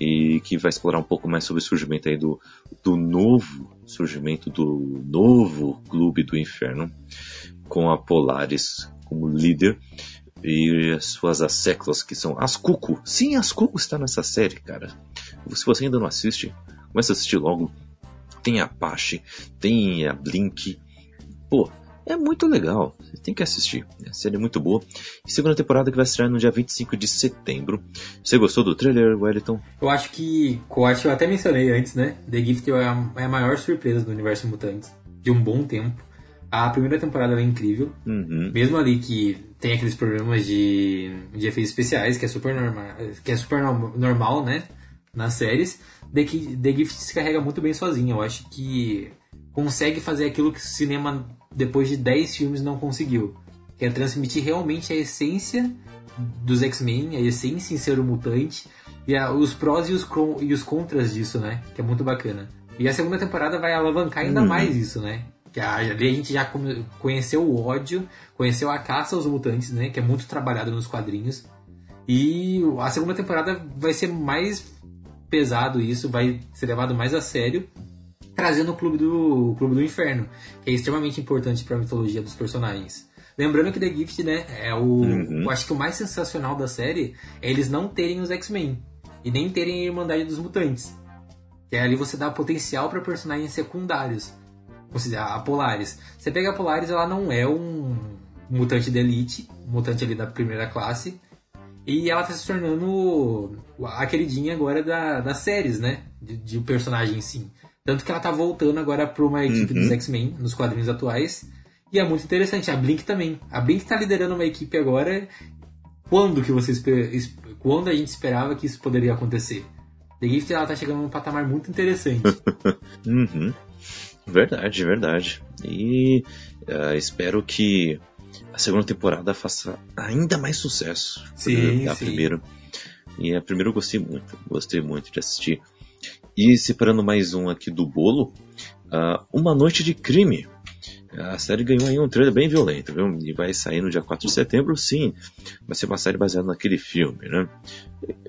[0.00, 2.40] E que vai explorar um pouco mais sobre o surgimento aí do,
[2.82, 6.90] do novo surgimento do novo Clube do Inferno
[7.68, 9.78] com a Polaris como líder
[10.42, 13.00] e as suas asseclas, que são as Cuco.
[13.04, 14.92] Sim, as Cuco está nessa série, cara.
[15.54, 16.52] Se você ainda não assiste,
[16.90, 17.70] começa a assistir logo.
[18.42, 19.22] Tem a Apache,
[19.60, 20.80] tem a Blink.
[21.48, 21.70] Pô,
[22.06, 22.96] é muito legal.
[23.00, 23.86] Você tem que assistir.
[24.08, 24.82] A série é muito boa.
[25.26, 27.82] E segunda temporada que vai estrear no dia 25 de setembro.
[28.22, 29.60] Você gostou do trailer, Wellington?
[29.80, 30.60] Eu acho que,
[31.04, 32.16] eu até mencionei antes, né?
[32.30, 34.92] The Gift é a, é a maior surpresa do universo Mutantes.
[35.20, 36.02] De um bom tempo.
[36.50, 37.92] A primeira temporada é incrível.
[38.04, 38.50] Uhum.
[38.52, 43.32] Mesmo ali que tem aqueles problemas de, de efeitos especiais, que é super normal, que
[43.32, 44.64] é super normal, né?
[45.14, 45.80] Nas séries.
[46.12, 48.14] The, The Gift se carrega muito bem sozinha.
[48.14, 49.12] Eu acho que
[49.52, 53.34] consegue fazer aquilo que o cinema, depois de 10 filmes, não conseguiu.
[53.76, 55.70] Que é transmitir realmente a essência
[56.42, 58.68] dos X-Men, a essência em ser um mutante,
[59.06, 60.06] e a, os prós e os,
[60.40, 61.62] e os contras disso, né?
[61.74, 62.48] Que é muito bacana.
[62.78, 64.48] E a segunda temporada vai alavancar ainda uhum.
[64.48, 65.24] mais isso, né?
[65.52, 66.50] Que ali a gente já
[66.98, 69.90] conheceu o ódio, conheceu a caça aos mutantes, né?
[69.90, 71.44] Que é muito trabalhado nos quadrinhos.
[72.08, 74.72] E a segunda temporada vai ser mais
[75.28, 77.68] pesado isso, vai ser levado mais a sério,
[78.34, 80.28] trazendo o Clube do, o Clube do Inferno,
[80.62, 83.10] que é extremamente importante para a mitologia dos personagens.
[83.36, 84.82] Lembrando que The Gift, né, é o.
[84.82, 85.42] Uhum.
[85.42, 88.82] Eu acho que o mais sensacional da série é eles não terem os X-Men.
[89.24, 90.94] E nem terem a Irmandade dos Mutantes.
[91.70, 94.34] Que ali você dá potencial para personagens secundários
[94.92, 95.98] considerar a Polaris.
[96.18, 97.96] Você pega a Polaris, ela não é um
[98.48, 101.18] mutante de elite, um mutante ali da primeira classe,
[101.86, 106.02] e ela tá se tornando a queridinha agora da, das séries, né?
[106.20, 107.50] De, de personagem sim.
[107.84, 109.80] Tanto que ela tá voltando agora pra uma equipe uhum.
[109.80, 111.50] dos X-Men, nos quadrinhos atuais.
[111.92, 112.70] E é muito interessante.
[112.70, 113.40] A Blink também.
[113.50, 115.28] A Blink tá liderando uma equipe agora.
[116.08, 116.72] Quando que você
[117.58, 119.64] quando a gente esperava que isso poderia acontecer?
[120.20, 122.22] The Gift ela tá chegando num patamar muito interessante.
[123.06, 123.52] uhum.
[124.26, 125.42] Verdade, verdade.
[125.64, 126.22] E
[126.62, 128.00] uh, espero que
[128.52, 132.40] a segunda temporada faça ainda mais sucesso sim, da primeira.
[133.18, 135.60] E a primeira eu gostei muito, gostei muito de assistir.
[136.36, 138.32] E separando mais um aqui do bolo,
[138.86, 140.48] uh, Uma Noite de Crime.
[141.12, 143.18] A série ganhou aí um trailer bem violento, viu?
[143.20, 145.12] E vai sair no dia 4 de setembro, sim.
[145.66, 147.46] Vai ser uma série baseada naquele filme, né?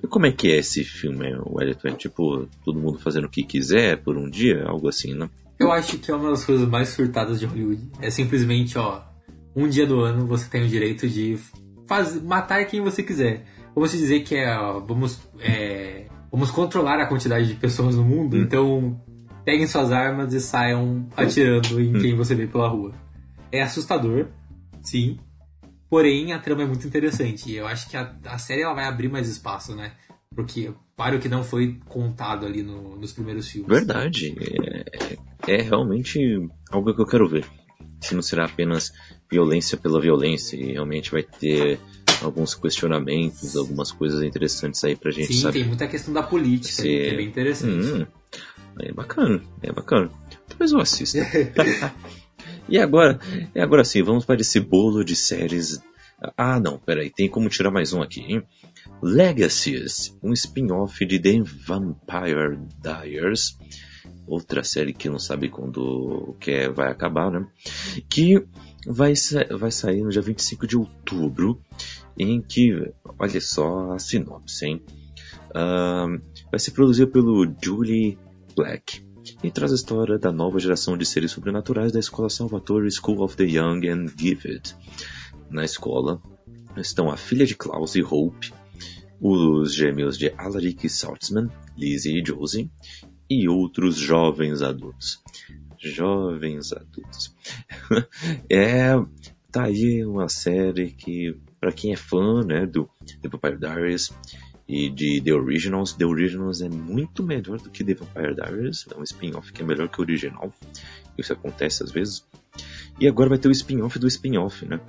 [0.02, 1.88] E como é que é esse filme, Wellington?
[1.88, 4.64] É tipo, todo mundo fazendo o que quiser por um dia?
[4.66, 5.30] Algo assim, né?
[5.58, 7.90] Eu acho que é uma das coisas mais surtadas de Hollywood.
[8.02, 9.00] É simplesmente, ó,
[9.56, 11.38] um dia do ano você tem o direito de
[11.86, 13.46] faz, matar quem você quiser.
[13.74, 18.36] Vamos dizer que é, ó, vamos, é, vamos controlar a quantidade de pessoas no mundo,
[18.36, 18.40] hum.
[18.40, 19.00] então
[19.44, 22.00] peguem suas armas e saiam atirando em hum.
[22.00, 22.92] quem você vê pela rua.
[23.52, 24.26] É assustador,
[24.82, 25.16] sim.
[25.88, 27.52] Porém, a trama é muito interessante.
[27.52, 29.92] E eu acho que a, a série ela vai abrir mais espaço, né?
[30.34, 33.70] Porque para o que não foi contado ali no, nos primeiros filmes.
[33.70, 34.34] Verdade.
[35.46, 36.18] É, é realmente
[36.68, 37.46] algo que eu quero ver.
[38.00, 38.92] Se não será apenas
[39.30, 41.78] violência pela violência, e realmente vai ter
[42.24, 45.60] alguns questionamentos, algumas coisas interessantes aí pra gente Sim, saber.
[45.60, 46.82] tem muita questão da política, Se...
[46.82, 47.86] que é bem interessante.
[47.86, 48.06] Hum,
[48.80, 50.10] é bacana, é bacana.
[50.48, 51.18] Depois eu assisto.
[52.68, 53.18] e agora,
[53.54, 55.80] e agora sim, vamos para esse bolo de séries.
[56.36, 58.42] Ah, não, peraí, tem como tirar mais um aqui, hein?
[59.02, 63.56] Legacies, um spin-off de The Vampire Diaries
[64.26, 67.46] outra série que não sabe quando que é, vai acabar, né?
[68.08, 68.44] Que
[68.86, 69.12] vai,
[69.58, 71.60] vai sair no dia 25 de outubro,
[72.18, 74.82] em que, olha só a sinopse, hein?
[75.50, 76.20] Uh,
[76.50, 78.18] vai ser produzido pelo Julie
[78.56, 79.04] Black
[79.42, 83.36] e traz a história da nova geração de seres sobrenaturais da escola Salvatore School of
[83.36, 84.76] the Young and Gifted.
[85.50, 86.20] Na escola
[86.76, 88.52] estão a filha de Klaus e Hope,
[89.20, 92.70] os gêmeos de Alaric Saltzman, Lizzie e Josie,
[93.40, 95.22] e outros jovens adultos.
[95.78, 97.34] Jovens adultos.
[98.48, 98.92] é,
[99.50, 102.88] tá aí uma série que, para quem é fã, né, do
[103.22, 104.12] The Vampire Diaries
[104.66, 108.98] e de The Originals, The Originals é muito melhor do que The Vampire Diaries, é
[108.98, 110.52] um spin-off que é melhor que o original.
[111.18, 112.26] Isso acontece às vezes.
[112.98, 114.80] E agora vai ter o spin-off do spin-off, né?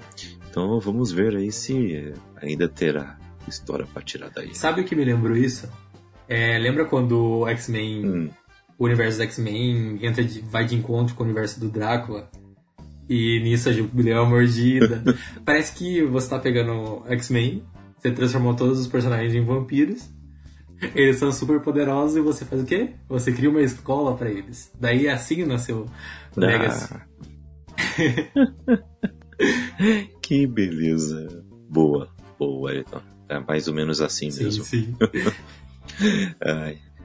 [0.50, 3.18] Então vamos ver aí se ainda terá
[3.48, 4.56] história para tirar daí.
[4.56, 5.70] Sabe o que me lembrou isso?
[6.28, 8.30] É, lembra quando o X-Men, hum.
[8.78, 12.30] o universo dos X-Men entra de, vai de encontro com o universo do Drácula?
[13.08, 15.04] E nisso a Jubileu é mordida.
[15.46, 17.64] Parece que você tá pegando X-Men,
[17.98, 20.10] você transformou todos os personagens em vampiros.
[20.94, 22.92] Eles são super poderosos e você faz o quê?
[23.08, 24.72] Você cria uma escola para eles.
[24.80, 25.86] Daí assim nasceu
[26.36, 26.46] o ah.
[26.46, 26.94] Legacy.
[30.22, 31.44] que beleza.
[31.70, 33.02] Boa, boa, Ayrton.
[33.28, 34.64] É mais ou menos assim sim, mesmo.
[34.64, 34.96] Sim.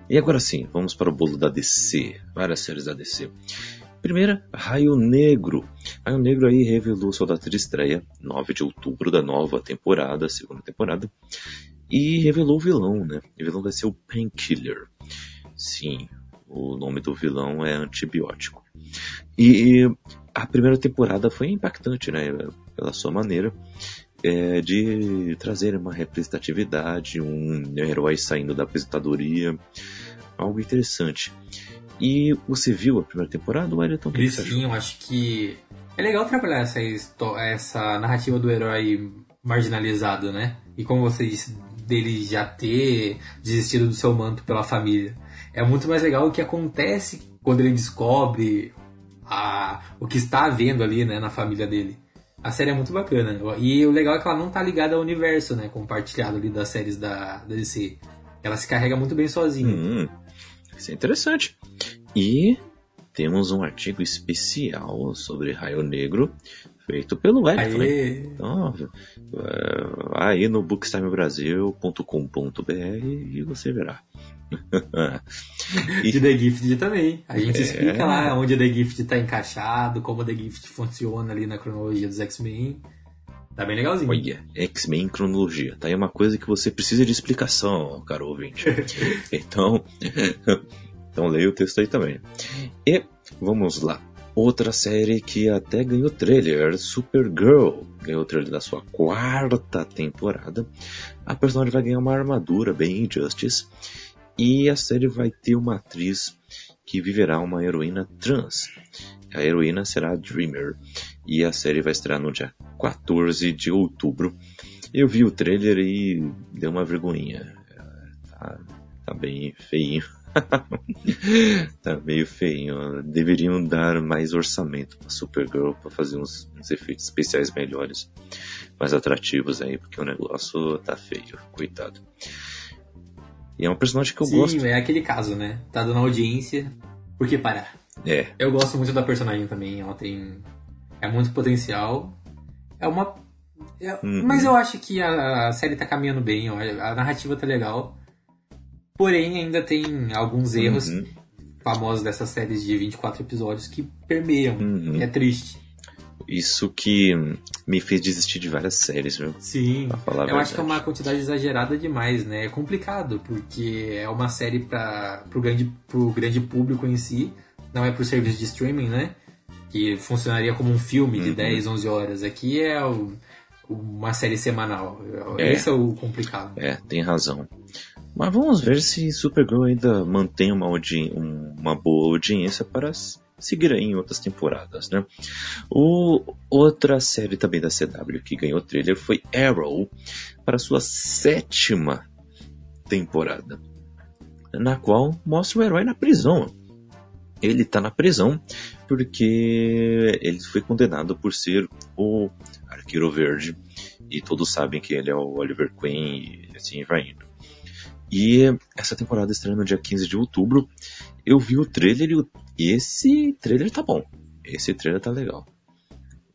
[0.08, 2.20] e agora sim, vamos para o bolo da DC.
[2.34, 3.30] Várias séries da DC.
[4.02, 5.68] Primeira, Raio Negro.
[6.04, 10.62] Raio Negro aí revelou sua data de estreia, 9 de outubro da nova temporada, segunda
[10.62, 11.10] temporada.
[11.90, 13.20] E revelou o vilão, né?
[13.38, 14.86] O vilão vai ser o Painkiller.
[15.54, 16.08] Sim,
[16.48, 18.64] o nome do vilão é antibiótico.
[19.36, 19.86] E
[20.34, 22.32] a primeira temporada foi impactante, né?
[22.74, 23.52] Pela sua maneira
[24.22, 29.59] é, de trazer uma representatividade, um herói saindo da aposentadoria,
[30.36, 31.32] algo interessante.
[32.01, 34.10] E você viu a primeira temporada, Wellington?
[34.10, 35.56] Que Sim, eu acho que
[35.97, 36.80] é legal trabalhar essa,
[37.38, 40.56] essa narrativa do herói marginalizado, né?
[40.76, 41.56] E como você disse,
[41.86, 45.14] dele já ter desistido do seu manto pela família.
[45.52, 48.72] É muito mais legal o que acontece quando ele descobre
[49.26, 51.98] a, o que está havendo ali, né, na família dele.
[52.42, 53.38] A série é muito bacana.
[53.58, 55.68] E o legal é que ela não tá ligada ao universo, né?
[55.68, 57.98] Compartilhado ali das séries da, da DC.
[58.42, 59.68] Ela se carrega muito bem sozinha.
[59.68, 60.08] Hum,
[60.76, 61.58] isso é interessante.
[62.16, 62.56] E
[63.12, 66.32] temos um artigo especial sobre Raio Negro,
[66.86, 67.82] feito pelo Wellington.
[67.82, 68.74] Então,
[70.10, 74.00] vai aí no bookstimebrasil.com.br e você verá.
[76.05, 76.12] e...
[76.12, 77.24] De The Gift também.
[77.28, 77.62] A gente é...
[77.62, 82.20] explica lá onde The Gift está encaixado, como The Gift funciona ali na cronologia dos
[82.20, 82.81] X-Men.
[83.55, 84.10] Tá bem legalzinho.
[84.10, 85.77] Olha, X-Men cronologia.
[85.78, 88.64] Tá aí uma coisa que você precisa de explicação, caro ouvinte.
[89.32, 89.85] então,
[91.10, 92.20] então leia o texto aí também.
[92.86, 93.02] E
[93.40, 94.01] vamos lá.
[94.35, 100.64] Outra série que até ganhou trailer, Supergirl, ganhou trailer da sua quarta temporada.
[101.27, 103.66] A personagem vai ganhar uma armadura bem Injustice
[104.40, 106.34] e a série vai ter uma atriz
[106.86, 108.70] que viverá uma heroína trans.
[109.34, 110.78] A heroína será a Dreamer.
[111.26, 114.34] E a série vai estrear no dia 14 de outubro.
[114.94, 117.54] Eu vi o trailer e deu uma vergonhinha.
[118.30, 118.58] Tá,
[119.04, 120.04] tá bem feinho.
[121.82, 123.02] tá meio feinho.
[123.02, 128.10] Deveriam dar mais orçamento pra Supergirl para fazer uns, uns, efeitos especiais melhores,
[128.78, 131.38] mais atrativos aí, porque o negócio tá feio.
[131.52, 132.00] Coitado.
[133.60, 134.58] E é um personagem que eu Sim, gosto.
[134.58, 135.58] Sim, é aquele caso, né?
[135.70, 136.72] Tá dando audiência,
[137.18, 137.74] por que parar?
[138.06, 138.28] É.
[138.38, 140.38] Eu gosto muito da personagem também, ela tem.
[140.98, 142.18] É muito potencial.
[142.78, 143.14] É uma.
[143.78, 143.92] É...
[144.02, 144.22] Uhum.
[144.24, 147.98] Mas eu acho que a série tá caminhando bem, a narrativa tá legal.
[148.96, 149.84] Porém, ainda tem
[150.14, 151.04] alguns erros uhum.
[151.62, 154.56] famosos dessas séries de 24 episódios que permeiam.
[154.56, 155.02] Uhum.
[155.02, 155.58] É triste.
[156.28, 157.14] Isso que
[157.66, 159.34] me fez desistir de várias séries, viu?
[159.38, 159.88] Sim.
[160.28, 162.47] eu acho que é uma quantidade exagerada demais, né?
[162.47, 167.32] É complicado, porque é uma série para pro grande, pro grande público em si,
[167.72, 169.14] não é pro serviço de streaming, né?
[169.70, 171.34] Que funcionaria como um filme de uhum.
[171.34, 172.22] 10, 11 horas.
[172.22, 173.12] Aqui é o,
[173.68, 175.01] uma série semanal.
[175.38, 175.52] É.
[175.52, 176.52] Esse é o complicado.
[176.56, 177.48] É, tem razão.
[178.14, 182.90] Mas vamos ver se Supergirl ainda mantém uma, uma boa audiência para
[183.40, 185.04] seguir em outras temporadas, né?
[185.70, 189.90] O, outra série também da CW que ganhou trailer foi Arrow
[190.44, 192.08] para sua sétima
[192.88, 193.60] temporada,
[194.52, 196.54] na qual mostra o herói na prisão.
[197.42, 198.40] Ele está na prisão
[198.86, 202.28] porque ele foi condenado por ser o
[202.68, 203.56] Arqueiro Verde
[204.10, 207.24] e todos sabem que ele é o Oliver Queen e assim vai indo.
[208.10, 208.42] E
[208.76, 210.68] essa temporada estreia no dia 15 de outubro.
[211.24, 212.16] Eu vi o trailer e
[212.68, 214.04] esse trailer tá bom.
[214.44, 215.46] Esse trailer tá legal.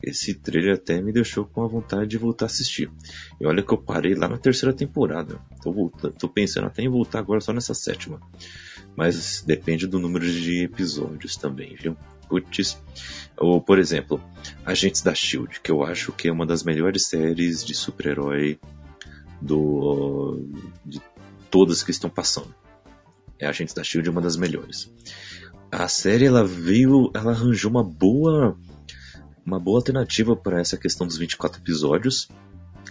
[0.01, 2.91] Esse trailer até me deixou com a vontade de voltar a assistir.
[3.39, 5.39] E olha que eu parei lá na terceira temporada.
[5.61, 8.21] Tô, voltando, tô pensando até em voltar agora só nessa sétima.
[8.95, 11.97] Mas depende do número de episódios também, viu?
[12.29, 12.77] Putz.
[13.37, 14.21] Ou, por exemplo,
[14.63, 18.59] Agentes da Shield, que eu acho que é uma das melhores séries de super-herói
[19.41, 20.39] do
[20.85, 21.01] de
[21.49, 22.53] todas que estão passando.
[23.39, 24.91] É Agentes da Shield uma das melhores.
[25.77, 28.57] A série ela veio, ela arranjou uma boa
[29.45, 32.29] uma boa alternativa para essa questão dos 24 episódios.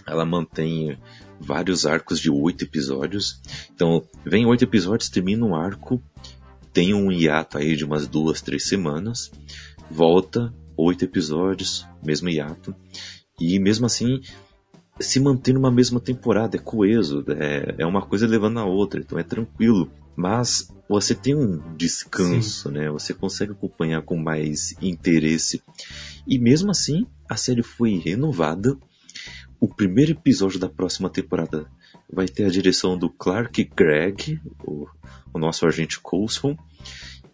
[0.05, 0.95] Ela mantém
[1.39, 3.41] vários arcos de oito episódios.
[3.73, 5.99] Então, vem oito episódios, termina um arco,
[6.71, 9.31] tem um hiato aí de umas duas, três semanas,
[9.89, 12.75] volta, oito episódios, mesmo hiato.
[13.39, 14.21] E mesmo assim,
[14.99, 19.19] se manter numa mesma temporada, é coeso, é, é uma coisa levando a outra, então
[19.19, 19.91] é tranquilo.
[20.15, 22.75] Mas você tem um descanso, Sim.
[22.75, 22.89] né?
[22.89, 25.61] Você consegue acompanhar com mais interesse.
[26.25, 28.77] E mesmo assim, a série foi renovada.
[29.59, 31.65] O primeiro episódio da próxima temporada
[32.11, 34.87] vai ter a direção do Clark Gregg, o,
[35.33, 36.57] o nosso agente Coulson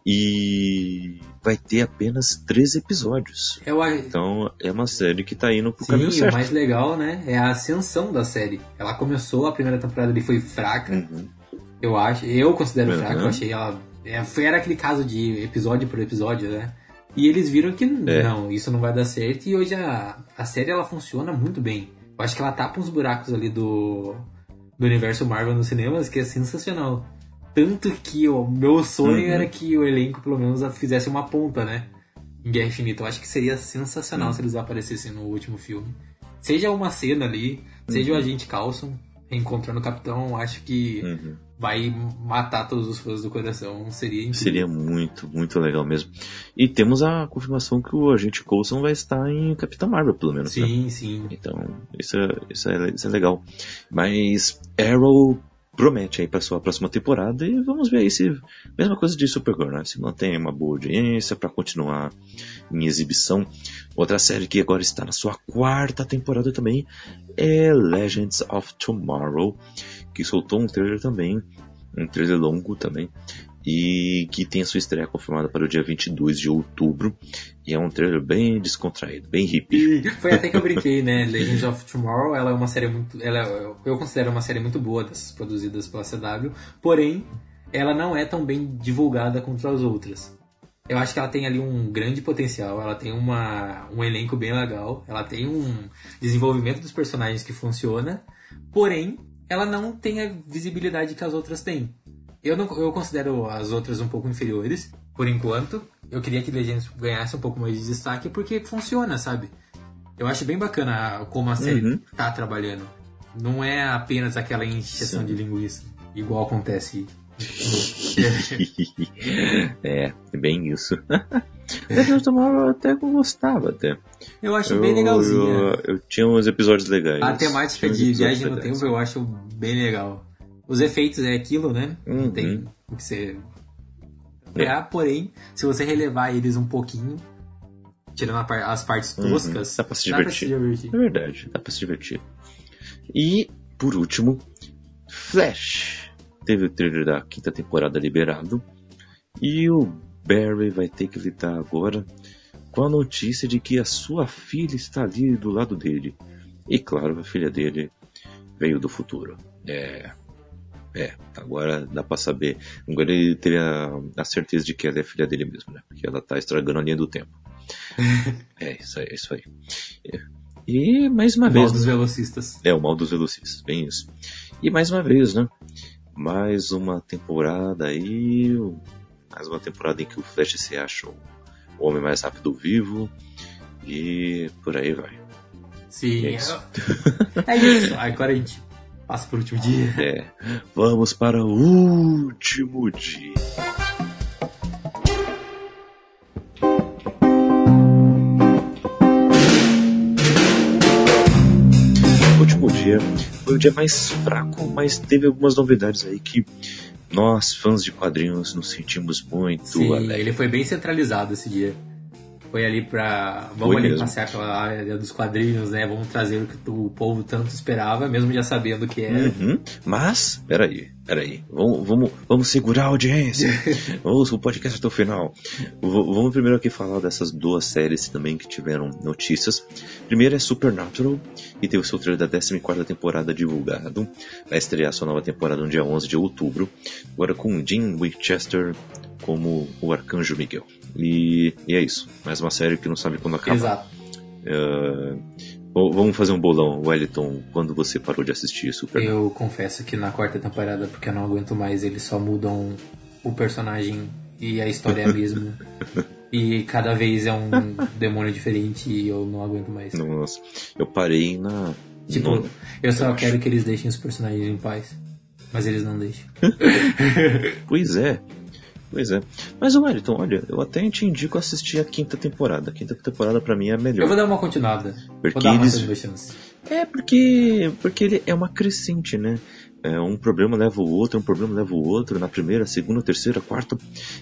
[0.06, 3.60] e vai ter apenas três episódios.
[3.66, 3.84] Eu...
[3.86, 6.32] Então é uma série que tá indo pro Sim, caminho certo.
[6.32, 8.62] o mais legal, né, é a ascensão da série.
[8.78, 11.28] Ela começou, a primeira temporada ali foi fraca, uhum.
[11.82, 13.00] eu acho, eu considero uhum.
[13.00, 13.80] fraca, eu achei ela...
[14.04, 16.74] É, foi, era aquele caso de episódio por episódio, né?
[17.16, 18.24] E eles viram que é.
[18.24, 19.48] não, isso não vai dar certo.
[19.48, 21.90] E hoje a, a série ela funciona muito bem.
[22.18, 24.16] Eu acho que ela tapa uns buracos ali do,
[24.80, 27.06] do universo Marvel nos cinemas que é sensacional.
[27.54, 29.34] Tanto que o meu sonho uhum.
[29.34, 31.88] era que o elenco pelo menos fizesse uma ponta, né?
[32.44, 33.04] Em Guerra Infinita.
[33.04, 34.34] Eu acho que seria sensacional uhum.
[34.34, 35.88] se eles aparecessem no último filme.
[36.40, 38.20] Seja uma cena ali, seja o uhum.
[38.20, 38.98] agente Carlson
[39.32, 41.36] reencontrando o capitão, acho que uhum.
[41.58, 43.90] vai matar todos os fãs do coração.
[43.90, 44.44] Seria incrível.
[44.44, 46.12] Seria muito, muito legal mesmo.
[46.56, 50.54] E temos a confirmação que o agente Coulson vai estar em Capitão Marvel, pelo menos.
[50.56, 50.68] Né?
[50.68, 50.90] Sim, né?
[50.90, 51.28] sim.
[51.32, 51.54] Então,
[51.98, 53.42] isso é, isso, é, isso é legal.
[53.90, 55.40] Mas Arrow
[55.76, 58.30] promete aí para sua próxima temporada e vamos ver aí se
[58.78, 59.84] mesma coisa de Supergirl, né?
[59.86, 62.12] Se mantém uma boa audiência para continuar
[62.72, 63.46] em exibição.
[63.96, 66.86] Outra série que agora está na sua quarta temporada também
[67.38, 69.58] é Legends of Tomorrow,
[70.14, 71.42] que soltou um trailer também,
[71.98, 73.10] um trailer longo também,
[73.66, 77.16] e que tem a sua estreia confirmada para o dia 22 de outubro.
[77.66, 80.10] E é um trailer bem descontraído, bem hippie.
[80.20, 81.26] Foi até que eu brinquei, né?
[81.26, 83.22] Legends of Tomorrow, ela é uma série muito.
[83.22, 86.52] Ela, é, eu considero uma série muito boa dessas produzidas pela CW,
[86.82, 87.24] porém,
[87.72, 90.38] ela não é tão bem divulgada contra as outras.
[90.90, 94.52] Eu acho que ela tem ali um grande potencial, ela tem uma, um elenco bem
[94.52, 95.88] legal, ela tem um
[96.20, 98.26] desenvolvimento dos personagens que funciona,
[98.74, 99.18] porém,
[99.48, 101.94] ela não tem a visibilidade que as outras têm.
[102.44, 105.82] Eu, não, eu considero as outras um pouco inferiores, por enquanto.
[106.10, 109.50] Eu queria que Legends ganhasse um pouco mais de destaque porque funciona, sabe?
[110.18, 112.00] Eu acho bem bacana como a série uhum.
[112.16, 112.86] tá trabalhando.
[113.40, 115.26] Não é apenas aquela Sim.
[115.26, 117.08] de linguiça, igual acontece.
[119.84, 120.98] é, é bem isso.
[121.90, 123.98] Legends Tomorrow eu até gostava até.
[124.44, 125.48] Eu acho eu, bem legalzinho.
[125.48, 127.22] Eu, eu, tinha uns episódios legais.
[127.22, 129.22] A temática de viagem no tempo eu acho
[129.56, 130.26] bem legal.
[130.72, 131.98] Os efeitos é aquilo, né?
[132.08, 132.16] Uhum.
[132.16, 133.38] Não tem o que ser.
[134.56, 134.82] É.
[134.82, 137.18] porém, se você relevar eles um pouquinho,
[138.16, 139.32] tirando as partes uhum.
[139.32, 139.76] toscas, uhum.
[139.78, 140.96] dá, pra se, dá pra se divertir.
[140.96, 142.22] É verdade, dá pra se divertir.
[143.14, 144.40] E, por último,
[145.10, 146.10] Flash.
[146.46, 148.64] Teve o trailer da quinta temporada liberado.
[149.42, 149.92] E o
[150.26, 152.06] Barry vai ter que lidar agora
[152.72, 156.16] com a notícia de que a sua filha está ali do lado dele.
[156.70, 157.92] E claro, a filha dele
[158.58, 159.36] veio do futuro.
[159.68, 160.12] É,
[160.96, 162.58] é, agora dá pra saber.
[162.90, 165.82] Agora ele teria a certeza de que ela é filha dele mesmo, né?
[165.88, 167.32] Porque ela tá estragando a linha do tempo.
[168.60, 169.44] é, isso aí, é isso aí.
[170.14, 170.20] É.
[170.68, 171.64] E mais uma o vez.
[171.64, 171.92] O mal dos né?
[171.94, 172.60] velocistas.
[172.64, 174.08] É, o mal dos velocistas, bem isso.
[174.62, 175.48] E mais uma vez, né?
[176.14, 178.50] Mais uma temporada aí.
[179.34, 181.16] Mais uma temporada em que o Flash se acha o
[181.80, 183.10] homem mais rápido vivo.
[183.88, 185.20] E por aí vai.
[185.90, 186.62] Sim, é isso.
[187.48, 187.96] é isso.
[187.96, 188.62] Agora a gente
[189.12, 189.94] Passa por último dia.
[190.00, 190.24] É.
[190.74, 193.34] Vamos para o último dia.
[202.38, 203.02] O último dia
[203.44, 206.46] foi o dia mais fraco, mas teve algumas novidades aí que
[207.12, 210.20] nós, fãs de quadrinhos, nos sentimos muito Sim, alegres.
[210.20, 211.76] ele foi bem centralizado esse dia
[212.52, 213.50] foi ali pra.
[213.56, 214.00] Vamos foi ali mesmo.
[214.00, 215.88] passear pela área dos quadrinhos, né?
[215.88, 219.30] Vamos trazer o que o povo tanto esperava, mesmo já sabendo o que era.
[219.30, 219.60] Uhum.
[219.86, 221.44] Mas, peraí, peraí.
[221.50, 223.50] Vamos, vamos, vamos segurar a audiência.
[224.04, 225.34] vamos o podcast até o final.
[225.82, 229.66] V vamos primeiro aqui falar dessas duas séries também que tiveram notícias.
[230.08, 231.18] Primeiro é Supernatural,
[231.62, 234.08] e teve o seu trailer da 14 temporada divulgado.
[234.50, 236.68] Vai estrear sua nova temporada no dia 11 de outubro.
[237.14, 238.76] Agora com Jim Winchester
[239.22, 240.66] como o Arcanjo Miguel.
[240.96, 242.08] E, e, é isso.
[242.26, 243.56] Mais uma série que não sabe quando acaba.
[243.56, 243.90] Exato.
[244.42, 245.22] Uh,
[245.74, 247.42] vamos fazer um bolão, Wellington.
[247.54, 249.02] Quando você parou de assistir Super?
[249.04, 252.76] Eu confesso que na quarta temporada, porque eu não aguento mais, eles só mudam
[253.24, 255.54] o personagem e a história é a mesma.
[256.32, 257.50] e cada vez é um
[257.98, 259.94] demônio diferente e eu não aguento mais.
[259.94, 260.40] Nossa,
[260.78, 261.74] eu parei na.
[262.10, 262.50] Tipo, no...
[262.82, 264.96] eu só eu quero que eles deixem os personagens em paz.
[265.54, 266.30] Mas eles não deixam.
[267.68, 268.22] pois é.
[268.92, 269.22] Pois é.
[269.60, 272.70] Mas, Wellington, olha, eu até te indico assistir a quinta temporada.
[272.70, 274.04] A quinta temporada para mim é a melhor.
[274.04, 274.94] Eu vou dar uma continuada.
[275.22, 275.98] Porque vou dar uma eles...
[275.98, 276.34] chance.
[276.70, 279.40] É, porque, porque ele é uma crescente, né?
[279.84, 283.42] É, um problema leva o outro, um problema leva o outro, na primeira, segunda, terceira,
[283.42, 283.76] quarta,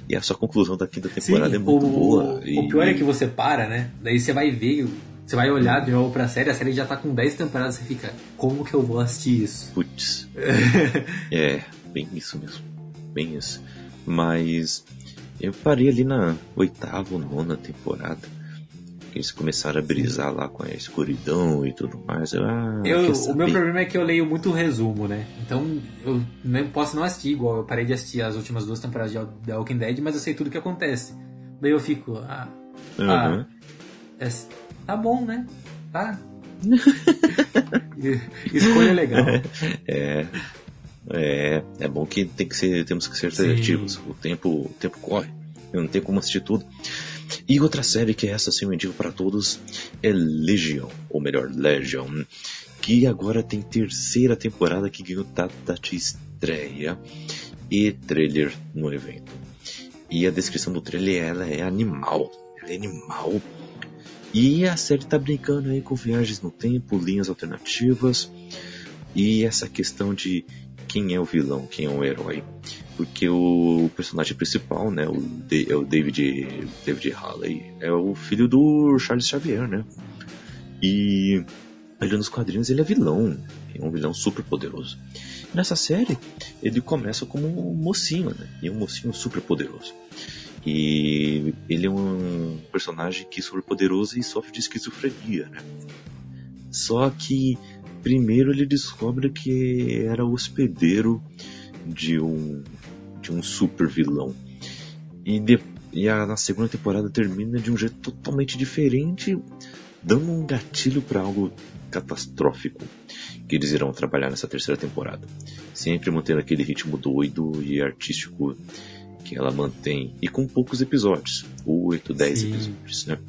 [0.08, 2.42] e a sua conclusão da quinta temporada Sim, é muito o, boa.
[2.46, 2.58] E...
[2.58, 3.90] O pior é que você para, né?
[4.02, 4.88] Daí você vai ver,
[5.26, 7.84] você vai olhar de novo pra série, a série já tá com 10 temporadas, você
[7.84, 9.74] fica, como que eu vou assistir isso?
[9.74, 10.30] Putz.
[11.30, 11.60] é,
[11.92, 12.64] bem isso mesmo.
[13.14, 13.62] Bem isso.
[14.06, 14.84] Mas
[15.40, 18.28] eu parei ali na oitava ou nona temporada.
[19.14, 22.34] Eles começaram a brisar lá com a escuridão e tudo mais.
[22.34, 25.26] Eu, ah, eu o meu problema é que eu leio muito resumo, né?
[25.42, 27.58] Então eu nem posso não assistir igual.
[27.58, 30.34] Eu parei de assistir as últimas duas temporadas de The Walking Dead, mas eu sei
[30.34, 31.14] tudo o que acontece.
[31.60, 32.48] Daí eu fico, ah,
[32.98, 33.10] Uhum.
[33.10, 33.46] Ah,
[34.20, 34.30] é-
[34.86, 35.46] tá bom, né?
[35.92, 36.20] Tá.
[38.54, 39.26] Escolha legal.
[39.88, 40.26] É,
[41.10, 43.98] é, é bom que tem que ser, temos que ser seletivos.
[44.08, 45.30] O tempo, o tempo corre.
[45.72, 46.66] Eu não tenho como assistir tudo.
[47.48, 49.60] E outra série que é essa sim eu indico para todos
[50.02, 52.24] é Legion, ou melhor, Legion,
[52.82, 56.98] que agora tem terceira temporada que ganhou data de estreia
[57.70, 59.32] e trailer no evento.
[60.10, 63.40] E a descrição do trailer ela é animal, ela é animal.
[64.34, 68.32] E a série tá brincando aí com viagens no tempo, linhas alternativas
[69.16, 70.46] e essa questão de
[70.90, 72.44] quem é o vilão, quem é o herói.
[72.98, 75.24] Porque o personagem principal, né, o,
[75.70, 79.86] é o David, David Halley, é o filho do Charles Xavier, né?
[80.82, 81.46] E
[82.02, 83.38] ele nos quadrinhos ele é vilão,
[83.74, 84.98] é um vilão super poderoso.
[85.54, 86.18] Nessa série,
[86.62, 88.48] ele começa como um mocinho, né?
[88.62, 89.94] E é um mocinho super poderoso.
[90.66, 95.60] E ele é um personagem que é super poderoso e sofre de esquizofrenia, né?
[96.72, 97.58] Só que
[98.02, 101.22] primeiro ele descobre que era hospedeiro
[101.86, 102.64] de um
[103.22, 104.34] de um super vilão.
[105.26, 105.60] E, de-
[105.92, 109.38] e a, na segunda temporada termina de um jeito totalmente diferente,
[110.02, 111.52] dando um gatilho para algo
[111.92, 112.84] catastrófico
[113.48, 115.28] que eles irão trabalhar nessa terceira temporada.
[115.74, 118.56] Sempre mantendo aquele ritmo doido e artístico
[119.26, 122.48] que ela mantém, e com poucos episódios 8, 10 Sim.
[122.54, 123.20] episódios, né?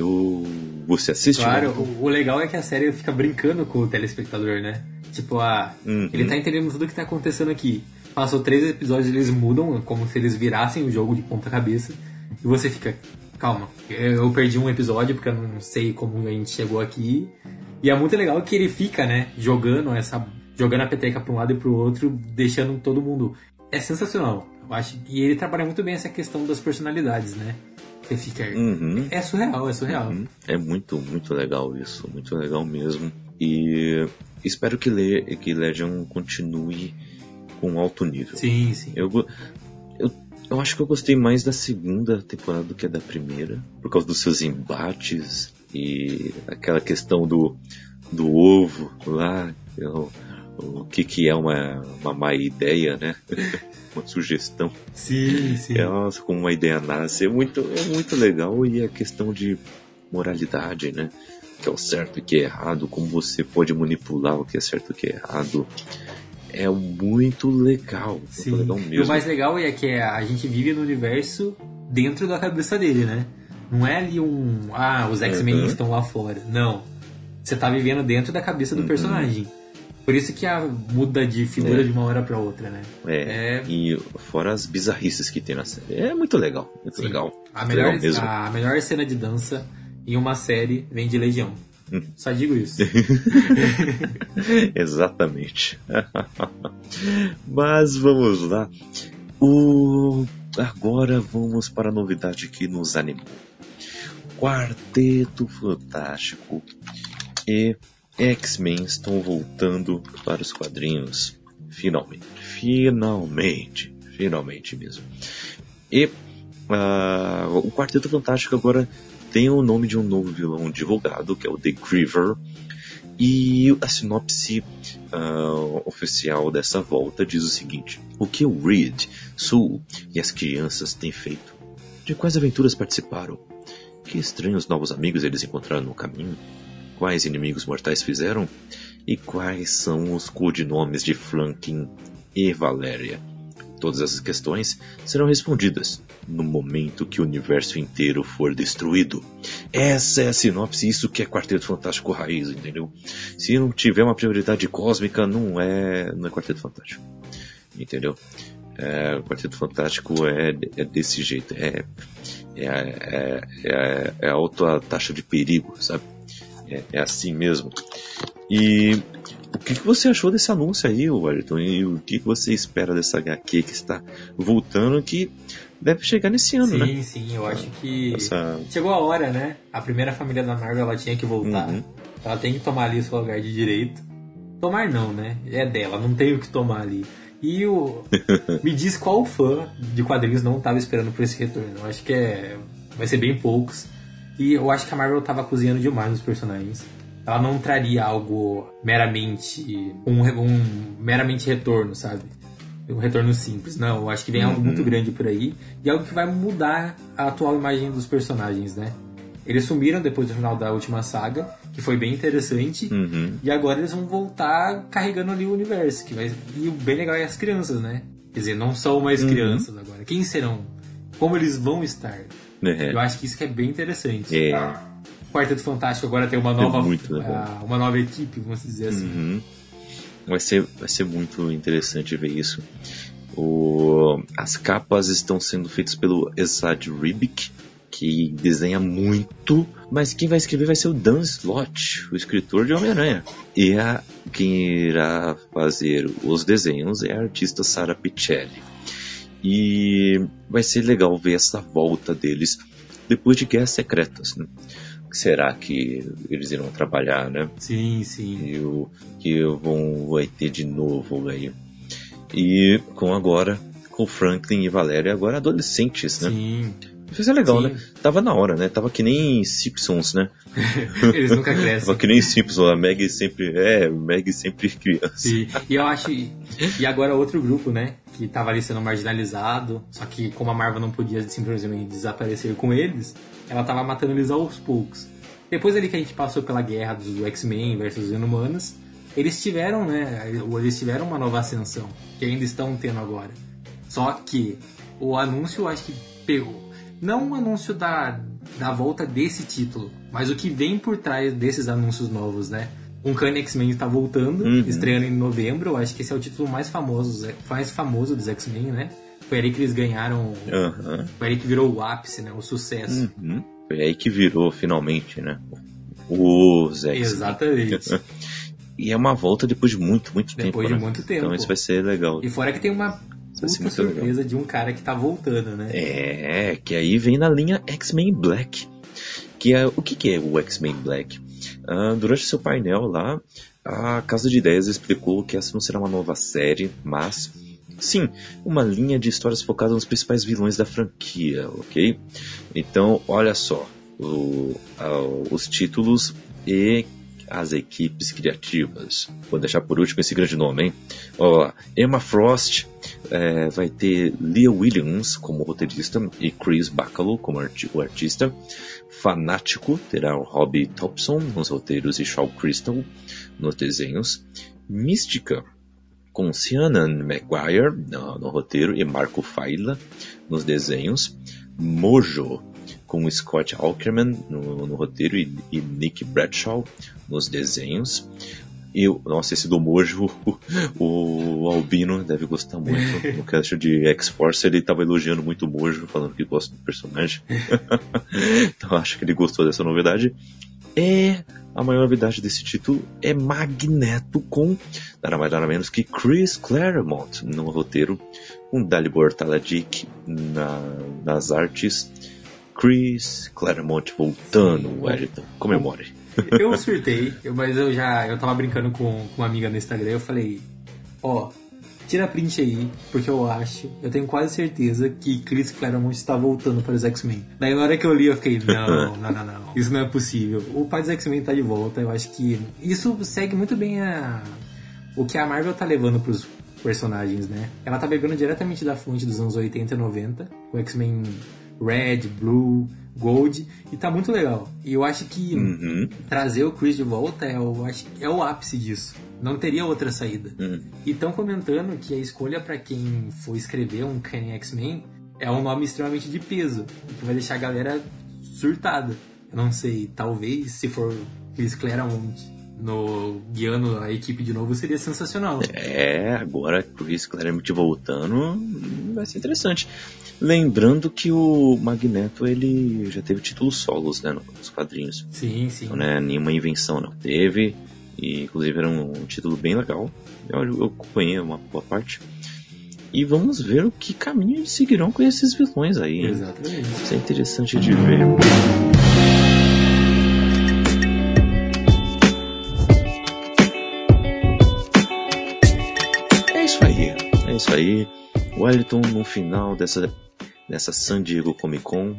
[0.00, 0.44] Eu,
[0.86, 1.42] você assiste?
[1.42, 1.82] Claro, Marco?
[1.82, 4.82] o, o legal é que a série fica brincando com o telespectador, né?
[5.12, 6.08] Tipo, ah, Uhum.
[6.12, 7.82] ele tá entendendo tudo que tá acontecendo aqui.
[8.14, 11.92] Passou três episódios, eles mudam, como se eles virassem o jogo de ponta cabeça.
[12.42, 12.94] E você fica,
[13.38, 17.28] calma, eu perdi um episódio porque eu não sei como a gente chegou aqui.
[17.82, 20.26] E é muito legal que ele fica, né, jogando essa.
[20.56, 23.34] jogando a peteca pra um lado e pro outro, deixando todo mundo.
[23.72, 24.46] É sensacional.
[24.68, 24.98] Eu acho.
[25.08, 27.54] E ele trabalha muito bem essa questão das personalidades, né?
[28.10, 28.42] Você fica.
[28.58, 29.06] Uhum.
[29.08, 30.10] É surreal, é surreal.
[30.10, 30.26] Uhum.
[30.48, 33.12] É muito, muito legal isso, muito legal mesmo.
[33.40, 34.04] E
[34.44, 36.92] espero que, Le que Legion continue
[37.60, 38.36] com alto nível.
[38.36, 38.92] Sim, sim.
[38.96, 39.08] Eu,
[39.96, 40.10] eu,
[40.50, 44.08] eu acho que eu gostei mais da segunda temporada do que da primeira, por causa
[44.08, 47.56] dos seus embates e aquela questão do,
[48.10, 50.10] do ovo lá, o,
[50.62, 53.14] o que, que é uma, uma má ideia, né?
[53.94, 54.70] uma sugestão.
[54.94, 55.74] Sim, sim.
[55.74, 57.24] Nossa, como uma ideia nasce.
[57.24, 59.58] É muito, é muito legal e a questão de
[60.12, 61.08] moralidade, né?
[61.62, 64.60] Que é o certo e que é errado, como você pode manipular o que é
[64.60, 65.66] certo e o que é errado.
[66.52, 68.14] É muito legal.
[68.14, 68.56] Muito Sim.
[68.56, 69.06] legal E o mesmo.
[69.06, 71.56] mais legal é que a gente vive no universo
[71.90, 73.24] dentro da cabeça dele, né?
[73.70, 74.68] Não é ali um.
[74.72, 75.66] Ah, os X-Men Uhum.
[75.66, 76.42] estão lá fora.
[76.50, 76.82] Não.
[77.44, 78.88] Você tá vivendo dentro da cabeça do Uhum.
[78.88, 79.46] personagem.
[80.10, 81.84] Por isso que a muda de figura É.
[81.84, 82.82] de uma hora pra outra, né?
[83.06, 83.64] É, É.
[83.68, 85.94] e fora as bizarrices que tem na série.
[85.94, 87.02] É muito legal, muito Sim.
[87.04, 87.32] legal.
[87.54, 88.24] A melhor, legal mesmo.
[88.24, 89.64] a melhor cena de dança
[90.04, 91.52] em uma série vem de Legião.
[91.92, 92.02] Hum.
[92.16, 92.82] Só digo isso.
[94.74, 95.78] Exatamente.
[97.46, 98.68] Mas vamos lá.
[99.40, 100.26] O...
[100.58, 103.24] Agora vamos para a novidade que nos animou.
[104.36, 106.60] Quarteto Fantástico
[107.46, 107.76] e
[108.20, 111.38] X-Men estão voltando para os quadrinhos.
[111.70, 112.26] Finalmente.
[112.36, 113.94] Finalmente.
[114.14, 115.02] Finalmente mesmo.
[115.90, 116.10] E
[116.68, 118.86] ah, o Quarteto Fantástico agora
[119.32, 122.36] tem o nome de um novo vilão divulgado, que é o The Griever.
[123.18, 124.62] E a sinopse
[125.10, 129.80] ah, oficial dessa volta diz o seguinte: O que o Reed, Sue
[130.14, 131.54] e as crianças têm feito?
[132.04, 133.38] De quais aventuras participaram?
[134.04, 136.36] Que estranhos novos amigos eles encontraram no caminho?
[137.00, 138.46] Quais inimigos mortais fizeram?
[139.06, 141.88] E quais são os codinomes de Flankin
[142.36, 143.18] e Valéria?
[143.80, 149.24] Todas essas questões serão respondidas no momento que o universo inteiro for destruído.
[149.72, 152.92] Essa é a sinopse, isso que é Quarteto Fantástico Raiz, entendeu?
[153.38, 157.02] Se não tiver uma prioridade cósmica, não é, não é Quarteto Fantástico.
[157.78, 158.14] Entendeu?
[158.76, 161.82] É, o Quarteto Fantástico é, é desse jeito, é,
[162.54, 166.04] é, é, é, é alta taxa de perigo, sabe?
[166.70, 167.70] É, é assim mesmo.
[168.48, 169.02] E
[169.54, 171.58] o que, que você achou desse anúncio aí, Wellington?
[171.58, 174.02] E o que, que você espera dessa HQ que está
[174.36, 175.30] voltando, que
[175.80, 177.02] deve chegar nesse ano, sim, né?
[177.02, 178.14] sim, eu acho que.
[178.14, 178.60] Essa...
[178.70, 179.56] Chegou a hora, né?
[179.72, 181.68] A primeira família da Marvel ela tinha que voltar.
[181.68, 181.82] Uhum.
[182.24, 184.02] Ela tem que tomar ali o seu lugar de direito.
[184.60, 185.36] Tomar não, né?
[185.46, 187.04] É dela, não tem o que tomar ali.
[187.42, 188.04] E o.
[188.62, 191.78] Me diz qual fã de quadrinhos não estava esperando por esse retorno.
[191.78, 192.56] Eu acho que é.
[192.96, 193.86] Vai ser bem poucos.
[194.40, 196.84] E eu acho que a Marvel tava cozinhando demais nos personagens.
[197.26, 199.94] Ela não traria algo meramente.
[200.06, 202.22] um, um meramente retorno, sabe?
[202.88, 203.98] um retorno simples, não.
[203.98, 204.64] Eu acho que vem algo Uhum.
[204.64, 205.54] muito grande por aí
[205.84, 208.92] e algo que vai mudar a atual imagem dos personagens, né?
[209.46, 213.34] Eles sumiram depois do final da última saga, que foi bem interessante, Uhum.
[213.44, 217.14] e agora eles vão voltar carregando ali o universo, que vai e o bem legal
[217.14, 218.02] é as crianças, né?
[218.32, 219.28] Quer dizer, não são mais Uhum.
[219.28, 220.04] crianças agora.
[220.04, 220.62] Quem serão?
[221.16, 222.18] Como eles vão estar?
[222.62, 222.92] É.
[222.92, 224.36] Eu acho que isso que é bem interessante.
[224.36, 224.56] É.
[225.28, 227.32] O Quarteto Fantástico agora tem uma nova, muito legal.
[227.32, 229.06] ah, uma nova equipe, vamos dizer assim.
[229.06, 229.40] Uhum.
[230.26, 232.62] Vai ser, vai ser muito interessante ver isso.
[233.36, 237.50] O, as capas estão sendo feitas pelo Esad Ribic,
[237.90, 242.72] que desenha muito, mas quem vai escrever vai ser o Dan Slott, o escritor de
[242.72, 243.24] Homem-Aranha.
[243.56, 248.62] E a, quem irá fazer os desenhos é a artista Sara Pichelli.
[249.42, 252.58] E vai ser legal ver essa volta deles
[253.08, 254.36] depois de Guerras Secretas.
[254.36, 254.46] Né?
[255.12, 257.50] Será que eles irão trabalhar, né?
[257.58, 258.46] Sim, sim.
[258.46, 258.88] E o
[259.18, 261.52] que vão vai ter de novo aí.
[262.32, 263.58] E com agora,
[263.90, 266.30] com Franklin e Valéria agora adolescentes, né?
[266.30, 266.74] Sim.
[267.18, 267.68] Isso é legal, Sim.
[267.68, 267.80] né?
[268.02, 268.68] Tava na hora, né?
[268.68, 270.28] Tava que nem Simpsons, né?
[271.14, 271.86] Eles nunca crescem.
[271.86, 273.52] Tava que nem Simpsons, a Meg sempre.
[273.56, 275.16] É, Meg sempre criança.
[275.16, 276.10] Sim, e eu acho.
[276.10, 277.94] E agora outro grupo, né?
[278.14, 279.82] Que tava ali sendo marginalizado.
[279.90, 283.14] Só que como a Marvel não podia simplesmente desaparecer com eles,
[283.48, 285.06] ela tava matando eles aos poucos.
[285.50, 288.74] Depois ali que a gente passou pela guerra dos do X-Men versus os Inumanos,
[289.16, 290.30] eles tiveram, né?
[290.32, 291.88] Eles tiveram uma nova ascensão,
[292.18, 293.30] que ainda estão tendo agora.
[293.88, 294.56] Só que
[295.00, 296.69] o anúncio eu acho que pegou.
[297.00, 298.20] Não o anúncio da,
[298.58, 302.68] da volta desse título, mas o que vem por trás desses anúncios novos, né?
[303.02, 304.60] Um Kanye X-Men está voltando, Uhum.
[304.66, 305.70] estreando em novembro.
[305.70, 308.90] Eu acho que esse é o título mais famoso, mais famoso dos X-Men, né?
[309.28, 310.34] Foi ali que eles ganharam.
[310.52, 311.06] Aham.
[311.18, 312.32] Foi ali que virou o ápice, né?
[312.32, 313.10] O sucesso.
[313.18, 313.42] Uhum.
[313.68, 315.38] Foi aí que virou finalmente, né?
[316.08, 317.12] Os X.
[317.12, 318.00] Exatamente.
[318.82, 320.46] E é uma volta depois de muito, muito tempo.
[320.46, 320.80] Depois de né?
[320.80, 321.26] muito tempo.
[321.26, 322.22] Então isso vai ser legal.
[322.24, 322.98] E fora que tem uma
[323.46, 323.94] Puta legal.
[323.96, 325.70] surpresa de um cara que tá voltando, né?
[325.72, 328.66] É, que aí vem na linha X-Men Black.
[329.38, 331.18] Que é, o que, que é o X-Men Black?
[331.66, 333.20] Ah, durante seu painel lá,
[333.64, 337.30] a Casa de Ideias explicou que essa não será uma nova série, mas
[337.78, 338.08] sim,
[338.44, 341.98] uma linha de histórias focada nos principais vilões da franquia, ok?
[342.54, 343.66] Então, olha só,
[343.98, 344.54] o-
[345.30, 346.14] os títulos
[346.46, 346.84] e
[347.30, 349.08] as equipes criativas.
[349.30, 350.72] Vou deixar por último esse grande nome, hein?
[351.76, 352.66] Emma Frost
[353.10, 358.34] é, vai ter Leah Williams como roteirista e Chris Bacalo como arti- o artista.
[358.90, 362.84] Fanático terá o Robbie Thompson nos roteiros e Shaw Crystal
[363.38, 364.22] nos desenhos.
[364.68, 365.44] Mística
[366.12, 369.78] com Cianan Maguire no, no roteiro e Marco Faila
[370.28, 371.16] nos desenhos.
[371.56, 372.42] Mojo
[372.86, 376.64] com Scott Aukerman no, no roteiro e, e Nick Bradshaw
[377.10, 378.08] nos desenhos.
[378.72, 380.08] E, o- nossa, esse do Mojo,
[380.78, 382.80] o, o Albino deve gostar muito.
[383.16, 387.20] No cast de X-Force ele estava elogiando muito o Mojo, falando que gosta do personagem.
[388.46, 390.14] então acho que ele gostou dessa novidade.
[390.76, 394.56] É a maior novidade desse título é Magneto com
[395.02, 398.00] nada mais nada menos que Chris Claremont no roteiro,
[398.52, 400.60] com Dalibor Taladik na,
[401.04, 401.90] nas artes.
[402.54, 405.22] Chris Claremont voltando, Wellington.
[405.38, 405.92] Comemore.
[406.38, 408.06] Eu surtei, mas eu já.
[408.06, 409.90] Eu tava brincando com, com uma amiga no Instagram.
[409.90, 410.40] Eu falei:
[411.02, 411.30] Ó,
[411.86, 416.62] tira print aí, porque eu acho, eu tenho quase certeza que Chris Claremont está voltando
[416.62, 417.24] para os X-Men.
[417.38, 419.52] Daí na hora que eu li, eu fiquei: Não, não, não, não.
[419.56, 420.42] Isso não é possível.
[420.54, 421.80] O pai dos X-Men tá de volta.
[421.80, 424.22] Eu acho que isso segue muito bem a,
[424.96, 426.26] o que a Marvel tá levando pros
[426.62, 427.48] personagens, né?
[427.64, 431.02] Ela tá bebendo diretamente da fonte dos anos 80 e 90, com X-Men
[431.60, 432.68] Red, Blue,
[433.00, 434.46] Gold, e tá muito legal.
[434.62, 435.88] E eu acho que Uhum.
[436.08, 438.94] trazer o Chris de volta é o, acho é o ápice disso.
[439.22, 440.30] Não teria outra saída.
[440.38, 440.60] Hum.
[440.84, 444.84] E estão comentando que a escolha pra quem for escrever um Kanye X-Men
[445.18, 446.64] é um nome extremamente de peso,
[446.98, 447.80] que vai deixar a galera
[448.22, 448.94] surtada.
[449.30, 450.94] Eu não sei, talvez se for
[451.34, 452.14] Chris Claremont
[452.62, 455.40] no guiando a equipe de novo seria sensacional.
[455.52, 459.66] É, agora Chris Claremont voltando hum, vai ser interessante.
[460.20, 465.06] Lembrando que o Magneto ele já teve títulos solos, né, nos quadrinhos.
[465.10, 465.64] Sim, sim.
[465.64, 466.90] Então não é nenhuma invenção, não.
[466.92, 467.56] Teve,
[467.96, 469.90] e inclusive era um título bem legal.
[470.28, 472.00] Eu, eu acompanhei uma boa parte.
[472.92, 476.00] E vamos ver o que caminho eles seguirão com esses vilões aí.
[476.00, 476.06] hein?
[476.10, 476.68] Exatamente.
[476.84, 478.00] Isso é interessante de ver.
[486.34, 486.94] É isso aí.
[487.26, 487.88] É isso aí.
[488.40, 489.92] Wellington, no final dessa,
[490.48, 491.96] dessa San Diego Comic Con,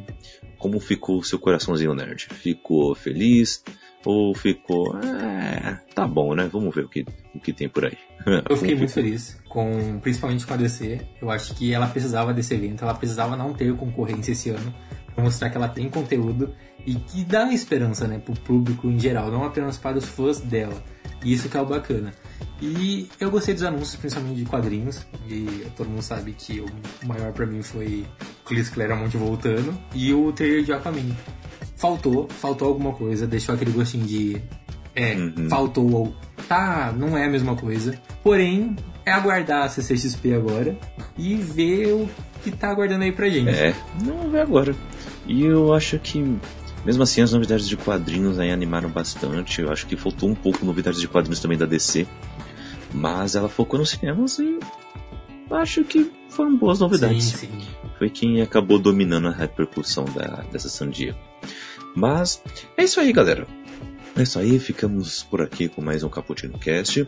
[0.57, 2.27] como ficou o seu coraçãozinho nerd?
[2.31, 3.63] Ficou feliz?
[4.03, 6.49] Ou ficou, é, tá bom, né?
[6.51, 7.05] Vamos ver o que,
[7.35, 7.97] o que tem por aí.
[8.49, 11.01] Eu fiquei muito feliz, com, principalmente com a DC.
[11.22, 14.73] Eu acho que ela precisava desse evento, ela precisava não ter concorrência esse ano,
[15.13, 16.51] pra mostrar que ela tem conteúdo
[16.84, 20.84] e que dá esperança, né, pro público em geral, não apenas para os fãs dela.
[21.23, 22.14] E isso que é o bacana.
[22.61, 25.06] E eu gostei dos anúncios, principalmente de quadrinhos.
[25.27, 28.06] E todo mundo sabe que o maior para mim foi
[28.45, 29.77] Chris Claremont voltando.
[29.93, 31.15] E o trailer de Aquaman.
[31.76, 34.41] Faltou, faltou alguma coisa, deixou aquele gostinho de.
[34.95, 35.49] É, uhum.
[35.49, 36.15] faltou ou.
[36.48, 37.99] Tá, não é a mesma coisa.
[38.23, 38.76] Porém,
[39.06, 40.77] é aguardar a CCXP agora
[41.18, 42.10] e ver o
[42.43, 43.49] que tá aguardando aí pra gente.
[43.49, 43.73] É,
[44.03, 44.76] não ver agora.
[45.26, 46.38] E eu acho que
[46.85, 49.61] mesmo assim, as novidades de quadrinhos aí animaram bastante.
[49.61, 52.07] Eu acho que faltou um pouco novidades de quadrinhos também da DC.
[52.93, 54.59] Mas ela focou nos cinemas e
[55.49, 57.25] acho que foram boas novidades.
[57.25, 57.67] Sim, sim.
[57.97, 61.17] Foi quem acabou dominando a repercussão da, dessa San Diego.
[61.95, 62.41] Mas
[62.75, 63.45] é isso aí, galera.
[64.13, 67.07] É isso aí, ficamos por aqui com mais um Caputino Cast.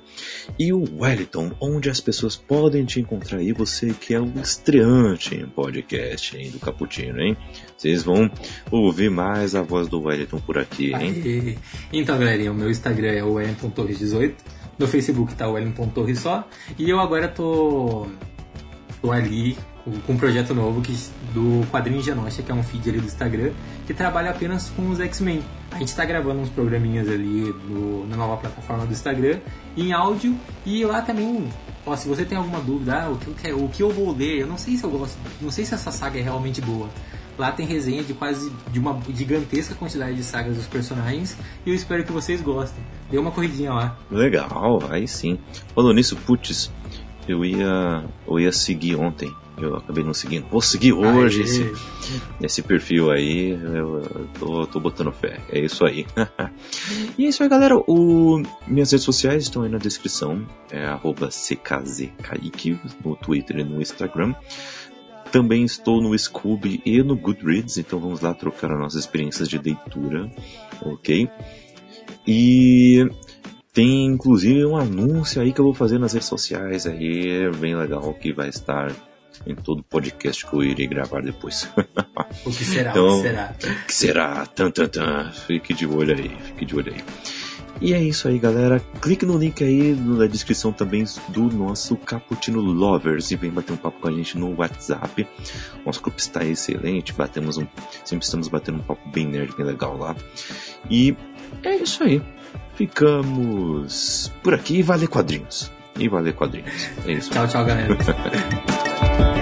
[0.58, 5.36] E o Wellington, onde as pessoas podem te encontrar aí, você que é o estreante
[5.36, 7.36] em podcast hein, do Caputino, hein?
[7.78, 8.32] Vocês vão
[8.72, 11.22] ouvir mais a voz do Wellington por aqui, hein?
[11.24, 11.58] Aí.
[11.92, 14.42] Então, galerinha, o meu Instagram é o Wellington Torres 18.
[14.80, 16.48] No Facebook tá o Wellington Torres só.
[16.80, 18.08] E eu agora tô,
[19.02, 19.58] tô ali
[20.06, 20.96] com um projeto novo que,
[21.34, 23.52] do Quadrinho Genosha, que é um feed ali do Instagram,
[23.86, 25.44] que trabalha apenas com os X-Men.
[25.72, 29.40] A gente está gravando uns programinhas ali no, na nova plataforma do Instagram,
[29.76, 31.50] em áudio, e lá também,
[31.86, 34.40] ó, se você tem alguma dúvida, ah, o, que eu, o que eu vou ler,
[34.40, 36.90] eu não sei se eu gosto, não sei se essa saga é realmente boa.
[37.38, 41.36] Lá tem resenha de quase de uma gigantesca quantidade de sagas dos personagens
[41.66, 42.84] e eu espero que vocês gostem.
[43.10, 43.98] Dê uma corridinha lá.
[44.12, 45.40] Legal, aí sim.
[45.74, 46.72] Falando nisso, putz,
[47.28, 50.48] eu ia, eu ia seguir ontem eu acabei não seguindo.
[50.48, 51.74] Vou seguir hoje esse,
[52.42, 53.52] esse perfil aí.
[53.52, 55.40] Eu, tô, tô botando fé.
[55.50, 56.06] É isso aí.
[57.18, 57.78] e é isso aí, galera.
[57.78, 60.46] O, minhas redes sociais estão aí na descrição.
[60.72, 60.86] É
[61.30, 64.34] CKZKaique no Twitter e no Instagram.
[65.32, 69.58] Também estou no Scooby e no Goodreads, então vamos lá trocar as nossas experiências de
[69.58, 70.32] leitura,
[70.80, 71.28] ok?
[72.28, 73.10] E
[73.74, 78.14] tem inclusive um anúncio aí que eu vou fazer nas redes sociais aí, bem legal,
[78.14, 78.92] que vai estar
[79.46, 81.70] em todo podcast que eu irei gravar depois.
[82.46, 82.92] O que será?
[82.92, 83.56] Então, o que será?
[83.62, 84.46] O que será?
[84.46, 85.32] Tan, tan, tan.
[85.32, 87.04] Fique de olho aí, fique de olho aí.
[87.82, 88.80] E é isso aí, galera.
[89.02, 93.78] Clique no link aí na descrição também do nosso Caputino Lovers e vem bater um
[93.78, 95.28] papo com a gente no WhatsApp.
[95.86, 97.68] Nosso grupo está excelente, batemos um,
[98.06, 100.16] sempre estamos batendo um papo bem nerd, bem legal lá.
[100.90, 101.16] E
[101.62, 102.22] é isso aí.
[102.76, 105.72] Ficamos por aqui e vale quadrinhos.
[106.00, 106.90] E vale quadrinhos.
[107.06, 107.32] É isso.
[107.32, 107.98] Tchau, tchau, galera.